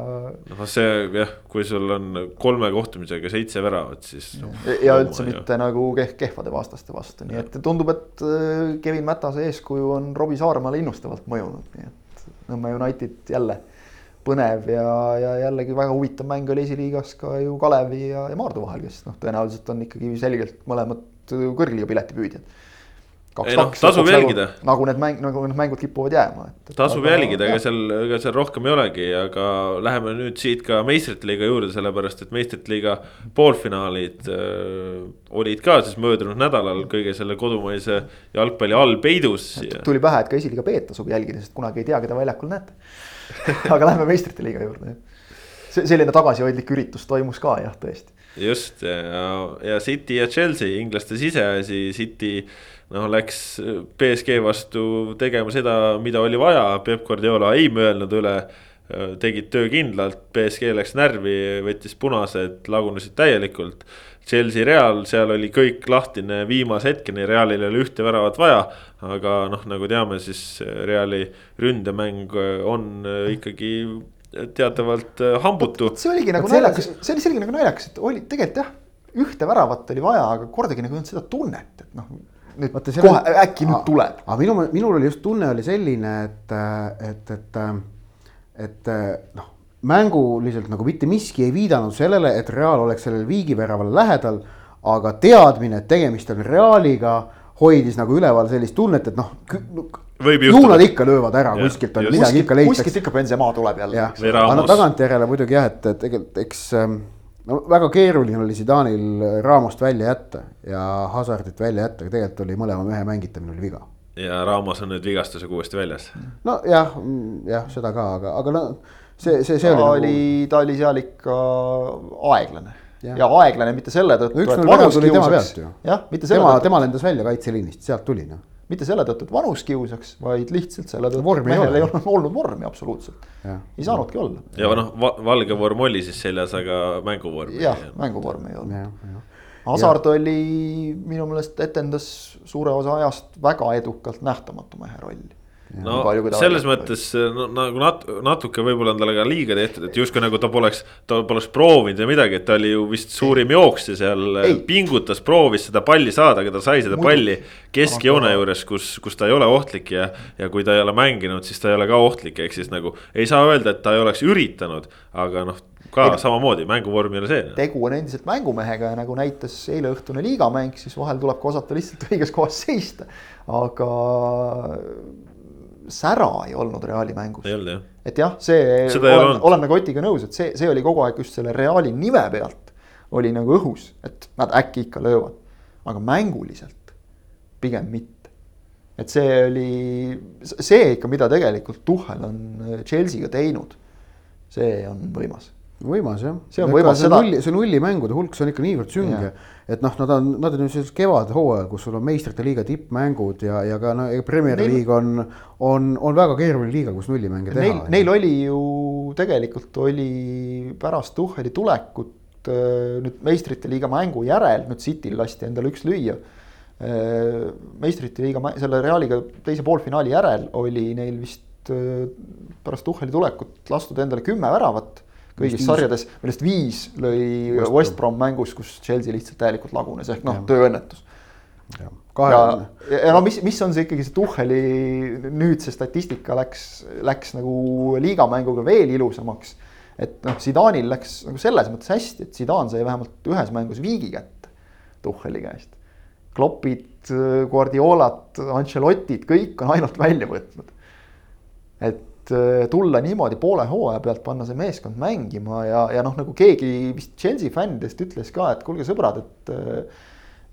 noh, 0.51 0.63
see 0.71 0.87
jah, 1.13 1.33
kui 1.51 1.65
sul 1.67 1.91
on 1.91 2.21
kolme 2.39 2.69
kohtumisega 2.73 3.31
seitse 3.33 3.63
väravat, 3.65 4.07
siis 4.07 4.31
no,. 4.41 4.53
ja, 4.83 4.95
üldse 5.03 5.27
mitte 5.27 5.57
ja. 5.57 5.59
nagu 5.61 5.89
keh-, 5.97 6.15
kehvade 6.19 6.53
vastaste 6.53 6.95
vastu, 6.95 7.27
nii 7.27 7.41
et 7.43 7.59
tundub, 7.65 7.91
et 7.91 8.25
äh, 8.25 8.75
Kevin 8.83 9.05
Mätase 9.07 9.45
eeskuju 9.49 9.91
on 9.97 10.11
Robbie 10.17 10.39
Saaremaale 10.39 10.79
innustavalt 10.81 11.27
mõjunud, 11.31 11.69
nii 11.75 11.91
et 11.91 12.01
Nõmme 12.45 12.75
United 12.77 13.29
jälle 13.33 13.55
põnev 14.25 14.67
ja, 14.69 14.85
ja 15.21 15.31
jällegi 15.45 15.73
väga 15.77 15.93
huvitav 15.93 16.27
mäng 16.29 16.49
oli 16.53 16.65
esiliigas 16.65 17.15
ka 17.19 17.35
ju 17.41 17.57
Kalevi 17.61 18.07
ja, 18.11 18.27
ja 18.31 18.37
Maardu 18.37 18.65
vahel, 18.65 18.85
kes 18.85 19.03
noh, 19.07 19.17
tõenäoliselt 19.21 19.69
on 19.73 19.81
ikkagi 19.85 20.13
selgelt 20.21 20.63
mõlemad 20.69 21.03
kõrgliiga 21.29 21.89
piletipüüdjad 21.89 22.63
ei 23.43 23.57
noh, 23.59 23.71
tasub 23.75 24.07
jälgida. 24.07 24.47
Nagu, 24.67 24.85
need 24.87 24.99
mäng, 25.01 25.19
nagu 25.23 25.43
need 25.43 25.57
mängud 25.59 25.81
kipuvad 25.81 26.15
jääma, 26.15 26.47
et. 26.51 26.73
tasub 26.77 27.05
jälgida, 27.07 27.49
ega 27.49 27.59
seal, 27.59 27.79
ega 28.05 28.19
seal 28.23 28.35
rohkem 28.37 28.69
ei 28.69 28.75
olegi, 28.75 29.07
aga 29.19 29.47
läheme 29.83 30.15
nüüd 30.21 30.39
siit 30.39 30.63
ka 30.65 30.79
meistrite 30.87 31.27
liiga 31.27 31.49
juurde, 31.49 31.73
sellepärast 31.75 32.23
et 32.25 32.31
meistrite 32.35 32.71
liiga 32.71 32.97
poolfinaalid 33.35 34.29
äh, 34.31 35.01
olid 35.35 35.65
ka 35.65 35.81
siis 35.83 35.99
möödunud 36.01 36.39
nädalal 36.39 36.85
kõige 36.91 37.15
selle 37.17 37.35
kodumaise 37.39 38.03
jalgpalli 38.37 38.77
all 38.77 38.95
peidus. 39.03 39.55
tuli 39.83 40.03
pähe, 40.03 40.23
et 40.23 40.31
ka 40.31 40.39
esiliiga 40.39 40.63
B-d 40.65 40.93
tasub 40.93 41.11
jälgida, 41.11 41.43
sest 41.43 41.55
kunagi 41.57 41.83
ei 41.83 41.91
tea, 41.91 41.99
keda 42.05 42.17
väljakul 42.17 42.51
näete 42.55 42.77
aga 43.73 43.91
lähme 43.91 44.07
meistrite 44.09 44.45
liiga 44.45 44.63
juurde, 44.63 44.95
selline 45.75 46.13
tagasihoidlik 46.15 46.69
üritus 46.75 47.07
toimus 47.09 47.41
ka 47.43 47.57
jah, 47.63 47.75
tõesti. 47.81 48.13
just 48.39 48.83
ja, 48.85 49.25
ja 49.63 49.79
City 49.83 50.19
ja 50.19 50.27
Chelsea, 50.31 50.77
inglaste 50.79 51.17
siseasi, 51.19 51.89
City 51.95 52.35
noh, 52.95 53.09
läks 53.11 53.41
BSG 53.99 54.39
vastu 54.43 54.85
tegema 55.19 55.53
seda, 55.53 55.75
mida 56.03 56.23
oli 56.23 56.39
vaja, 56.39 56.67
Peep 56.85 57.05
Guardiola 57.07 57.53
ei 57.57 57.69
mõelnud 57.73 58.15
üle. 58.21 58.37
tegid 59.17 59.47
töö 59.49 59.65
kindlalt, 59.65 60.19
BSG 60.35 60.69
läks 60.77 60.91
närvi, 60.93 61.63
võttis 61.65 61.95
punased, 61.97 62.67
lagunesid 62.69 63.15
täielikult. 63.17 63.81
Chelsea 64.25 64.65
Real, 64.65 64.99
seal 65.09 65.33
oli 65.33 65.49
kõik 65.53 65.87
lahtine 65.89 66.43
viimase 66.49 66.91
hetkeni, 66.91 67.25
Realil 67.25 67.65
oli 67.65 67.81
ühte 67.81 68.05
väravat 68.05 68.37
vaja. 68.37 68.59
aga 69.05 69.33
noh, 69.49 69.65
nagu 69.69 69.89
teame, 69.89 70.19
siis 70.21 70.61
Reali 70.61 71.23
ründemäng 71.61 72.29
on 72.65 73.09
ikkagi 73.33 73.73
teatavalt 74.53 75.21
hambutu. 75.41 75.91
see 75.97 76.13
oligi 76.13 76.33
nagu 76.37 76.49
naljakas, 76.51 76.91
see 77.01 77.17
oli 77.17 77.25
selline 77.25 77.45
nagu 77.45 77.57
naljakas, 77.57 77.89
et 77.89 77.99
oli 78.01 78.21
tegelikult 78.29 78.61
jah, 78.61 78.71
ühte 79.25 79.49
väravat 79.49 79.93
oli 79.95 80.05
vaja, 80.05 80.29
aga 80.37 80.49
kordagi 80.53 80.85
nagu 80.85 80.93
ei 80.93 81.01
olnud 81.01 81.13
seda 81.13 81.25
tunnet, 81.29 81.73
et 81.81 81.93
noh 81.97 82.13
nüüd 82.61 82.73
Vaata, 82.73 82.93
kohe 83.01 83.17
on... 83.19 83.41
äkki 83.41 83.67
nüüd 83.69 83.83
tuleb. 83.87 84.21
aga 84.25 84.37
minu, 84.39 84.55
minul 84.73 84.99
oli 84.99 85.09
just 85.09 85.21
tunne 85.23 85.49
oli 85.53 85.63
selline, 85.65 86.13
et, 86.27 86.55
et, 87.09 87.35
et, 87.35 87.59
et 88.67 88.91
noh, 89.35 89.51
mänguliselt 89.85 90.69
nagu 90.71 90.87
mitte 90.87 91.09
miski 91.09 91.45
ei 91.45 91.53
viidanud 91.53 91.93
sellele, 91.95 92.35
et 92.39 92.49
Real 92.49 92.85
oleks 92.85 93.05
sellele 93.07 93.27
viigiväravale 93.27 93.93
lähedal. 93.95 94.43
aga 94.85 95.13
teadmine, 95.17 95.79
et 95.81 95.87
tegemist 95.89 96.29
on 96.29 96.43
Realiga, 96.45 97.13
hoidis 97.61 97.95
nagu 97.97 98.19
üleval 98.19 98.49
sellist 98.49 98.75
tunnet, 98.77 99.07
et 99.07 99.15
noh 99.17 99.31
ju 100.41 100.67
nad 100.67 100.81
ikka 100.81 101.05
löövad 101.05 101.35
ära 101.35 101.55
ja, 101.57 101.63
kuskilt 101.63 101.97
midagi 102.11 102.39
ikka 102.39 102.55
leitakse. 102.55 102.83
kuskilt 102.83 102.95
ikka 103.01 103.11
Benzema 103.11 103.53
tuleb 103.53 103.77
jälle. 103.77 104.01
aga 104.33 104.55
no 104.55 104.63
tagantjärele 104.63 105.25
muidugi 105.25 105.53
jah, 105.53 105.65
et 105.65 105.81
tegelikult 105.81 106.37
eks 106.37 106.73
ähm, 106.73 106.95
no 107.45 107.59
väga 107.69 107.89
keeruline 107.93 108.37
oli 108.43 108.55
Zidanil 108.57 109.41
Raamost 109.43 109.81
välja 109.81 110.07
jätta 110.07 110.43
ja 110.67 110.81
Hazardit 111.13 111.59
välja 111.59 111.85
jätta, 111.87 112.05
aga 112.05 112.15
tegelikult 112.17 112.45
oli 112.45 112.57
mõlema 112.59 112.87
mehe 112.87 113.03
mängitamine 113.07 113.53
oli 113.53 113.61
viga. 113.67 113.81
ja 114.15 114.45
Raamos 114.45 114.81
on 114.81 114.93
nüüd 114.95 115.05
vigastusega 115.05 115.53
uuesti 115.53 115.77
väljas. 115.77 116.09
nojah, 116.43 116.95
jah, 117.49 117.67
seda 117.73 117.91
ka, 117.93 118.07
aga, 118.19 118.33
aga 118.39 118.55
no 118.55 118.63
see, 119.17 119.43
see, 119.43 119.59
see 119.59 119.69
ta 119.69 119.75
oli, 119.75 119.91
oli 119.91 120.15
nagu.... 120.15 120.49
ta 120.49 120.63
oli 120.63 120.79
seal 120.79 121.03
ikka 121.03 121.37
aeglane 122.33 122.75
ja, 123.03 123.17
ja 123.21 123.29
aeglane 123.41 123.75
mitte 123.77 123.93
selle 123.93 124.17
tõttu. 124.21 124.41
tuli 124.97 125.13
tema 125.13 125.29
pealt 125.29 125.61
ju. 125.61 125.71
jah, 125.83 126.05
mitte 126.11 126.27
selle 126.27 126.41
tema, 126.41 126.57
tõttu. 126.57 126.69
tema 126.69 126.83
lendas 126.85 127.03
välja 127.05 127.27
kaitseliinist, 127.29 127.81
sealt 127.85 128.05
tuli 128.07 128.27
noh 128.29 128.43
mitte 128.71 128.87
selle 128.87 129.05
tõttu, 129.07 129.27
et 129.27 129.33
vanus 129.33 129.63
kiusaks, 129.67 130.15
vaid 130.23 130.51
lihtsalt 130.53 130.91
selle 130.91 131.11
tõttu, 131.13 131.37
et 131.37 131.47
mehel 131.49 131.77
ei 131.77 131.85
olnud 131.85 132.09
olnud 132.15 132.33
vormi 132.33 132.67
absoluutselt. 132.67 133.27
ei 133.45 133.85
saanudki 133.85 134.19
olla. 134.21 134.43
ja 134.57 134.71
noh 134.77 134.91
va, 135.01 135.13
valge 135.31 135.57
vorm 135.59 135.85
oli 135.87 136.03
siis 136.05 136.19
seljas, 136.27 136.53
aga 136.57 136.81
mänguvormi. 137.05 137.61
jah, 137.63 137.87
mänguvormi 137.99 138.53
ei 138.53 138.61
olnud. 138.63 139.23
Hasard 139.65 140.05
oli 140.11 140.93
minu 140.93 141.25
meelest 141.25 141.59
etendas 141.59 142.05
suure 142.45 142.73
osa 142.77 142.99
ajast 142.99 143.39
väga 143.41 143.71
edukalt 143.79 144.21
nähtamatu 144.21 144.77
mehe 144.77 144.99
rolli 145.01 145.34
no 145.73 146.03
selles 146.37 146.65
mõttes 146.67 147.07
no, 147.33 147.47
nagu 147.51 147.81
nat-, 147.81 148.05
natuke 148.23 148.63
võib-olla 148.65 148.93
on 148.93 149.01
talle 149.01 149.15
ka 149.17 149.25
liiga 149.27 149.57
tehtud, 149.57 149.87
et 149.89 149.97
justkui 149.97 150.23
nagu 150.23 150.39
ta 150.41 150.49
poleks, 150.53 150.83
ta 151.09 151.21
poleks 151.27 151.49
proovinud 151.53 151.99
või 152.03 152.11
midagi, 152.13 152.39
et 152.39 152.45
ta 152.47 152.57
oli 152.59 152.71
ju 152.71 152.85
vist 152.91 153.15
suurim 153.15 153.51
jooksja 153.55 153.97
seal, 153.99 154.39
pingutas, 154.69 155.23
proovis 155.25 155.67
seda 155.69 155.81
palli 155.85 156.13
saada, 156.15 156.45
aga 156.45 156.55
ta 156.55 156.63
sai 156.63 156.85
seda 156.85 156.99
Muidu. 156.99 157.09
palli 157.09 157.37
keskjoone 157.75 158.33
juures, 158.35 158.65
kus, 158.69 158.95
kus 159.03 159.19
ta 159.19 159.29
ei 159.29 159.35
ole 159.35 159.49
ohtlik 159.49 159.91
ja. 159.95 160.09
ja 160.39 160.51
kui 160.53 160.63
ta 160.67 160.75
ei 160.75 160.83
ole 160.85 160.95
mänginud, 160.95 161.47
siis 161.47 161.61
ta 161.61 161.71
ei 161.71 161.79
ole 161.79 161.89
ka 161.89 161.99
ohtlik, 161.99 162.39
ehk 162.45 162.55
siis 162.55 162.71
nagu 162.73 162.95
ei 163.15 163.27
saa 163.29 163.43
öelda, 163.49 163.73
et 163.73 163.81
ta 163.85 163.95
ei 163.95 164.03
oleks 164.05 164.23
üritanud, 164.25 164.87
aga 165.25 165.47
noh 165.49 165.63
ka 165.95 166.09
ei, 166.11 166.19
samamoodi, 166.19 166.65
mänguvorm 166.69 167.13
ei 167.15 167.21
ole 167.23 167.29
see. 167.29 167.43
tegu 167.57 167.83
on 167.87 167.95
endiselt 167.97 168.25
mängumehega 168.27 168.91
ja 168.91 168.99
nagu 168.99 169.15
näitas 169.17 169.55
eileõhtune 169.71 170.23
liigamäng, 170.25 170.75
siis 170.79 170.97
vahel 170.99 171.21
tuleb 171.21 171.39
ka 171.41 171.51
osata 171.53 171.77
lihtsalt 171.77 172.07
õiges 172.09 172.33
kohas 172.35 172.59
seista. 172.65 173.07
aga 173.45 173.89
sära 175.91 176.29
ei 176.47 176.55
olnud 176.55 176.83
Reali 176.83 177.13
mängus. 177.13 177.45
et 178.05 178.17
jah, 178.17 178.35
see, 178.39 178.87
olen, 178.99 179.41
oleme 179.41 179.67
Kotiga 179.67 180.01
nõus, 180.01 180.27
et 180.27 180.33
see, 180.33 180.51
see 180.57 180.69
oli 180.69 180.83
kogu 180.85 181.03
aeg 181.05 181.19
just 181.23 181.37
selle 181.37 181.53
Reali 181.55 181.91
nime 181.93 182.23
pealt 182.31 182.73
oli 183.15 183.31
nagu 183.35 183.55
õhus, 183.57 183.91
et 184.03 184.29
nad 184.39 184.53
äkki 184.55 184.87
ikka 184.87 185.03
löövad. 185.03 185.41
aga 185.85 185.99
mänguliselt 186.01 186.93
pigem 187.61 187.89
mitte. 187.91 188.29
et 188.97 189.09
see 189.09 189.43
oli, 189.45 190.19
see 190.43 190.93
ikka, 190.95 191.07
mida 191.07 191.29
tegelikult 191.29 191.83
Tuhhel 191.85 192.23
on 192.25 192.39
Chelsea'ga 192.85 193.29
teinud, 193.29 193.75
see 194.49 194.87
on 194.87 195.11
võimas 195.13 195.51
võimas 195.83 196.23
jah. 196.23 196.37
see 196.53 196.63
on 196.63 196.71
võimas 196.71 196.99
seda. 197.01 197.19
nulli, 197.19 197.41
see 197.43 197.53
nullimängude 197.53 198.15
hulk, 198.15 198.35
see 198.35 198.45
on 198.45 198.51
ikka 198.51 198.63
niivõrd 198.63 198.93
sünge, 198.93 199.31
et 199.67 199.81
noh, 199.83 199.95
nad 199.99 200.13
on, 200.15 200.29
nad 200.43 200.55
on 200.55 200.63
ju 200.63 200.69
sellisel 200.71 200.95
kevadhooajal, 200.95 201.67
kus 201.71 201.87
sul 201.87 201.97
on 201.99 202.05
meistrite 202.07 202.45
liiga 202.45 202.63
tippmängud 202.67 203.43
ja, 203.47 203.63
ja 203.67 203.79
ka 203.81 203.95
no 203.97 204.07
Premier 204.27 204.59
neil... 204.61 204.71
League 204.71 204.93
on, 204.93 205.25
on, 205.67 205.89
on 205.99 206.17
väga 206.17 206.37
keeruline 206.39 206.71
liiga, 206.73 206.93
kus 206.95 207.09
nullimänge 207.11 207.51
teha. 207.51 207.65
Neil, 207.65 207.81
neil 207.91 208.13
oli 208.13 208.31
ju 208.45 208.61
tegelikult 209.19 209.81
oli 209.83 210.09
pärast 210.79 211.15
Tuhheli 211.17 211.51
tulekut 211.55 212.51
äh, 212.51 213.01
nüüd 213.03 213.19
meistrite 213.25 213.71
liiga 213.71 213.91
mängu 213.91 214.23
järel, 214.27 214.67
nüüd 214.69 214.83
Cityl 214.83 215.17
lasti 215.19 215.49
endale 215.49 215.73
üks 215.73 215.83
lüüa. 215.87 216.15
Äh, 216.75 217.41
meistrite 217.83 218.23
liiga, 218.23 218.43
selle 218.61 218.79
Realiga 218.85 219.19
teise 219.43 219.63
poolfinaali 219.65 220.15
järel 220.15 220.49
oli 220.59 220.93
neil 220.97 221.19
vist 221.19 221.73
äh, 221.73 222.05
pärast 222.63 222.87
Tuhheli 222.87 223.11
tulekut 223.11 223.73
lastud 223.73 223.99
endale 223.99 224.23
kümme 224.23 224.51
väravat 224.55 225.04
kõigis 225.39 225.65
sarjades, 225.67 226.05
millest 226.21 226.45
viis 226.45 226.85
lõi 227.01 227.25
West, 227.57 227.73
West 227.75 227.97
Brom 227.97 228.17
mängus, 228.19 228.53
kus 228.55 228.77
Chelsea 228.85 229.13
lihtsalt 229.15 229.39
täielikult 229.41 229.75
lagunes, 229.75 230.09
ehk 230.13 230.23
noh, 230.27 230.41
tööõnnetus. 230.47 231.03
ja, 231.75 231.89
ja, 232.15 232.39
ja 233.09 233.13
no 233.15 233.21
mis, 233.25 233.41
mis 233.43 233.59
on 233.65 233.75
see 233.75 233.87
ikkagi 233.87 234.07
see 234.07 234.15
Tuhheli 234.15 234.63
nüüd 235.27 235.63
see 235.65 235.75
statistika 235.75 236.37
läks, 236.39 236.85
läks 237.03 237.35
nagu 237.35 237.55
liigamänguga 238.03 238.63
veel 238.67 238.93
ilusamaks 238.95 239.57
et 240.01 240.19
noh, 240.27 240.37
Zidanil 240.41 240.89
läks 240.91 241.21
nagu 241.27 241.39
selles 241.41 241.69
mõttes 241.71 241.91
hästi, 241.93 242.27
et 242.27 242.37
Zidane 242.37 242.71
sai 242.71 242.83
vähemalt 242.83 243.29
ühes 243.31 243.51
mängus 243.55 243.79
viigi 243.83 244.11
kätte 244.13 244.51
Tuhheli 245.05 245.43
käest. 245.43 245.71
Kloppid, 246.35 247.07
Guardiolad, 247.51 248.41
Ancelotid, 248.57 249.23
kõik 249.29 249.61
on 249.63 249.71
ainult 249.77 249.99
välja 250.01 250.27
võtnud. 250.27 250.73
et 251.85 252.01
tulla 252.71 253.01
niimoodi 253.03 253.37
poole 253.41 253.67
hooaja 253.69 254.01
pealt, 254.03 254.23
panna 254.25 254.47
see 254.47 254.57
meeskond 254.57 254.97
mängima 255.01 255.63
ja, 255.67 255.83
ja 255.97 256.03
noh, 256.05 256.15
nagu 256.17 256.33
keegi 256.37 256.91
vist 256.95 257.13
Chelsea 257.21 257.53
fännidest 257.53 258.01
ütles 258.01 258.31
ka, 258.35 258.51
et 258.55 258.63
kuulge, 258.65 258.87
sõbrad, 258.87 259.21
et 259.21 259.53
äh, 259.53 260.03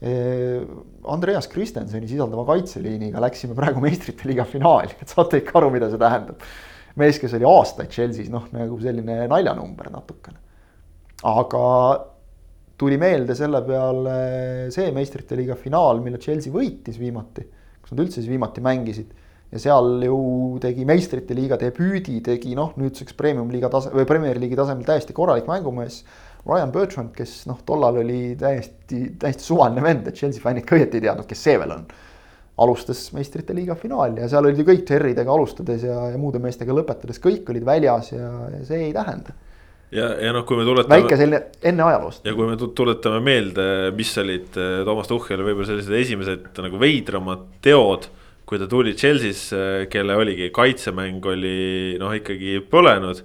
Andreas 0.02 1.46
Kristensoni 1.46 2.08
sisaldava 2.10 2.42
kaitseliiniga 2.48 3.22
läksime 3.22 3.54
praegu 3.54 3.82
meistrite 3.84 4.26
liiga 4.26 4.44
finaali, 4.48 4.96
et 4.98 5.12
saate 5.12 5.38
ikka 5.38 5.60
aru, 5.60 5.70
mida 5.74 5.88
see 5.92 6.00
tähendab 6.00 6.42
mees, 6.98 7.20
kes 7.22 7.36
oli 7.38 7.46
aastaid 7.48 7.92
Chelsea's, 7.92 8.30
noh 8.32 8.48
nagu 8.52 8.78
selline 8.82 9.22
naljanumber 9.30 9.92
natukene. 9.94 10.40
aga 11.22 11.62
tuli 12.82 12.98
meelde 12.98 13.36
selle 13.38 13.62
peale 13.62 14.16
see 14.74 14.90
meistrite 14.94 15.38
liiga 15.38 15.54
finaal, 15.58 16.02
mille 16.02 16.18
Chelsea 16.18 16.52
võitis 16.52 16.98
viimati, 16.98 17.44
kus 17.82 17.94
nad 17.94 18.02
üldse 18.04 18.18
siis 18.18 18.30
viimati 18.30 18.64
mängisid. 18.64 19.12
Ja 19.52 19.60
seal 19.60 20.02
ju 20.06 20.18
tegi 20.62 20.86
meistrite 20.88 21.36
liiga 21.36 21.58
debüüdi, 21.60 22.20
tegi 22.24 22.56
noh, 22.58 22.72
nüüdseks 22.80 23.16
premium-liiga 23.18 23.68
tase 23.72 23.92
või 23.94 24.06
Premier 24.08 24.40
League'i 24.40 24.58
tasemel 24.58 24.86
täiesti 24.88 25.16
korralik 25.16 25.50
mängumees. 25.50 26.02
Ryan 26.42 26.72
Bertrand, 26.74 27.12
kes 27.14 27.44
noh, 27.46 27.60
tollal 27.66 28.00
oli 28.00 28.32
täiesti, 28.38 29.12
täiesti 29.20 29.44
suvaline 29.46 29.84
vend, 29.84 30.08
et 30.08 30.16
Chelsea 30.18 30.42
fännid 30.42 30.66
ka 30.66 30.74
õieti 30.74 30.98
ei 30.98 31.04
teadnud, 31.04 31.28
kes 31.28 31.44
see 31.44 31.60
veel 31.60 31.76
on 31.76 31.84
alustas 32.62 33.06
meistrite 33.16 33.54
liiga 33.56 33.76
finaal 33.78 34.18
ja 34.20 34.28
seal 34.30 34.44
olid 34.44 34.60
ju 34.60 34.66
kõik 34.66 34.84
Terridega 34.88 35.32
alustades 35.32 35.86
ja, 35.86 35.96
ja 36.12 36.20
muude 36.20 36.40
meestega 36.42 36.74
lõpetades, 36.76 37.20
kõik 37.22 37.48
olid 37.52 37.64
väljas 37.66 38.12
ja, 38.12 38.28
ja 38.52 38.60
see 38.68 38.88
ei 38.88 38.92
tähenda. 38.94 39.34
ja, 39.94 40.10
ja 40.20 40.32
noh, 40.36 40.44
kui 40.48 40.58
me 40.60 40.66
tuletame. 40.68 41.00
väike 41.00 41.18
selline 41.20 41.40
enne 41.72 41.86
ajaloost. 41.88 42.26
ja 42.28 42.34
kui 42.36 42.50
me 42.50 42.58
tuletame 42.60 43.22
meelde, 43.24 43.66
mis 43.96 44.12
olid 44.20 44.58
eh, 44.60 44.74
Toomas 44.88 45.08
Tuhheli 45.10 45.46
võib-olla 45.48 45.70
sellised 45.72 45.96
esimesed 46.02 46.62
nagu 46.66 46.82
veidramad 46.82 47.48
teod. 47.64 48.10
Kui 48.46 48.58
ta 48.58 48.66
tuli 48.66 48.94
Chelsea'sse, 48.94 49.86
kelle 49.90 50.16
oligi 50.18 50.50
kaitsemäng 50.54 51.24
oli 51.32 51.96
noh, 52.00 52.12
ikkagi 52.18 52.58
põlenud 52.70 53.22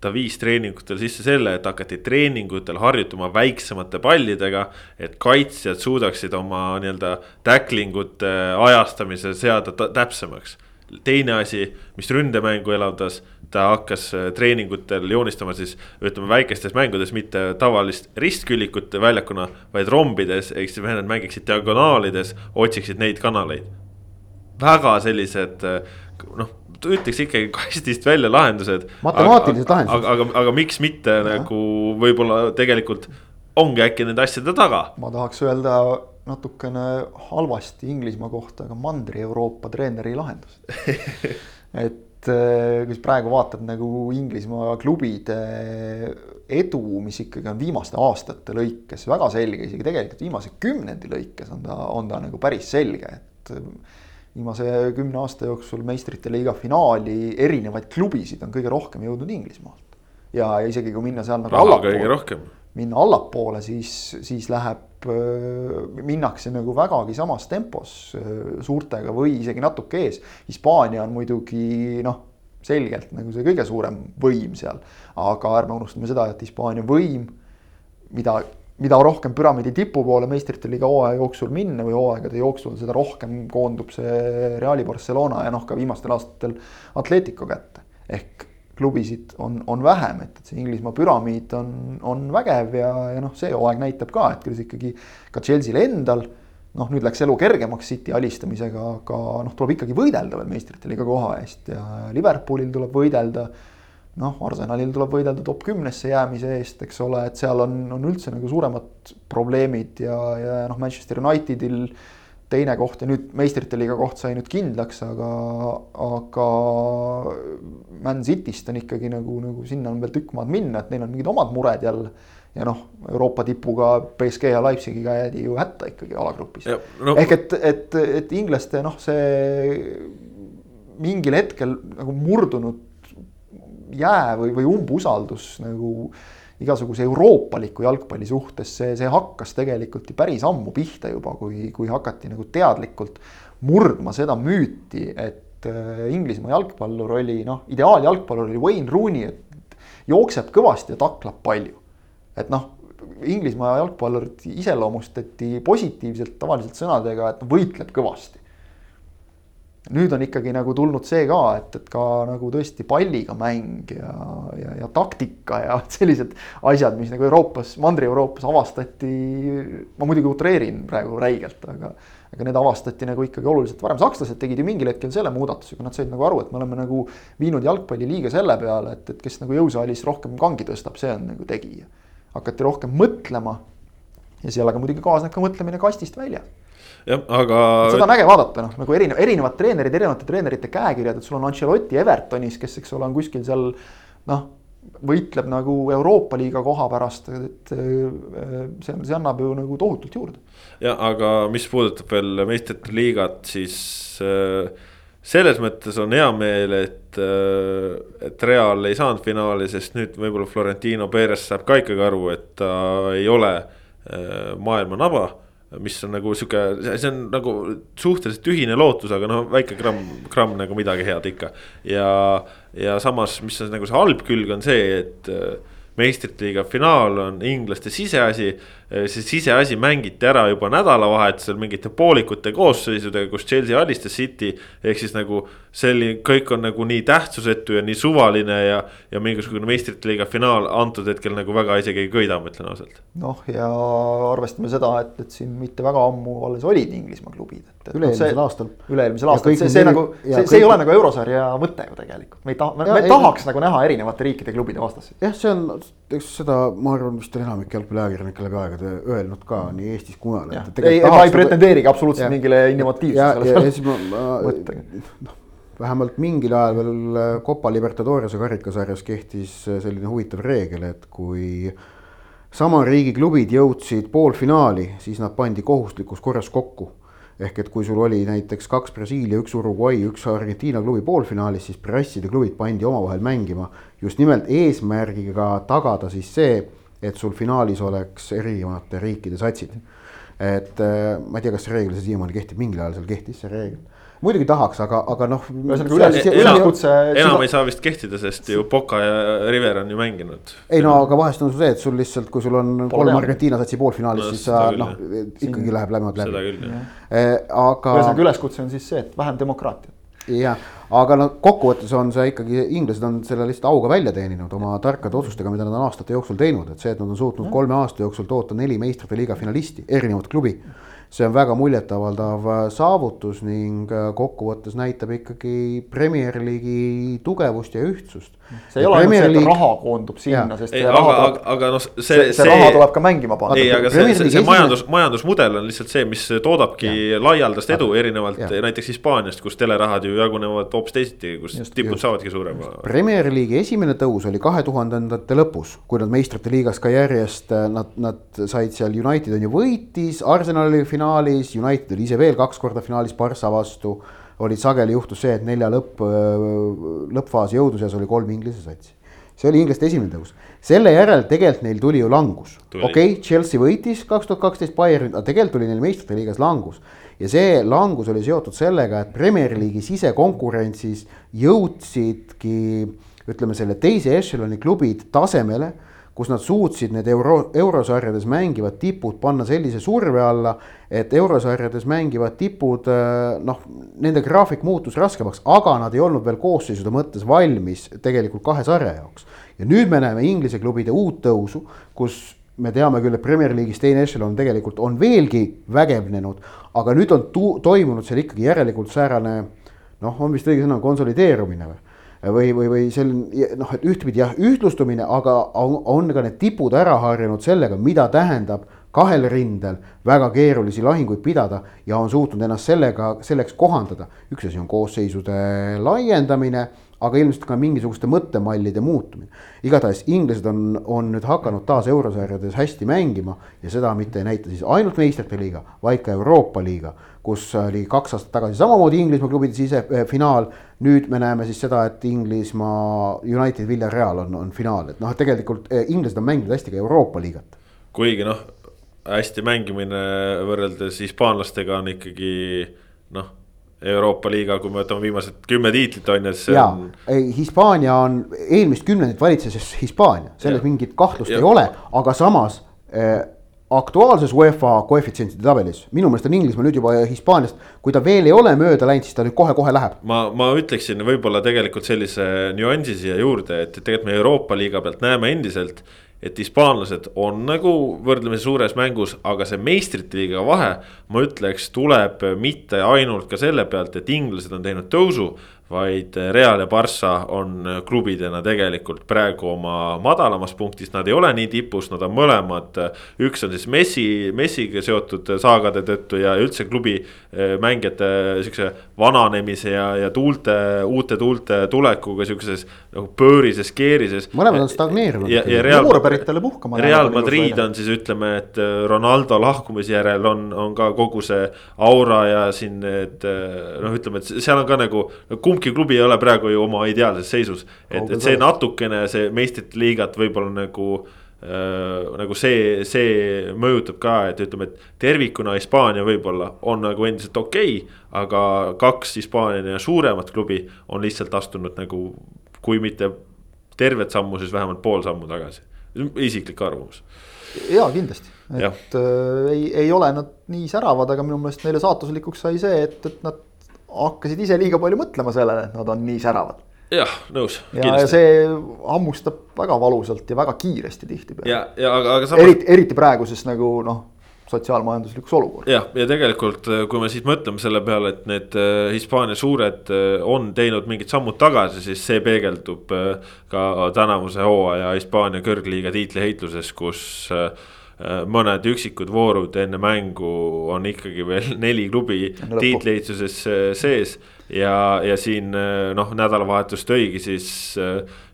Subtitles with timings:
[0.00, 4.70] ta viis treeningutel sisse selle, et hakati treeningutel harjutama väiksemate pallidega.
[4.98, 10.56] et kaitsjad suudaksid oma nii-öelda tacklingute ajastamise seada täpsemaks.
[11.04, 17.54] teine asi, mis ründemängu elavdas, ta hakkas äh, treeningutel joonistama siis ütleme väikestes mängudes mitte
[17.58, 23.66] tavalist ristküllikut väljakuna, vaid rombides, ehk siis mehed mängiksid diagonaalides, otsiksid neid kanaleid.
[24.60, 25.82] väga sellised äh,
[26.36, 26.52] noh
[26.86, 28.88] ütleks ikkagi kastist välja lahendused.
[29.02, 30.04] matemaatilised lahendused.
[30.04, 31.24] aga, aga, aga miks mitte ja.
[31.36, 31.62] nagu
[32.02, 33.08] võib-olla tegelikult
[33.56, 34.82] ongi äkki nende asjade taga.
[35.00, 35.78] ma tahaks öelda
[36.26, 36.86] natukene
[37.30, 40.66] halvasti Inglismaa kohta, aga Mandri-Euroopa treeneri lahendused
[41.84, 45.36] et kui sa praegu vaatad nagu Inglismaa klubide
[46.46, 51.64] edu, mis ikkagi on viimaste aastate lõikes väga selge, isegi tegelikult viimase kümnendi lõikes on
[51.64, 53.54] ta, on ta nagu päris selge, et
[54.36, 54.66] viimase
[54.96, 59.96] kümne aasta jooksul meistrite liiga finaali erinevaid klubisid on kõige rohkem jõudnud Inglismaalt.
[60.36, 62.38] ja isegi kui minna seal nagu allapoole,
[62.76, 63.90] minna allapoole, siis,
[64.26, 68.16] siis läheb, minnakse nagu vägagi samas tempos
[68.64, 70.20] suurtega või isegi natuke ees.
[70.48, 72.22] Hispaania on muidugi noh,
[72.66, 74.80] selgelt nagu see kõige suurem võim seal,
[75.20, 77.28] aga ärme unustame seda, et Hispaania võim,
[78.16, 78.40] mida
[78.76, 83.46] mida rohkem püramiidi tipu poole meistrite liiga hooaja jooksul minna või hooaegade jooksul, seda rohkem
[83.52, 86.58] koondub see Reali Barcelona ja noh, ka viimastel aastatel
[87.00, 87.86] Atletico kätte.
[88.08, 88.44] ehk
[88.76, 91.70] klubisid on, on vähem, et, et see Inglismaa püramiid on,
[92.04, 94.92] on vägev ja, ja noh, see hooaeg näitab ka, et kuidas ikkagi
[95.32, 96.26] ka Chelsea'l endal
[96.76, 101.06] noh, nüüd läks elu kergemaks City alistamisega, aga noh, tuleb ikkagi võidelda veel meistrite liiga
[101.08, 103.46] koha eest ja Liverpoolil tuleb võidelda
[104.20, 108.32] noh, Arsenalil tuleb võidelda top kümnesse jäämise eest, eks ole, et seal on, on üldse
[108.32, 111.82] nagu suuremad probleemid ja, ja noh, Manchester Unitedil
[112.52, 115.30] teine koht ja nüüd meistrite liiga koht sai nüüd kindlaks, aga,
[116.06, 116.46] aga
[118.04, 121.12] Man Cityst on ikkagi nagu, nagu sinna on veel tükk maad minna, et neil on
[121.12, 122.10] mingid omad mured jälle.
[122.56, 122.78] ja noh,
[123.10, 126.64] Euroopa tipuga BSG ja Leipzigiga jäädi ju hätta ikkagi alagrupis.
[127.04, 127.12] No.
[127.20, 129.98] ehk et, et, et inglaste noh, see
[131.02, 132.78] mingil hetkel nagu murdunud
[133.96, 136.08] jää või, või umbusaldus nagu
[136.62, 141.90] igasuguse euroopaliku jalgpalli suhtes, see, see hakkas tegelikult ju päris ammu pihta juba, kui, kui
[141.90, 143.18] hakati nagu teadlikult
[143.68, 149.76] murdma seda müüti, et äh, Inglismaa jalgpallur oli noh, ideaaljalgpallur oli Wayne Rooney, et
[150.08, 151.76] jookseb kõvasti ja taklab palju.
[152.36, 152.72] et noh,
[153.24, 158.40] Inglismaa jalgpallurit iseloomustati positiivselt tavaliselt sõnadega, et võitleb kõvasti
[159.94, 164.10] nüüd on ikkagi nagu tulnud see ka, et, et ka nagu tõesti palliga mäng ja,
[164.58, 166.34] ja, ja taktika ja sellised
[166.66, 169.12] asjad, mis nagu Euroopas, Mandri-Euroopas avastati.
[169.98, 171.92] ma muidugi utreerin praegu räigelt, aga,
[172.32, 174.00] aga need avastati nagu ikkagi oluliselt varem.
[174.02, 176.80] sakslased tegid ju mingil hetkel selle muudatuse, kui nad said nagu aru, et me oleme
[176.82, 177.06] nagu
[177.42, 181.30] viinud jalgpalli liiga selle peale, et, et kes nagu jõusaalis rohkem kangi tõstab, see on
[181.34, 181.86] nagu tegija.
[182.36, 183.58] hakati rohkem mõtlema
[184.42, 186.44] ja sellega muidugi kaasneb ka mõtlemine kastist väljas
[187.06, 187.60] jah, aga.
[187.94, 191.48] seda on äge vaadata, noh nagu erinev, erinevad treenerid, erinevate treenerite käekirjad, et sul on
[191.48, 193.70] Ancelotti Evertonis, kes, eks ole, on kuskil seal
[194.30, 194.46] noh
[195.06, 198.10] võitleb nagu Euroopa liiga koha pärast, et äh,
[198.84, 200.42] see, see annab ju nagu tohutult juurde.
[200.80, 203.78] ja aga mis puudutab veel meistrite liigat, siis
[204.22, 204.70] äh,
[205.26, 207.96] selles mõttes on hea meel, et, äh,
[208.28, 212.46] et Real ei saanud finaali, sest nüüd võib-olla Florentino Perez saab ka ikkagi aru, et
[212.62, 212.70] ta
[213.16, 215.26] ei ole äh, maailma naba
[215.82, 217.54] mis on nagu sihuke, see on nagu
[217.98, 221.50] suhteliselt tühine lootus, aga noh, väike gramm, gramm nagu midagi head ikka.
[221.90, 222.10] ja,
[222.76, 225.56] ja samas, mis on nagu see halb külg, on see, et äh,
[225.98, 228.52] meistrite liiga finaal on inglaste siseasi.
[228.86, 234.52] Äh, see siseasi mängiti ära juba nädalavahetusel mingite poolikute koosseisudega, kus Chelsea alistas City.
[234.84, 235.40] ehk siis nagu
[235.74, 238.78] selline, kõik on nagu nii tähtsusetu ja nii suvaline ja,
[239.10, 243.02] ja mingisugune meistrite liiga finaal antud hetkel nagu väga isegi ei köida, ma ütlen ausalt.
[243.18, 243.66] noh, ja
[244.30, 248.70] arvestame seda, et, et siin mitte väga ammu alles olid Inglismaa klubid üle-eelmisel no aastal.
[248.90, 250.56] üle-eelmisel aastal, see, see nagu, see, see kõik...
[250.58, 253.50] ei ole nagu eurosarja mõte ju tegelikult, me ei taha, me, me ei, tahaks ei,
[253.50, 255.18] nagu näha erinevate riikide klubide vastaseid.
[255.22, 255.82] jah, see on,
[256.18, 260.36] eks seda, ma arvan, vist on enamik jalgpalliajakirjanikke läbi aegade öelnud ka nii Eestis kui
[260.36, 260.70] mujal.
[260.84, 263.72] ei, ma ei pretendeerigi absoluutselt ja, mingile innovatiivsusele.
[265.26, 265.34] noh,
[265.80, 266.92] vähemalt mingil ajal veel
[267.46, 271.72] Copa Libertadorise karikasarjas kehtis selline huvitav reegel, et kui
[272.52, 276.92] sama riigi klubid jõudsid poolfinaali, siis nad pandi kohustuslikus korras kokku
[277.36, 281.76] ehk et kui sul oli näiteks kaks Brasiilia, üks Uruguay, üks Argentiina klubi poolfinaalis, siis
[281.82, 283.68] brasside klubid pandi omavahel mängima
[284.00, 286.62] just nimelt eesmärgiga tagada siis see,
[287.02, 289.74] et sul finaalis oleks erinevate riikide satsid.
[290.36, 293.52] et äh, ma ei tea, kas see reegel siiamaani kehtib, mingil ajal seal kehtis see
[293.52, 293.84] reegel
[294.24, 295.48] muidugi tahaks, aga, aga noh.
[295.52, 296.92] üleskutse.
[297.20, 300.54] enam ei saa vist kehtida, sest ju Boca ja River on ju mänginud.
[300.70, 303.78] ei no aga vahest on see, et sul lihtsalt, kui sul on kolm Argentiina satsi
[303.80, 304.94] poolfinaalis no,, siis sa noh,
[305.36, 306.32] ikkagi läheb lämad läbi.
[306.32, 306.88] seda küll jah.
[307.10, 307.34] Eh,
[307.66, 307.98] aga.
[307.98, 309.94] ühesõnaga üleskutse on siis see, et vähem demokraatiat
[310.26, 310.58] jah,
[310.90, 315.18] aga no kokkuvõttes on see ikkagi, inglased on selle lihtsalt auga välja teeninud oma tarkade
[315.18, 318.04] otsustega, mida nad on aastate jooksul teinud, et see, et nad on suutnud kolme aasta
[318.04, 320.56] jooksul toota neli meistrite liiga finalisti, erinevat klubi
[321.10, 327.84] see on väga muljetavaldav äh, saavutus ning äh, kokkuvõttes näitab ikkagi Premier League'i tugevust ja
[327.86, 328.35] ühtsust.
[328.72, 332.02] See ei ole ainult see, et raha koondub sinna, sest aga, aga, aga noh, see,
[332.04, 333.58] see, see raha tuleb ka mängima panna.
[333.60, 337.20] ei, aga see, see, see majandus, majandusmudel on lihtsalt see, mis toodabki ja.
[337.22, 338.50] laialdast edu erinevalt ja.
[338.66, 342.06] näiteks Hispaaniast, kus telerahad ju jagunevad hoopis teisiti, kus just, tipud just.
[342.06, 342.70] saavadki suurema.
[342.86, 347.66] Premier League'i esimene tõus oli kahe tuhandendate lõpus, kui nad meistrite liigas ka järjest, äh,
[347.72, 352.38] nad, nad said seal, United on ju võitis, Arsenal oli finaalis, United oli ise veel
[352.38, 353.98] kaks korda finaalis Barca vastu.
[354.38, 356.02] Olid sageli juhtus see, et nelja lõpp,
[357.16, 358.92] lõppfaasi jõudu seas oli kolm Inglise satsi.
[359.36, 360.32] see oli inglaste esimene tõus,
[360.64, 362.58] selle järel tegelikult neil tuli ju langus.
[362.74, 366.80] okei okay,, Chelsea võitis kaks tuhat kaksteist Bayernit, aga tegelikult tuli neil meistrite liigas langus.
[367.20, 372.56] ja see langus oli seotud sellega, et Premier League'i sisekonkurentsis jõudsidki
[373.26, 375.72] ütleme selle teise ešeloni klubid tasemele
[376.16, 380.54] kus nad suutsid need euro, eurosarjades mängivad tipud panna sellise surve alla,
[380.88, 383.60] et eurosarjades mängivad tipud äh, noh,
[384.00, 388.94] nende graafik muutus raskemaks, aga nad ei olnud veel koosseisude mõttes valmis tegelikult kahe sarja
[388.96, 389.26] jaoks.
[389.58, 392.16] ja nüüd me näeme Inglise klubide uut tõusu, kus
[392.56, 396.40] me teame küll, et Premier League'is teine ešelon tegelikult on veelgi vägevnenud,
[396.80, 399.36] aga nüüd on tu-, toimunud seal ikkagi järelikult säärane
[400.00, 401.85] noh, on vist õige sõna, konsolideerumine või
[402.32, 406.74] või, või, või selline noh, et ühtpidi jah, ühtlustumine, aga on, on ka need tipud
[406.74, 408.66] ära harjunud sellega, mida tähendab
[408.96, 409.76] kahel rindel
[410.06, 414.06] väga keerulisi lahinguid pidada ja on suutnud ennast sellega, selleks kohandada.
[414.32, 416.68] üks asi on koosseisude laiendamine,
[417.00, 419.28] aga ilmselt ka mingisuguste mõttemallide muutumine.
[419.62, 424.48] igatahes inglased on, on nüüd hakanud taas eurosarjades hästi mängima ja seda mitte ei näita
[424.48, 426.94] siis ainult meistrite liiga, vaid ka Euroopa liiga
[427.26, 430.50] kus oli kaks aastat tagasi samamoodi Inglismaa klubide sisefinaal.
[430.86, 435.70] nüüd me näeme siis seda, et Inglismaa United Villarreal on, on finaal, et noh, tegelikult
[435.72, 437.56] eh, inglased on mänginud hästi ka Euroopa liigat.
[437.96, 438.42] kuigi noh,
[439.08, 440.02] hästi mängimine
[440.46, 442.36] võrreldes hispaanlastega on ikkagi
[443.16, 443.32] noh
[443.86, 446.86] Euroopa liiga, kui me võtame viimased kümme tiitlit on ju, et see ja, on.
[447.36, 450.64] Hispaania on, eelmist kümnendit valitses Hispaania, selles ja.
[450.64, 451.40] mingit kahtlust ja.
[451.40, 451.66] ei ole,
[452.00, 453.20] aga samas eh,
[453.70, 458.34] aktuaalses UEFA koefitsientide tabelis, minu meelest on Inglismaa nüüd juba Hispaaniast, kui ta veel ei
[458.34, 459.98] ole mööda läinud, siis ta nüüd kohe-kohe läheb.
[460.06, 462.26] ma, ma ütleksin võib-olla tegelikult sellise
[462.56, 465.82] nüansi siia juurde, et tegelikult me Euroopa liiga pealt näeme endiselt,
[466.22, 467.72] et hispaanlased on nagu
[468.06, 470.70] võrdlemisi suures mängus, aga see meistrite liiga vahe.
[471.08, 475.34] ma ütleks, tuleb mitte ainult ka selle pealt, et inglased on teinud tõusu,
[475.70, 481.48] vaid Real ja Barca on klubidena tegelikult praegu oma madalamas punktis, nad ei ole nii
[481.50, 482.78] tipus, nad on mõlemad.
[483.18, 489.72] üks on siis Messi, Messiga seotud saagade tõttu ja üldse klubi eh, mängijate siukse vananemise
[489.74, 490.54] ja, ja tuulte,
[490.86, 492.62] uute tuulte tulekuga siukses
[492.94, 494.30] nagu pöörises, keerises.
[494.38, 495.30] mõlemad on stagneerunud.
[495.34, 496.78] ja Real, noorpäritele puhkama.
[496.78, 501.50] Real Madrid on siis ütleme, et Ronaldo lahkumise järel on, on ka kogu see
[501.82, 505.08] aura ja siin need noh, ütleme, et seal on ka nagu
[505.56, 507.66] kumbki klubi ei ole praegu ju oma ideaalses seisus.
[507.90, 510.88] et, et see natukene, see meistrite liigat võib-olla nagu
[511.42, 512.16] äh,.
[512.20, 517.78] nagu see, see mõjutab ka, et ütleme, et tervikuna Hispaania võib-olla on nagu endiselt okei
[517.82, 518.02] okay,.
[518.22, 518.42] aga
[518.80, 522.10] kaks Hispaania suuremat klubi on lihtsalt astunud nagu,
[522.62, 523.10] kui mitte
[523.76, 525.62] tervet sammu, siis vähemalt pool sammu tagasi.
[526.16, 527.02] isiklik arvamus
[527.72, 528.28] ja kindlasti,
[528.58, 532.82] et äh, ei, ei ole nad nii säravad, aga minu meelest neile saatuslikuks sai see,
[532.84, 533.38] et, et nad
[533.88, 536.64] hakkasid ise liiga palju mõtlema sellele, et nad on nii säravad.
[536.94, 537.60] jah, nõus.
[537.74, 541.50] ja, see hammustab väga valusalt ja väga kiiresti tihtipeale.
[541.50, 542.44] ja, ja aga, aga samas.
[542.44, 544.04] eriti, eriti praeguses nagu noh
[544.46, 545.70] sotsiaalmajanduslikus olukorras.
[545.70, 550.22] jah, ja tegelikult, kui me siis mõtleme selle peale, et need äh, Hispaania suured äh,
[550.22, 556.70] on teinud mingid sammud tagasi, siis see peegeldub äh, ka tänavuse hooaja Hispaania kõrgliiga tiitliheitluses,
[556.78, 557.02] kus
[557.34, 557.50] Äh,
[558.28, 560.32] mõned üksikud voorud enne mängu
[560.74, 564.18] on ikkagi veel neli klubi tiitliheitsuses äh, sees.
[564.52, 567.48] ja, ja siin äh, noh, nädalavahetus tõigi siis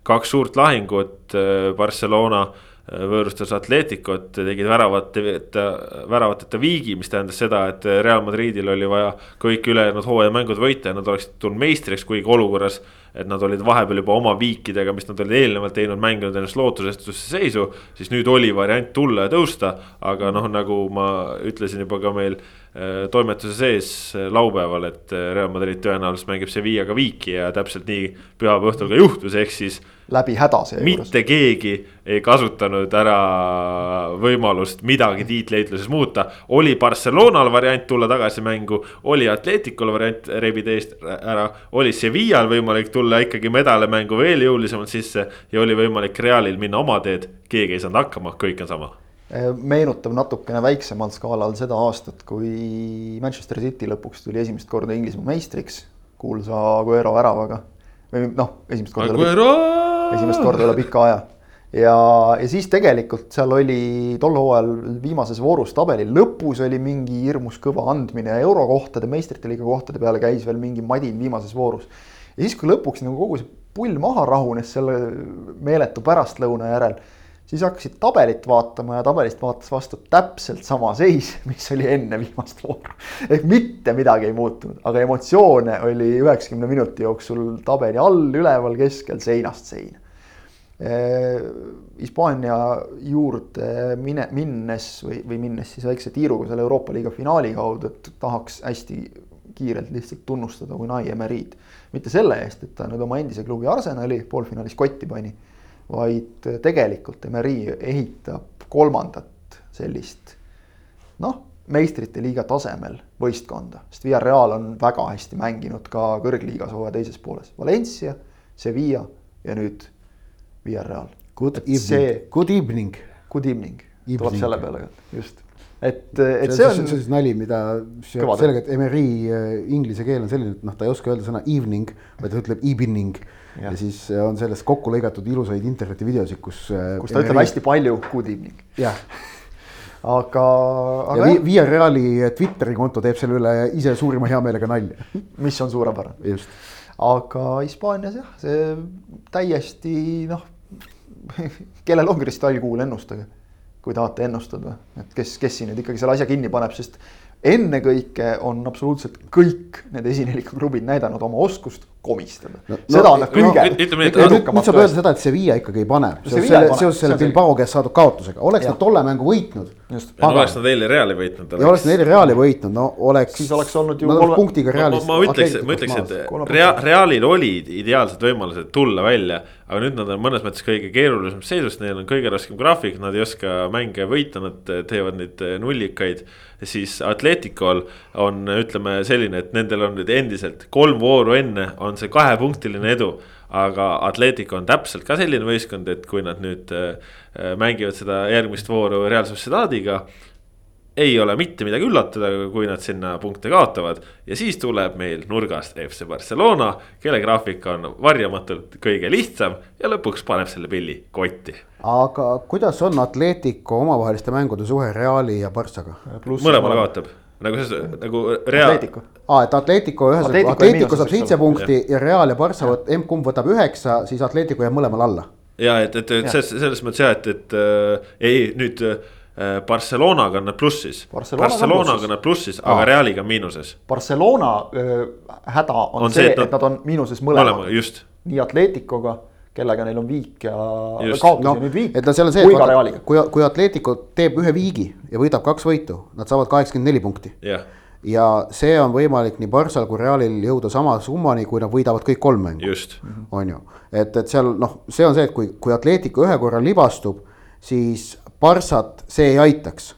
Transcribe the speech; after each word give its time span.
kaks 0.02 0.34
suurt 0.34 0.58
lahingut, 0.58 1.34
Barcelona 1.78 2.48
võõrustas 2.90 3.52
Atleticot, 3.54 4.32
tegid 4.34 4.66
väravateta, 4.66 5.66
väravateta 6.10 6.58
viigi, 6.60 6.96
mis 6.98 7.08
tähendas 7.12 7.38
seda, 7.38 7.60
et 7.70 7.86
Real 8.02 8.24
Madridil 8.26 8.68
oli 8.68 8.88
vaja 8.90 9.12
kõik 9.40 9.68
ülejäänud 9.70 10.08
hooajamängud 10.08 10.58
võita 10.58 10.90
ja 10.90 10.98
nad 10.98 11.06
oleksid 11.08 11.38
tulnud 11.38 11.62
meistriks, 11.62 12.04
kuigi 12.08 12.26
olukorras 12.26 12.80
et 13.14 13.28
nad 13.28 13.42
olid 13.44 13.60
vahepeal 13.64 14.00
juba 14.00 14.16
oma 14.16 14.32
viikidega, 14.40 14.94
mis 14.96 15.06
nad 15.08 15.20
olid 15.20 15.36
eelnevalt 15.36 15.76
teinud, 15.76 16.00
mänginud 16.00 16.36
ennast 16.36 16.56
lootusetusse 16.56 17.36
seisu. 17.36 17.68
siis 17.94 18.10
nüüd 18.12 18.28
oli 18.28 18.52
variant 18.56 18.92
tulla 18.92 19.28
ja 19.28 19.32
tõusta, 19.32 19.74
aga 20.00 20.32
noh, 20.32 20.48
nagu 20.48 20.82
ma 20.92 21.06
ütlesin 21.44 21.84
juba 21.84 22.00
ka 22.00 22.12
meil 22.16 22.38
äh, 22.38 23.08
toimetuse 23.12 23.54
sees 23.58 23.88
äh, 24.16 24.30
laupäeval, 24.32 24.88
et 24.88 25.12
äh, 25.12 25.32
Real 25.36 25.52
Madrid 25.52 25.82
tõenäoliselt 25.84 26.30
mängib 26.30 26.52
Sevillaga 26.52 26.96
viiki 26.96 27.36
ja 27.36 27.52
täpselt 27.52 27.88
nii 27.88 28.14
pühapäeva 28.40 28.72
õhtul 28.72 28.92
ka 28.92 29.02
juhtus, 29.02 29.36
ehk 29.36 29.52
siis 29.52 29.82
läbi 30.12 30.34
häda 30.34 30.64
seejuures. 30.64 30.98
mitte 30.98 31.22
keegi 31.22 31.72
ei 32.06 32.20
kasutanud 32.20 32.94
ära 32.98 33.16
võimalust 34.20 34.82
midagi 34.82 35.24
tiitliheitluses 35.24 35.88
muuta. 35.88 36.26
oli 36.48 36.74
Barcelonal 36.76 37.52
variant 37.52 37.86
tulla 37.86 38.08
tagasi 38.08 38.40
mängu, 38.40 38.84
oli 39.04 39.28
Atleticul 39.28 39.92
variant 39.92 40.28
rebida 40.42 40.70
eest 40.70 40.96
ära, 41.02 41.48
oli 41.72 41.92
Sevillal 41.92 42.48
võimalik 42.50 42.90
tulla 42.90 43.01
ikkagi 43.26 43.50
medalemängu 43.52 44.18
veel 44.18 44.46
jõulisemalt 44.46 44.88
sisse 44.88 45.26
ja 45.52 45.60
oli 45.60 45.74
võimalik 45.74 46.18
Realil 46.18 46.58
minna 46.58 46.78
oma 46.78 47.00
teed. 47.00 47.28
keegi 47.48 47.76
ei 47.76 47.80
saanud 47.80 48.04
hakkama, 48.04 48.36
kõik 48.40 48.62
on 48.62 48.68
sama 48.68 48.92
meenutab 49.32 50.12
natukene 50.12 50.60
väiksemal 50.60 51.08
skaalal 51.14 51.54
seda 51.56 51.76
aastat, 51.86 52.20
kui 52.28 53.18
Manchester 53.22 53.60
City 53.64 53.88
lõpuks 53.88 54.26
tuli 54.26 54.42
esimest 54.42 54.68
korda 54.68 54.92
Inglismaa 54.92 55.30
meistriks 55.32 55.86
kuulsa 56.20 56.58
Aguero 56.78 57.14
väravaga 57.16 57.62
või 58.12 58.30
noh, 58.36 58.56
esimest 58.68 58.94
korda. 58.94 59.16
esimest 60.16 60.42
korda 60.44 60.66
üle 60.66 60.74
pika 60.76 61.04
aja. 61.06 61.18
ja, 61.72 61.96
ja 62.42 62.48
siis 62.50 62.68
tegelikult 62.72 63.32
seal 63.32 63.56
oli 63.56 64.18
tol 64.20 64.36
hooajal 64.36 64.72
viimases 65.02 65.40
voorus 65.42 65.72
tabeli 65.76 66.04
lõpus 66.08 66.60
oli 66.66 66.78
mingi 66.82 67.24
hirmus 67.24 67.56
kõva 67.62 67.88
andmine 67.94 68.36
eurokohtade, 68.44 69.08
meistrite 69.10 69.48
liiga 69.50 69.64
kohtade 69.64 70.02
peale 70.02 70.20
käis 70.22 70.44
veel 70.46 70.60
mingi 70.60 70.84
madin 70.84 71.16
viimases 71.18 71.56
voorus. 71.56 71.88
Ja 72.36 72.44
siis, 72.44 72.56
kui 72.58 72.70
lõpuks 72.70 73.04
nagu 73.06 73.16
kogu 73.18 73.40
see 73.40 73.50
pull 73.72 73.98
maha 74.00 74.26
rahunes 74.28 74.72
selle 74.76 74.98
meeletu 75.64 76.04
pärastlõuna 76.04 76.74
järel 76.74 76.98
siis 77.52 77.62
hakkasid 77.66 77.98
tabelit 78.00 78.46
vaatama 78.48 78.96
ja 78.96 79.04
tabelist 79.04 79.40
vaatas 79.42 79.72
vastu 79.72 79.98
täpselt 80.10 80.64
sama 80.64 80.94
seis, 80.96 81.34
mis 81.50 81.66
oli 81.74 81.88
enne 81.92 82.20
viimast 82.22 82.62
vooru. 82.64 82.94
ehk 83.28 83.44
mitte 83.48 83.92
midagi 83.96 84.30
ei 84.30 84.36
muutunud, 84.36 84.80
aga 84.88 85.02
emotsioone 85.06 85.80
oli 85.88 86.14
üheksakümne 86.22 86.70
minuti 86.70 87.04
jooksul 87.04 87.58
tabeli 87.66 88.00
all, 88.00 88.30
üleval, 88.32 88.78
keskel, 88.80 89.20
seinast 89.20 89.74
seina. 89.74 89.98
Hispaania 92.02 92.56
juurde 93.06 93.92
mine, 94.00 94.24
minnes 94.34 94.86
või, 95.06 95.20
või 95.28 95.36
minnes 95.44 95.76
siis 95.76 95.84
väikse 95.86 96.10
tiiruga 96.10 96.48
selle 96.48 96.64
Euroopa 96.64 96.94
liiga 96.96 97.12
finaali 97.14 97.52
kaudu, 97.54 97.92
et 97.92 98.08
tahaks 98.18 98.56
hästi 98.64 98.96
kiirelt 99.54 99.92
lihtsalt 99.94 100.24
tunnustada 100.26 100.74
Unai 100.74 101.04
Emerid. 101.12 101.54
Mitte 101.92 102.10
selle 102.10 102.38
eest, 102.44 102.62
et 102.64 102.74
ta 102.76 102.86
nüüd 102.88 103.02
oma 103.04 103.18
endise 103.20 103.44
klubi 103.44 103.68
Arsenali 103.68 104.22
poolfinaalis 104.28 104.76
kotti 104.78 105.06
pani 105.06 105.32
vaid 105.92 106.48
tegelikult 106.62 107.24
Emery 107.28 107.56
ehitab 107.78 108.66
kolmandat 108.72 109.58
sellist 109.72 110.36
noh, 111.22 111.40
meistrite 111.72 112.22
liiga 112.24 112.44
tasemel 112.48 112.96
võistkonda, 113.22 113.84
sest 113.92 114.06
Villarreal 114.06 114.56
on 114.56 114.68
väga 114.80 115.06
hästi 115.12 115.38
mänginud 115.38 115.88
ka 115.92 116.16
kõrgliigas 116.24 116.72
hooaja 116.74 116.96
teises 116.96 117.18
pooles, 117.22 117.52
Valencia, 117.58 118.16
Sevilla 118.56 119.04
ja 119.44 119.56
nüüd 119.58 119.86
Villarreal. 120.66 121.12
Good 121.36 121.62
evening. 121.66 122.28
good 122.30 122.50
evening. 122.50 122.96
Good 123.32 123.46
evening, 123.48 123.80
tuleb 124.06 124.36
selle 124.40 124.58
peale, 124.60 124.88
just 125.14 125.40
et, 125.82 126.02
et 126.18 126.54
see 126.54 126.66
on. 126.66 126.74
see 126.76 126.84
on 126.84 126.88
siis 126.92 127.10
nali, 127.10 127.34
mida 127.38 127.58
sellega, 128.06 128.62
et 128.62 128.72
Emery 128.72 129.04
äh, 129.28 129.52
inglise 129.74 130.06
keel 130.06 130.24
on 130.24 130.30
selline, 130.30 130.56
et 130.56 130.64
noh, 130.66 130.76
ta 130.78 130.86
ei 130.86 130.92
oska 130.92 131.12
öelda 131.12 131.26
sõna 131.26 131.42
evening, 131.44 131.92
vaid 132.20 132.34
ta 132.34 132.40
ütleb 132.42 132.64
evening 132.72 133.18
ja. 133.60 133.74
siis 133.78 134.04
äh, 134.14 134.22
on 134.24 134.38
sellest 134.40 134.66
kokku 134.68 134.94
lõigatud 134.94 135.26
ilusaid 135.28 135.66
internetivideosid, 135.68 136.40
kus. 136.44 136.64
Äh, 136.74 136.96
kus 137.02 137.14
ta 137.14 137.24
ütleb 137.24 137.42
hästi 137.42 137.64
palju 137.64 137.98
good 138.08 138.30
evening. 138.32 138.64
jah 138.80 138.98
aga, 140.02 140.46
aga. 141.14 141.30
ja 141.30 141.42
Via 141.44 141.66
Reali 141.66 142.06
Twitteri 142.36 142.74
konto 142.74 143.02
teeb 143.04 143.18
selle 143.20 143.38
üle 143.38 143.52
ise 143.78 143.94
suurima 143.98 144.30
heameelega 144.30 144.70
nalja. 144.70 145.10
mis 145.44 145.60
on 145.62 145.70
suurepärane. 145.70 146.18
just. 146.34 146.48
aga 147.02 147.44
Hispaanias 147.60 148.18
jah, 148.18 148.32
see 148.42 148.64
täiesti 149.34 149.94
noh 150.30 150.46
kellel 151.86 152.08
on 152.10 152.18
kristallkuul, 152.18 152.82
ennustage. 152.84 153.26
Kui 153.82 153.94
tahate 153.94 154.26
ennustada, 154.28 154.76
et 155.00 155.14
kes, 155.16 155.36
kes 155.42 155.56
siin 155.58 155.72
nüüd 155.72 155.80
ikkagi 155.82 155.98
selle 155.98 156.14
asja 156.14 156.26
kinni 156.28 156.50
paneb, 156.52 156.74
sest 156.76 156.98
ennekõike 157.42 158.36
on 158.46 158.62
absoluutselt 158.70 159.18
kõik 159.34 159.82
need 159.94 160.06
esineliku 160.06 160.58
klubid 160.58 160.86
näidanud 160.86 161.22
oma 161.26 161.40
oskust 161.42 161.88
komistada 162.02 162.58
no,. 162.68 162.76
seda 162.88 163.02
no, 163.04 163.12
on 163.14 163.20
nad 163.22 163.30
kõige 163.30 163.62
no,. 163.62 163.76
nüüd 163.78 164.64
saab 164.66 164.78
öelda 164.80 164.90
seda, 164.96 165.12
et 165.14 165.22
Sevilla 165.22 165.54
ikkagi 165.60 165.84
ei 165.84 165.86
pane 165.86 166.10
seoses 166.26 166.98
selle, 166.98 167.18
Bilbao 167.20 167.54
käest 167.58 167.76
saadud 167.76 167.94
kaotusega, 167.94 168.42
oleks 168.42 168.66
nad 168.66 168.78
tolle 168.80 169.04
mängu 169.06 169.28
võitnud. 169.28 169.70
oleks 170.26 170.56
nad 170.58 170.68
eile 170.72 170.90
Reali 170.90 171.16
võitnud. 171.20 171.54
ja 171.54 171.70
oleks 171.70 171.86
nad 171.86 171.94
eile 171.94 172.08
Reali 172.10 172.36
võitnud, 172.38 172.74
no 172.74 172.88
oleks. 173.10 173.38
siis 173.38 173.54
oleks 173.54 173.74
olnud 173.78 174.02
ju. 174.02 174.10
Oleks 174.10 174.34
punktiga 174.34 174.74
Realist. 174.74 175.06
ma 175.06 175.22
ütleks, 175.22 175.58
ma 175.62 175.78
ütleks, 175.78 175.98
et 176.02 176.54
Rea, 176.56 176.70
Realil 176.82 177.26
olid 177.28 177.70
ideaalsed 177.82 178.30
võimalused 178.30 178.72
tulla 178.74 179.06
välja. 179.06 179.42
aga 179.72 179.86
nüüd 179.86 179.94
nad 179.96 180.10
on 180.12 180.18
mõnes 180.20 180.42
mõttes 180.44 180.66
kõige 180.66 180.90
keerulisemas 180.92 181.48
seisus, 181.48 181.78
neil 181.80 181.96
on 181.96 182.04
kõige 182.04 182.28
raskem 182.34 182.58
graafik, 182.58 182.98
nad 183.00 183.14
ei 183.14 183.22
oska 183.24 183.70
mänge 183.72 184.04
võita, 184.10 184.42
nad 184.42 184.74
teevad 184.90 185.16
neid 185.16 185.40
nullikaid 185.62 186.26
siis 186.66 186.98
Atleticol 187.02 187.82
on, 188.14 188.44
ütleme 188.46 188.98
selline, 189.06 189.42
et 189.42 189.52
nendel 189.56 189.86
on 189.88 189.96
nüüd 189.98 190.10
endiselt 190.12 190.66
kolm 190.74 191.00
vooru 191.02 191.36
enne 191.36 191.70
on 191.82 191.91
see 192.00 192.12
kahepunktiline 192.12 192.96
edu. 192.96 193.14
aga 193.52 193.98
Atletico 194.06 194.56
on 194.56 194.64
täpselt 194.64 195.04
ka 195.04 195.16
selline 195.20 195.44
võistkond, 195.44 195.88
et 195.92 196.06
kui 196.08 196.22
nad 196.24 196.38
nüüd 196.40 196.70
äh, 196.72 197.16
mängivad 197.60 197.98
seda 197.98 198.22
järgmist 198.32 198.68
vooru 198.68 199.02
Real 199.12 199.26
Sociedadiga 199.28 200.06
ei 200.96 201.20
ole 201.20 201.36
mitte 201.36 201.64
midagi 201.64 201.86
üllatada, 201.88 202.28
kui 202.52 202.66
nad 202.68 202.80
sinna 202.84 203.14
punkte 203.18 203.50
kaotavad. 203.50 204.02
ja 204.26 204.36
siis 204.36 204.56
tuleb 204.60 204.96
meil 204.96 205.24
nurgast 205.28 205.78
FC 205.80 206.04
Barcelona, 206.08 206.74
kelle 207.00 207.20
graafik 207.20 207.66
on 207.66 207.94
varjamatult 208.02 208.76
kõige 208.82 209.10
lihtsam 209.10 209.56
ja 209.80 209.88
lõpuks 209.88 210.24
paneb 210.26 210.50
selle 210.52 210.68
pilli 210.68 210.98
kotti. 211.10 211.54
aga 211.82 212.28
kuidas 212.48 212.82
on 212.82 212.98
Atletico 212.98 213.80
omavaheliste 213.80 214.30
mängude 214.30 214.66
suhe 214.66 214.92
Reali 214.92 215.40
ja 215.40 215.50
Barssaga? 215.50 215.96
mõlemale 216.26 216.76
kaotab, 216.82 217.08
nagu 217.44 217.68
see, 217.68 217.84
nagu 218.00 218.24
Real. 218.46 218.76
aa, 219.28 219.42
et 219.44 219.54
Atletico 219.58 220.10
ühesõnaga, 220.12 220.56
Atletico 220.56 220.98
saab 220.98 221.14
seitse 221.14 221.38
punkti 221.40 221.78
ja. 221.78 221.86
ja 221.94 222.02
Real 222.02 222.34
ja 222.34 222.38
Barssa, 222.38 222.76
emb-kumb 222.96 223.26
võtab 223.28 223.50
üheksa, 223.52 224.02
siis 224.10 224.22
Atletico 224.24 224.66
jääb 224.66 224.76
mõlemal 224.76 225.06
alla. 225.08 225.26
ja 225.62 225.80
et, 225.84 225.96
et, 225.96 226.14
et 226.22 226.30
selles, 226.30 226.54
selles 226.54 226.84
mõttes 226.86 227.04
jah, 227.04 227.16
et, 227.16 227.26
et 227.34 227.58
äh, 227.58 228.14
ei 228.32 228.46
nüüd 228.58 228.84
äh, 228.86 229.02
Äh, 229.38 229.62
Barcelonaga 229.66 230.38
on 230.38 230.44
nad 230.44 230.54
plussis. 230.54 231.08
Barcelonaga 231.12 232.04
on 232.04 232.08
nad 232.08 232.20
plussis, 232.20 232.60
aga 232.62 232.84
Realiga 232.84 233.20
on 233.20 233.26
miinuses. 233.26 233.76
Barcelona 233.88 234.56
äh, 234.76 235.08
häda 235.46 235.72
on, 235.72 236.02
on 236.02 236.12
see, 236.12 236.26
et 236.26 236.36
nad, 236.36 236.44
et 236.44 236.52
nad 236.52 236.66
on 236.68 236.76
miinuses 236.84 237.22
mõlemaga. 237.24 237.70
just. 237.72 238.02
nii 238.28 238.40
Atleticoga, 238.44 239.16
kellega 239.52 239.84
neil 239.84 239.98
on 240.00 240.08
viik 240.08 240.46
ja 240.46 240.54
kaotus 241.20 241.44
no, 241.44 241.54
ja 241.54 241.60
nüüd 241.60 241.74
viik. 241.74 241.96
et 241.96 242.06
no 242.06 242.14
seal 242.16 242.30
on 242.30 242.34
see, 242.34 242.46
et 242.48 243.04
kui, 243.04 243.20
kui 243.34 243.44
Atletico 243.44 243.94
teeb 244.16 244.40
ühe 244.40 244.54
viigi 244.56 244.88
ja 245.12 245.20
võidab 245.20 245.44
kaks 245.44 245.66
võitu, 245.68 245.98
nad 246.16 246.30
saavad 246.30 246.48
kaheksakümmend 246.52 246.92
neli 246.92 247.04
punkti 247.04 247.36
yeah 247.44 247.64
ja 248.06 248.26
see 248.54 248.74
on 248.80 248.92
võimalik 248.94 249.38
nii 249.40 249.50
Barssal 249.50 249.86
kui 249.86 250.00
Realil 250.00 250.40
jõuda 250.42 250.70
sama 250.72 250.96
summani, 251.02 251.46
kui 251.48 251.62
nad 251.62 251.70
võidavad 251.72 252.04
kõik 252.06 252.20
kolm 252.22 252.46
mängu. 252.48 252.74
on 253.30 253.52
ju, 253.54 253.60
et, 253.92 254.16
et 254.16 254.28
seal 254.28 254.54
noh, 254.58 254.80
see 254.90 255.06
on 255.06 255.16
see, 255.16 255.28
et 255.28 255.34
kui, 255.34 255.52
kui 255.60 255.74
Atletico 255.74 256.26
ühe 256.26 256.38
korra 256.42 256.60
libastub, 256.62 257.22
siis 257.62 258.16
Barssat 258.42 259.04
see 259.10 259.32
ei 259.34 259.38
aitaks. 259.38 259.94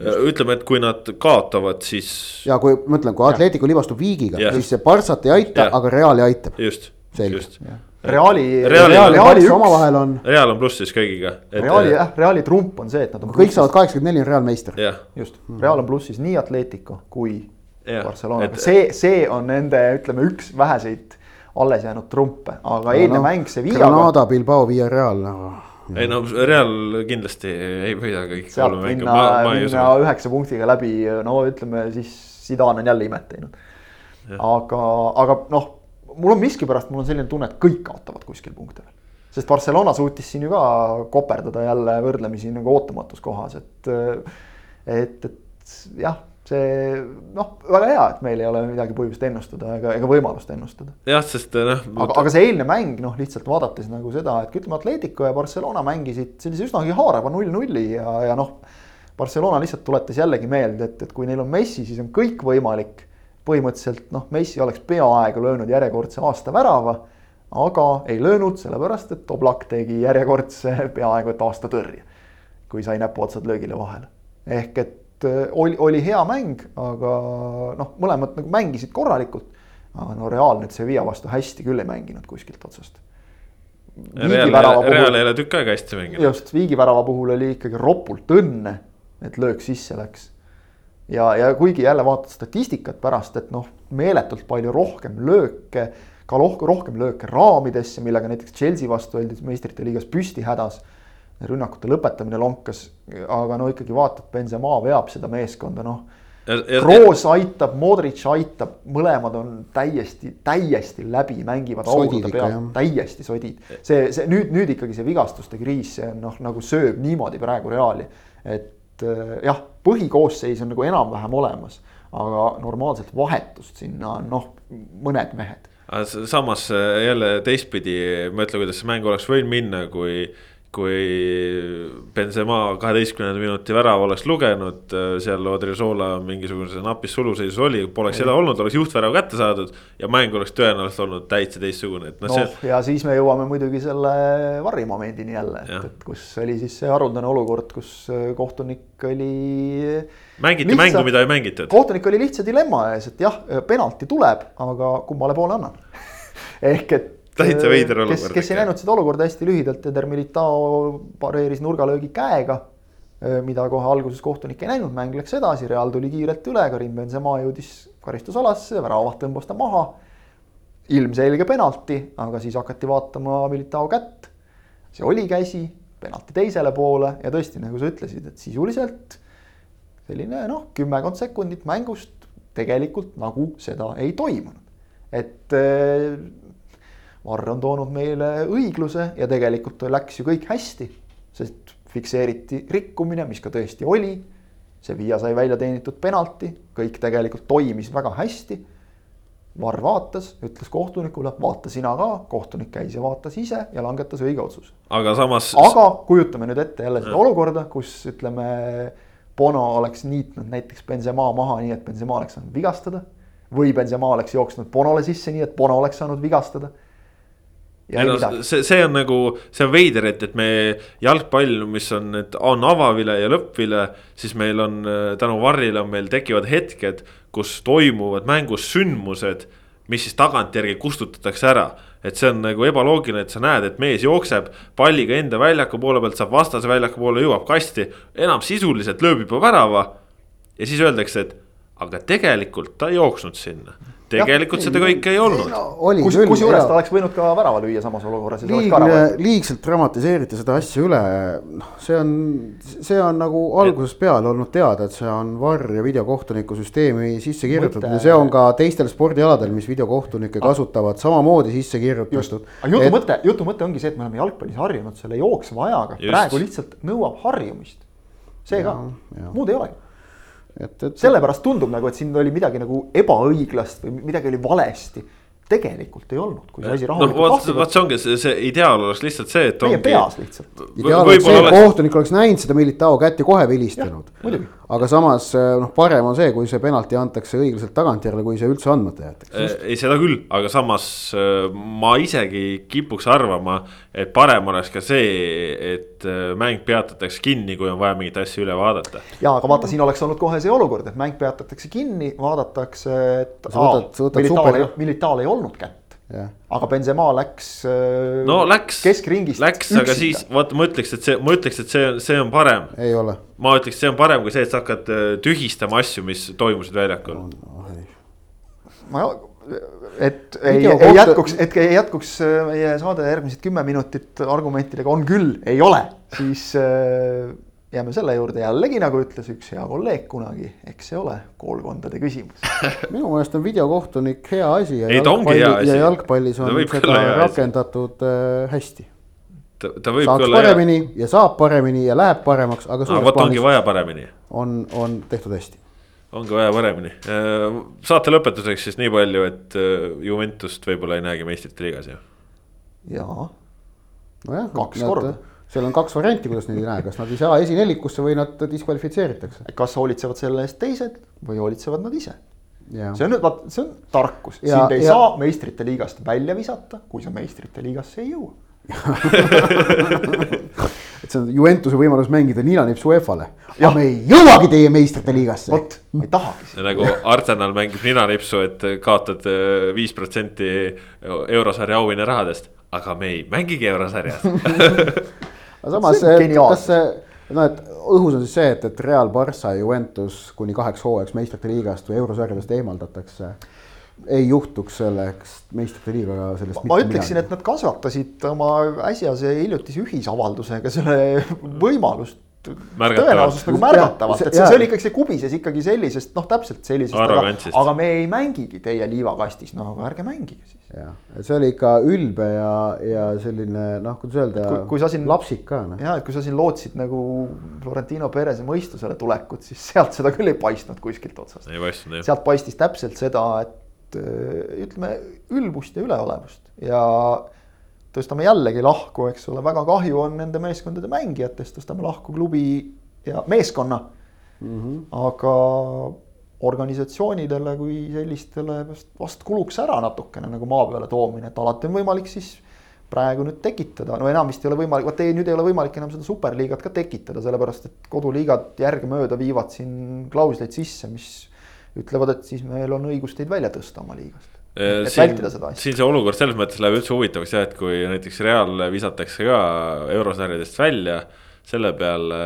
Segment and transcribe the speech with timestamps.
[0.00, 2.10] ütleme, et kui nad kaotavad, siis.
[2.48, 6.24] ja kui ma ütlen, kui Atletico libastub viigiga, siis see Barssat ei aita, aga Reali
[6.30, 6.56] aitab.
[6.60, 7.60] just, just.
[8.04, 10.14] Reali, Reali, Reali, Reali üks omavahel on.
[10.24, 11.32] Real on plussis kõigiga.
[11.52, 13.34] Reali jah, Reali trump on see, et nad on.
[13.34, 14.80] kõik saavad kaheksakümmend neli, on Real meister.
[15.16, 17.38] just, Real on plussis nii Atletico kui
[17.86, 21.16] ja, Barcelona et..., see, see on nende, ütleme, üks väheseid
[21.56, 23.88] alles jäänud trumpe, aga no, eilne no, mäng Sevillaga.
[23.88, 25.54] Granada, Bilbao, Villarreal no
[25.94, 27.50] ei no Real kindlasti
[27.86, 28.50] ei võida kõik.
[28.50, 29.14] sealt minna,
[29.46, 30.92] minna üheksa punktiga läbi,
[31.26, 32.10] no ütleme siis
[32.46, 33.56] Zidane on jälle imet teinud.
[34.38, 34.82] aga,
[35.22, 35.68] aga noh,
[36.16, 38.94] mul on miskipärast, mul on selline tunne, et kõik kaotavad kuskil punkte veel.
[39.36, 40.62] sest Barcelona suutis siin ju ka
[41.12, 43.92] koperdada jälle võrdlemisi nagu ootamatus kohas, et,
[44.86, 47.00] et, et jah see
[47.34, 50.94] noh, väga hea, et meil ei ole midagi põhjust ennustada ega, ega võimalust ennustada.
[51.08, 51.82] jah, sest noh.
[52.04, 55.82] aga, aga see eilne mäng noh, lihtsalt vaadates nagu seda, et ütleme, Atletico ja Barcelona
[55.86, 58.58] mängisid sellise üsnagi haarava null-nulli ja, ja noh.
[59.16, 63.06] Barcelona lihtsalt tuletas jällegi meelde, et, et kui neil on Messi, siis on kõik võimalik.
[63.46, 66.98] Põhimõtteliselt noh, Messi oleks peaaegu löönud järjekordse aasta värava.
[67.56, 72.02] aga ei löönud, sellepärast et Oblak tegi järjekordse peaaegu et aasta tõrje.
[72.68, 74.08] kui sai näpuotsad löögile vahele,
[74.46, 75.02] ehk et
[75.52, 77.12] oli, oli hea mäng, aga
[77.78, 79.46] noh, mõlemad nagu mängisid korralikult.
[79.96, 82.98] aga no Real nüüd Sevilla vastu hästi küll ei mänginud kuskilt otsast.
[84.16, 86.22] Real ei ole tükk aega hästi mänginud.
[86.22, 88.74] just, viigivärava puhul oli ikkagi ropult õnne,
[89.24, 90.30] et löök sisse läks.
[91.08, 95.88] Ja, ja kuigi jälle vaatad statistikat pärast, et noh, meeletult palju rohkem lööke,
[96.26, 100.80] ka rohkem lööke raamidesse, millega näiteks Chelsea vastu oldi meistrite liigas püsti hädas
[101.46, 106.06] rünnakute lõpetamine lonkas, aga no ikkagi vaatad, Benzema veab seda meeskonda, noh.
[106.46, 113.58] Kroos aitab, Modric aitab, mõlemad on täiesti, täiesti läbi, mängivad augude peal, täiesti sodid.
[113.82, 117.74] see, see nüüd, nüüd ikkagi see vigastuste kriis, see on noh, nagu sööb niimoodi praegu
[117.74, 118.06] Reali.
[118.46, 121.80] et äh, jah, põhikoosseis on nagu enam-vähem olemas,
[122.16, 124.50] aga normaalselt vahetust sinna on noh,
[125.04, 125.68] mõned mehed.
[126.26, 127.96] samas jälle teistpidi,
[128.34, 130.24] ma ütlen, kuidas see mäng oleks võinud minna, kui
[130.76, 134.92] kui Benzema kaheteistkümnenda minuti värava oleks lugenud,
[135.24, 139.72] seal Odriozola mingisuguse napis suluseisus oli, poleks seda olnud, oleks juhtvärav kätte saadud.
[139.98, 142.68] ja mäng oleks tõenäoliselt olnud täitsa teistsugune, et noh no, see....
[142.68, 144.12] ja siis me jõuame muidugi selle
[144.64, 147.94] varrimomendini jälle, et, et kus oli siis see haruldane olukord, kus
[148.36, 149.32] kohtunik oli.
[150.44, 151.72] mängiti lihtsa, mängu, mida ei mängitud.
[151.72, 155.80] kohtunik oli lihtsa dilemma ees, et jah, penalti tuleb, aga kummale poole annan
[156.74, 158.16] ehk et täitsa veider olukord.
[158.16, 160.56] kes, kes ei näinud seda olukorda hästi lühidalt, Eder Militao
[161.20, 162.62] pareeris nurgalöögi käega.
[163.46, 167.38] mida kohe alguses kohtunik ei näinud, mäng läks edasi, Real tuli kiirelt üle, Karim Benzema
[167.40, 167.70] jõudis
[168.04, 169.86] karistusalasse, väravaht tõmbas ta maha.
[170.88, 174.28] ilmselge penalti, aga siis hakati vaatama Militao kätt.
[174.92, 175.64] see oli käsi,
[176.00, 179.18] penalti teisele poole ja tõesti, nagu sa ütlesid, et sisuliselt
[180.06, 182.12] selline noh, kümmekond sekundit mängust
[182.54, 184.62] tegelikult nagu seda ei toimunud.
[185.12, 185.52] et
[187.26, 190.86] Varr on toonud meile õigluse ja tegelikult läks ju kõik hästi,
[191.34, 194.14] sest fikseeriti rikkumine, mis ka tõesti oli.
[194.86, 198.60] Sevilla sai välja teenitud penalti, kõik tegelikult toimis väga hästi.
[199.58, 204.44] Varr vaatas, ütles kohtunikule, vaata sina ka, kohtunik käis ja vaatas ise ja langetas õige
[204.44, 204.74] otsuse.
[204.92, 205.54] aga samas.
[205.56, 208.46] aga kujutame nüüd ette jälle seda olukorda, kus ütleme,
[209.36, 213.02] Bono oleks niitnud näiteks Benzema maha, nii et Benzema oleks saanud vigastada.
[213.56, 216.70] või Benzema oleks jooksnud Bonole sisse, nii et Bono oleks saanud vigastada
[217.86, 219.16] No, see, see on nagu,
[219.54, 220.48] see on veider, et, et me
[221.04, 223.84] jalgpall, mis on, et on avavile ja lõppvile,
[224.18, 224.80] siis meil on
[225.20, 229.46] tänu Varrile on meil tekivad hetked, kus toimuvad mängus sündmused
[229.88, 231.70] mis siis tagantjärgi kustutatakse ära.
[232.04, 235.98] et see on nagu ebaloogiline, et sa näed, et mees jookseb palliga enda väljaku poole
[235.98, 239.82] pealt, saab vastase väljaku poole, jõuab kasti, enam sisuliselt lööb juba värava.
[240.58, 241.34] ja siis öeldakse, et
[241.82, 243.74] aga tegelikult ta ei jooksnud sinna
[244.10, 245.60] tegelikult seda kõike ei olnud no,.
[246.04, 248.44] kus, kusjuures ta oleks võinud ka värava lüüa samas olukorras.
[248.46, 251.00] liigne, liigselt dramatiseeriti seda asja üle,
[251.58, 252.12] noh, see on,
[252.62, 257.50] see on nagu algusest peale olnud teada, et see on VAR ja videokohtuniku süsteemi sisse
[257.50, 260.50] kirjutatud ja see on ka teistel spordialadel, mis videokohtunikke ah.
[260.52, 262.46] kasutavad, samamoodi sisse kirjutatud.
[262.62, 262.94] aga jutu et...
[262.94, 266.78] mõte, jutu mõte ongi see, et me oleme jalgpallis harjunud selle jooksva ajaga, praegu lihtsalt
[266.86, 267.82] nõuab harjumist.
[268.46, 268.78] see ka,
[269.32, 269.82] muud ei olegi
[270.60, 270.96] et, et.
[270.98, 275.04] sellepärast tundub nagu, et siin oli midagi nagu ebaõiglast või midagi oli valesti
[275.46, 278.82] tegelikult ei olnud, kui see asi rahulikult no, lahti vot see ongi see, see ideaal
[278.88, 279.62] oleks lihtsalt see, et.
[279.62, 280.64] meie peas lihtsalt.
[280.74, 281.58] ideaal oleks see, et oleks...
[281.60, 284.10] kohtunik oleks näinud seda Militao kätt ja kohe vilistanud.
[284.68, 288.50] Aga samas eh, noh, parem on see, kui see penalti antakse õiglaselt tagantjärele, kui see
[288.50, 289.32] üldse andmata jäetakse.
[289.32, 293.62] Eh, ei, seda küll, aga samas eh, ma isegi kipuks arvama,
[293.96, 296.04] et parem oleks ka see, et
[296.36, 299.00] mäng peatatakse kinni, kui on vaja mingit asja üle vaadata.
[299.22, 303.50] ja, aga vaata, siin oleks olnud kohe see olukord, et mäng peatatakse kinni, vaadatakse, et.
[304.76, 305.85] Militaal ei olnud olnud kätt.
[306.06, 306.28] Yeah.
[306.54, 307.48] aga Benzema läks.
[307.66, 309.40] Äh, no läks, keskringist.
[309.42, 312.68] Läks, aga siis vaata, ma ütleks, et see, ma ütleks, et see, see on parem.
[312.78, 313.16] ei ole.
[313.42, 316.78] ma ütleks, see on parem kui see, et sa hakkad äh, tühistama asju, mis toimusid
[316.78, 317.56] väljakul no,.
[318.94, 319.02] ma,
[319.98, 325.02] et ei, ei jätkuks, et ei jätkuks äh, meie saade järgmised kümme minutit argumentidega on
[325.10, 325.82] küll, ei ole,
[326.14, 327.34] siis äh,
[327.76, 332.44] jääme selle juurde jällegi, nagu ütles üks hea kolleeg kunagi, eks see ole koolkondade küsimus
[332.94, 338.48] minu meelest on videokohtunik hea asi ja, Ei, jalgpalli, ja jalgpallis on seda rakendatud äh,
[338.52, 338.86] hästi.
[339.62, 340.96] ta, ta võib Saaks olla paremini hea.
[341.04, 343.28] ja saab paremini ja läheb paremaks, aga suures plaanis.
[343.28, 344.08] ongi vaja paremini.
[344.30, 345.62] on, on tehtud hästi.
[346.16, 346.92] ongi vaja paremini.
[347.12, 352.02] Äh, saate lõpetuseks siis nii palju, et äh, Juventust võib-olla ei näegi meistrite liigas ju.
[352.96, 353.30] jaa.
[354.28, 354.52] nojah.
[354.56, 355.16] kaks korda
[355.52, 358.40] seal on kaks varianti, kuidas neid ei näe, kas nad ei saa esinelikusse või nad
[358.50, 359.46] diskvalifitseeritakse.
[359.58, 362.16] kas hoolitsevad selle eest teised või hoolitsevad nad ise?
[362.66, 364.96] see on nüüd vaat, see on tarkus, sind ei ja.
[364.96, 368.32] saa meistrite liigast välja visata, kui sa meistrite liigasse ei jõua
[371.04, 373.28] et see on Juventuse võimalus mängida ninanips UEFA-le.
[373.52, 375.52] aga me ei jõuagi teie meistrite liigasse.
[375.54, 376.48] vot, ma ei tahagi.
[376.66, 376.82] nagu
[377.14, 380.48] Arsenal mängib ninanipsu, et kaotad äh, viis protsenti
[381.06, 384.26] eurosarja auhinnarahadest, aga me ei mängigi eurosarjas
[385.66, 386.80] aga samas, kas see,
[387.34, 391.16] noh, et õhus on siis see, et, et Real, Barca ja Juventus kuni kaheks hooajaks
[391.18, 393.34] meistrite liigast või eurosarjadest eemaldatakse
[394.12, 396.64] ei juhtuks selleks meistrite liigaga sellest.
[396.68, 398.50] ma ütleksin, et nad kasvatasid oma
[398.90, 400.98] äsjase hiljutise ühisavaldusega selle
[401.62, 406.68] võimalust tõenäosust nagu märgatavalt, et see, see oli ikkagi, see kubises ikkagi sellisest, noh, täpselt
[406.68, 407.32] sellisest, aga,
[407.62, 410.55] aga me ei mängigi teie liivakastis, no aga ärge mängige siis.
[410.74, 414.46] Jah, et see oli ikka ülbe ja, ja selline noh, kuidas öelda,
[415.08, 415.82] lapsik ka noh.
[415.82, 417.02] ja, et kui sa siin lootsid nagu
[417.62, 421.46] Florentino Perez'i mõistusele tulekut, siis sealt seda küll ei paistnud kuskilt otsast.
[421.52, 422.08] ei paistnud jah.
[422.10, 423.62] sealt paistis täpselt seda, et
[423.96, 424.96] ütleme
[425.38, 426.80] ülbust ja üleolevust ja
[427.96, 432.42] tõstame jällegi lahku, eks ole, väga kahju on nende meeskondade mängijatest, tõstame lahku klubi
[433.06, 433.78] ja meeskonna
[434.40, 434.58] mm.
[434.58, 434.82] -hmm.
[435.06, 435.36] aga
[436.44, 442.10] organisatsioonidele kui sellistele vast, kuluks ära natukene nagu maa peale toomine, et alati on võimalik
[442.10, 442.34] siis
[442.92, 445.80] praegu nüüd tekitada, no enam vist ei ole võimalik, vot ei, nüüd ei ole võimalik
[445.80, 451.08] enam seda superliigat ka tekitada, sellepärast et koduliigad järgemööda viivad siin klausleid sisse, mis
[451.76, 455.50] ütlevad, et siis meil on õigus teid välja tõsta oma liigast et siin, vältida seda
[455.50, 455.62] asja.
[455.66, 459.40] siin see olukord selles mõttes läheb üldse huvitavaks jah, et kui näiteks Real visatakse ka
[459.92, 461.02] eurosarjadest välja.
[461.46, 462.20] Selle peale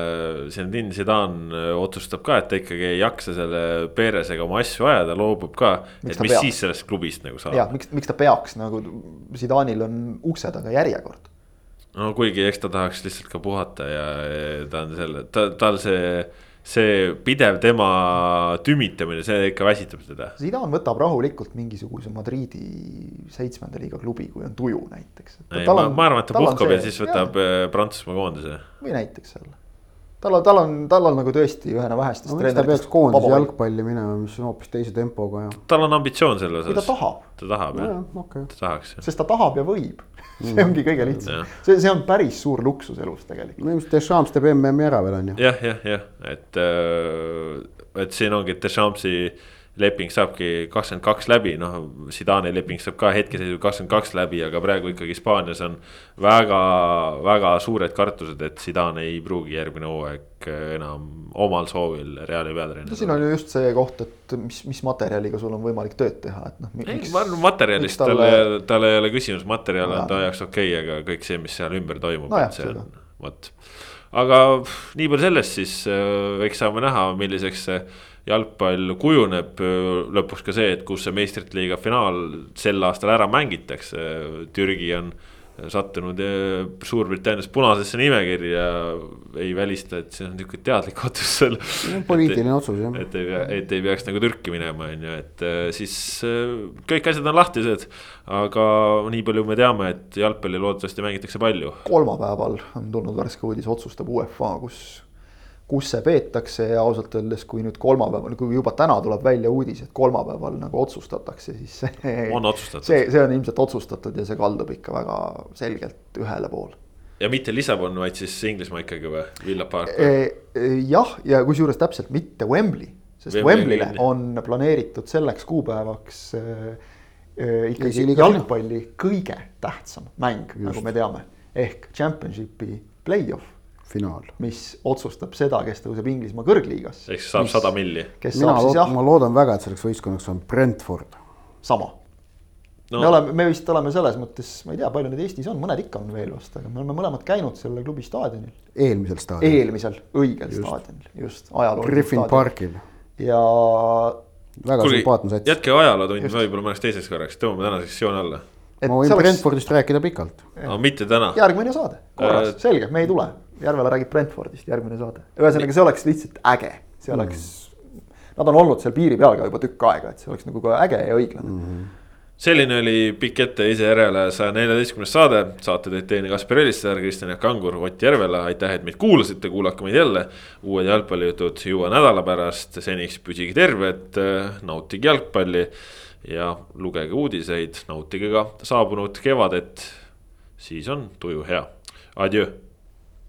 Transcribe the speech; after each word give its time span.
Zinedine 0.52 0.94
Zidane 0.96 1.50
äh, 1.52 1.70
otsustab 1.76 2.22
ka, 2.24 2.38
et 2.40 2.48
ta 2.50 2.60
ikkagi 2.60 2.86
ei 2.94 3.00
jaksa 3.02 3.34
selle 3.36 3.62
Perezega 3.96 4.46
oma 4.46 4.62
asju 4.62 4.88
ajada, 4.88 5.16
loobub 5.18 5.52
ka. 5.58 5.74
et 6.00 6.14
mis 6.14 6.20
peaks? 6.22 6.38
siis 6.40 6.60
sellest 6.64 6.86
klubist 6.88 7.26
nagu 7.26 7.40
saab. 7.42 7.56
jah, 7.58 7.68
miks, 7.72 7.90
miks 7.92 8.08
ta 8.08 8.16
peaks 8.16 8.56
nagu, 8.60 8.80
Zidane'il 9.36 9.84
on 9.84 9.98
ukse 10.32 10.52
taga 10.54 10.72
järjekord. 10.72 11.28
no 11.98 12.12
kuigi 12.16 12.46
eks 12.48 12.62
ta 12.64 12.72
tahaks 12.72 13.04
lihtsalt 13.04 13.28
ka 13.32 13.42
puhata 13.44 13.88
ja, 13.90 14.06
ja 14.24 14.68
ta 14.72 14.86
on 14.86 14.96
selle, 14.96 15.26
ta, 15.34 15.50
tal 15.60 15.80
see 15.82 16.00
see 16.62 17.14
pidev 17.24 17.58
tema 17.62 17.88
tümitamine, 18.64 19.24
see 19.26 19.50
ikka 19.50 19.66
väsitab 19.66 20.02
teda. 20.06 20.30
Zidane 20.40 20.70
võtab 20.72 21.00
rahulikult 21.00 21.54
mingisuguse 21.58 22.12
Madridi 22.14 22.64
seitsmenda 23.32 23.80
liiga 23.82 24.00
klubi, 24.00 24.28
kui 24.32 24.44
on 24.46 24.54
tuju 24.58 24.82
näiteks. 24.90 25.40
ma, 25.50 25.88
ma 25.88 26.08
arvan, 26.08 26.22
et 26.24 26.30
ta 26.30 26.38
puhkab 26.38 26.76
ja 26.76 26.82
siis 26.84 27.00
võtab. 27.04 27.40
Äh, 27.40 27.64
Prantsusmaa 27.72 28.18
koondise. 28.18 28.60
või 28.84 28.96
näiteks 28.96 29.36
jälle. 29.38 29.59
Tal 30.20 30.34
on, 30.34 30.42
tal 30.44 30.60
on, 30.60 30.76
tal 30.90 31.08
on 31.10 31.18
nagu 31.20 31.32
tõesti 31.34 31.72
ühena 31.74 31.96
vähestest 31.98 32.34
no,. 32.34 32.52
ta 32.54 32.64
peaks 32.66 32.88
koondise 32.92 33.32
jalgpalli 33.32 33.84
minema, 33.86 34.16
mis 34.20 34.36
on 34.40 34.50
hoopis 34.50 34.72
teise 34.72 34.92
tempoga 34.96 35.46
ja. 35.46 35.52
tal 35.70 35.86
on 35.86 35.96
ambitsioon 35.96 36.40
selles 36.42 36.66
osas. 36.66 36.84
ta 36.84 36.94
tahab. 36.94 37.22
ta 37.40 37.50
tahab 37.54 37.80
jah, 37.80 38.00
okay. 38.24 38.46
ta 38.52 38.60
tahaks. 38.64 38.96
sest 39.00 39.20
ta 39.20 39.28
tahab 39.28 39.60
ja 39.60 39.66
võib 39.66 40.02
see 40.40 40.64
ongi 40.64 40.84
kõige 40.86 41.06
lihtsam, 41.08 41.46
see, 41.64 41.78
see 41.80 41.92
on 41.92 42.02
päris 42.08 42.40
suur 42.44 42.62
luksus 42.64 43.00
elus 43.00 43.24
tegelikult. 43.28 43.64
no 43.64 43.76
ilmselt 43.76 43.96
Deschamps 43.96 44.34
teeb 44.34 44.50
MM-i 44.54 44.88
ära 44.88 45.00
veel 45.06 45.18
on 45.20 45.32
ju. 45.32 45.38
jah, 45.40 45.64
jah, 45.64 45.80
jah, 45.94 46.04
et, 46.32 46.60
äh, 46.60 48.04
et 48.04 48.16
siin 48.16 48.36
ongi 48.36 48.56
Deschampsi 48.60 49.14
leping 49.78 50.10
saabki 50.10 50.68
kakskümmend 50.72 51.04
kaks 51.04 51.28
läbi, 51.30 51.52
noh, 51.60 51.76
Zidani 52.10 52.50
leping 52.54 52.80
saab 52.82 52.96
ka 52.98 53.12
hetkeseisuga 53.14 53.62
kakskümmend 53.68 53.92
kaks 53.92 54.14
läbi, 54.18 54.40
aga 54.42 54.60
praegu 54.62 54.90
ikkagi 54.90 55.14
Hispaanias 55.14 55.60
on 55.62 55.76
väga, 56.20 56.58
väga 57.24 57.52
suured 57.62 57.94
kartused, 57.96 58.42
et 58.42 58.58
Zidane 58.62 59.04
ei 59.06 59.20
pruugi 59.24 59.54
järgmine 59.54 59.86
hooaeg 59.86 60.48
enam 60.74 61.06
omal 61.38 61.68
soovil 61.70 62.18
Reali 62.26 62.54
peatreener. 62.56 62.90
no 62.90 62.98
siin 62.98 63.14
on 63.14 63.22
ju 63.22 63.30
just 63.30 63.54
see 63.54 63.70
koht, 63.76 64.02
et 64.02 64.36
mis, 64.40 64.62
mis 64.66 64.82
materjaliga 64.86 65.38
sul 65.38 65.54
on 65.54 65.62
võimalik 65.62 65.94
tööd 66.00 66.18
teha, 66.24 66.50
et 66.50 66.64
noh. 66.64 66.74
ei, 66.86 67.04
ma 67.12 67.22
arvan 67.22 67.44
materjalist 67.44 68.02
talle, 68.02 68.26
talle, 68.26 68.60
tal 68.72 68.88
ei 68.88 68.98
ole 68.98 69.12
küsimus, 69.14 69.46
materjal 69.48 69.94
on 69.94 70.10
ta 70.10 70.24
jaoks 70.26 70.42
okei 70.48 70.74
okay,, 70.74 70.82
aga 70.82 71.00
kõik 71.12 71.28
see, 71.28 71.38
mis 71.42 71.54
seal 71.60 71.78
ümber 71.78 72.02
toimub 72.02 72.32
no, 72.32 72.42
et 72.42 72.58
see 72.58 72.66
on, 72.72 72.90
vot. 73.22 73.52
aga 74.24 74.44
nii 74.98 75.10
palju 75.12 75.26
sellest 75.28 75.60
siis, 75.60 75.76
äh, 75.86 76.46
eks 76.48 76.64
saame 76.64 76.82
näha, 76.82 77.10
milliseks 77.20 77.68
see 77.70 77.82
jalgpall 78.28 78.94
kujuneb 79.00 79.60
lõpuks 80.14 80.44
ka 80.46 80.54
see, 80.56 80.74
et 80.76 80.86
kus 80.88 81.06
see 81.06 81.16
meistrite 81.16 81.56
liiga 81.58 81.80
finaal 81.80 82.22
sel 82.58 82.82
aastal 82.86 83.14
ära 83.16 83.28
mängitakse, 83.30 84.06
Türgi 84.56 84.94
on 84.98 85.12
sattunud 85.68 86.20
Suurbritannias 86.86 87.48
punasesse 87.52 87.98
nimekirja, 88.00 88.64
ei 89.40 89.50
välista, 89.56 90.00
et 90.00 90.14
see 90.14 90.24
on 90.24 90.36
niisugune 90.38 90.64
teadlik 90.64 91.02
otsus 91.08 91.34
seal. 91.40 91.58
poliitiline 92.08 92.54
otsus 92.54 92.78
jah. 92.80 92.96
et 93.00 93.16
ei 93.18 93.26
et 93.58 93.74
ei 93.76 93.84
peaks 93.84 94.06
nagu 94.08 94.22
Türki 94.22 94.54
minema, 94.54 94.88
on 94.94 95.04
ju, 95.04 95.18
et 95.20 95.44
siis 95.76 95.94
kõik 96.88 97.10
asjad 97.12 97.28
on 97.28 97.36
lahtised. 97.36 97.86
aga 98.40 98.64
nii 99.12 99.26
palju 99.26 99.44
me 99.48 99.58
teame, 99.58 99.92
et 99.96 100.20
jalgpalli 100.22 100.62
loodetavasti 100.62 101.04
mängitakse 101.04 101.42
palju. 101.42 101.74
kolmapäeval 101.88 102.58
on 102.80 102.90
tulnud 102.94 103.20
värske 103.20 103.46
uudis, 103.48 103.68
otsustab 103.70 104.08
UEFA, 104.08 104.56
kus 104.64 104.80
kus 105.70 105.92
see 105.94 106.02
peetakse 106.04 106.66
ja 106.72 106.82
ausalt 106.82 107.14
öeldes, 107.18 107.44
kui 107.48 107.62
nüüd 107.64 107.78
kolmapäeval, 107.80 108.34
kui 108.38 108.54
juba 108.56 108.72
täna 108.78 108.96
tuleb 109.04 109.24
välja 109.24 109.50
uudis, 109.52 109.84
et 109.84 109.92
kolmapäeval 109.96 110.58
nagu 110.58 110.82
otsustatakse, 110.82 111.54
siis 111.60 111.80
see. 111.84 112.14
on 112.34 112.48
otsustatud. 112.50 112.86
see, 112.88 113.04
see 113.12 113.22
on 113.22 113.34
ilmselt 113.36 113.62
otsustatud 113.64 114.18
ja 114.18 114.26
see 114.28 114.38
kaldub 114.40 114.72
ikka 114.74 114.94
väga 114.96 115.18
selgelt 115.58 116.20
ühele 116.20 116.50
poole. 116.52 116.78
ja 117.20 117.30
mitte 117.32 117.54
Lissabon, 117.54 117.98
vaid 118.02 118.18
siis 118.18 118.34
Inglismaa 118.50 118.82
ikkagi 118.84 119.12
või, 119.12 119.26
Villa 119.46 119.68
Park 119.70 119.94
e,? 119.94 120.10
jah, 120.90 121.14
ja 121.28 121.44
kusjuures 121.46 121.78
täpselt 121.78 122.10
mitte 122.14 122.48
Wembley, 122.50 122.90
sest 123.22 123.42
Wembley'le 123.46 123.92
on 124.02 124.40
planeeritud 124.44 125.06
selleks 125.10 125.46
kuupäevaks 125.48 126.24
äh, 126.40 126.90
ikkagi 127.70 128.08
jalgpalli 128.18 128.82
kõige 129.00 129.38
tähtsam 129.62 130.10
mäng, 130.20 130.50
nagu 130.58 130.82
me 130.84 130.92
teame, 130.96 131.24
ehk 131.54 131.92
championship'i 131.94 132.82
play-off 133.06 133.59
finaal. 133.90 134.26
mis 134.42 134.64
otsustab 134.84 135.34
seda, 135.38 135.62
kes 135.66 135.82
tõuseb 135.84 136.10
Inglismaa 136.12 136.46
kõrgliigasse. 136.46 137.14
ehk 137.14 137.24
saab 137.24 137.48
sada 137.52 137.72
milli. 137.74 138.04
mina 138.26 138.58
lood, 138.62 138.82
ma 138.94 139.06
loodan 139.06 139.34
väga, 139.36 139.56
et 139.56 139.66
selleks 139.66 139.86
võistkonnaks 139.88 140.28
on 140.32 140.44
Brentford. 140.48 141.18
sama 141.62 141.90
no.. 142.90 143.00
me 143.00 143.06
oleme, 143.06 143.34
me 143.40 143.48
vist 143.50 143.68
oleme 143.72 143.92
selles 143.94 144.18
mõttes, 144.20 144.52
ma 144.66 144.74
ei 144.74 144.80
tea, 144.82 144.90
palju 144.94 145.12
neid 145.12 145.24
Eestis 145.26 145.50
on, 145.50 145.58
mõned 145.62 145.82
ikka 145.84 146.02
on 146.02 146.14
veel 146.14 146.32
vast, 146.34 146.54
aga 146.60 146.70
me 146.70 146.82
oleme 146.82 146.96
mõlemad 147.00 147.26
käinud 147.26 147.58
selle 147.60 147.84
klubi 147.86 148.06
staadionil. 148.06 148.54
eelmisel 148.76 149.22
staadionil. 149.22 149.58
eelmisel, 149.58 149.98
õigel 150.14 150.54
just. 150.54 150.64
staadionil, 150.64 151.10
just, 151.26 151.52
ajaloolisel. 151.52 151.94
Griffin 151.94 152.24
parkil. 152.30 152.78
ja. 153.26 153.42
väga 154.70 154.88
sümpaatne 154.94 155.34
sats. 155.34 155.52
jätke 155.54 155.74
ajalootund 155.74 156.38
võib-olla 156.38 156.70
mõneks 156.70 156.86
teiseks 156.86 157.10
korraks, 157.10 157.38
tõmbame 157.42 157.70
tänase 157.70 157.90
sessiooni 157.90 158.24
alla 158.24 158.42
ma 158.88 158.96
võin 158.96 159.12
oleks... 159.12 159.20
Brentfordist 159.20 159.70
rääkida 159.74 160.00
pikalt. 160.00 160.42
no 160.64 160.78
mitte 160.80 161.06
täna. 161.08 161.34
järgmine 161.36 161.72
saade, 161.74 162.00
korras 162.16 162.54
äh..., 162.54 162.58
selge, 162.62 162.88
me 162.92 163.04
ei 163.04 163.08
tule. 163.10 163.26
Järvela 163.60 163.92
räägib 163.92 164.10
Brentfordist, 164.12 164.68
järgmine 164.68 164.98
saade. 165.00 165.24
ühesõnaga, 165.38 165.76
see 165.76 165.84
oleks 165.84 166.06
lihtsalt 166.08 166.42
äge, 166.54 166.74
see 167.04 167.14
oleks 167.14 167.46
mm., 167.46 168.04
nad 168.40 168.48
on 168.52 168.60
olnud 168.62 168.82
seal 168.82 168.94
piiri 168.96 169.18
peal 169.20 169.36
ka 169.36 169.48
juba 169.50 169.60
tükk 169.62 169.88
aega, 169.90 170.12
et 170.14 170.22
see 170.22 170.30
oleks 170.32 170.46
nagu 170.48 170.62
ka 170.64 170.78
äge 170.80 171.00
ja 171.06 171.16
õiglane 171.16 171.48
mm. 171.48 171.64
-hmm 171.64 171.88
selline 172.40 172.78
oli 172.80 173.00
pikk 173.20 173.42
ette 173.44 173.66
ise 173.68 173.84
järele 173.90 174.22
saja 174.32 174.52
neljateistkümnes 174.56 175.12
saade, 175.12 175.42
saate 175.64 175.92
teid 175.92 176.06
teine 176.08 176.30
Kaspar 176.32 176.62
Elissaar, 176.62 177.00
Kristjan 177.02 177.34
Jaak 177.34 177.42
Kangur, 177.42 177.76
Ott 177.84 178.02
Järvela, 178.02 178.46
aitäh, 178.48 178.78
et 178.78 178.86
meid 178.86 178.96
kuulasite, 179.00 179.50
kuulake 179.52 179.84
meid 179.84 179.98
jälle. 179.98 180.22
uued 180.62 180.88
jalgpallijutud 180.88 181.60
juba 181.66 181.90
nädala 181.92 182.22
pärast, 182.24 182.80
seniks 182.80 183.18
püsige 183.20 183.52
terved, 183.56 184.16
nautige 184.62 185.10
jalgpalli 185.10 185.66
ja 186.28 186.54
lugege 186.74 187.12
uudiseid, 187.12 187.84
nautige 187.88 188.32
ka 188.32 188.46
saabunud 188.62 189.20
kevadet. 189.20 189.84
siis 190.56 190.88
on 190.88 191.10
tuju 191.20 191.44
hea, 191.44 191.66
adjöö 192.16 192.69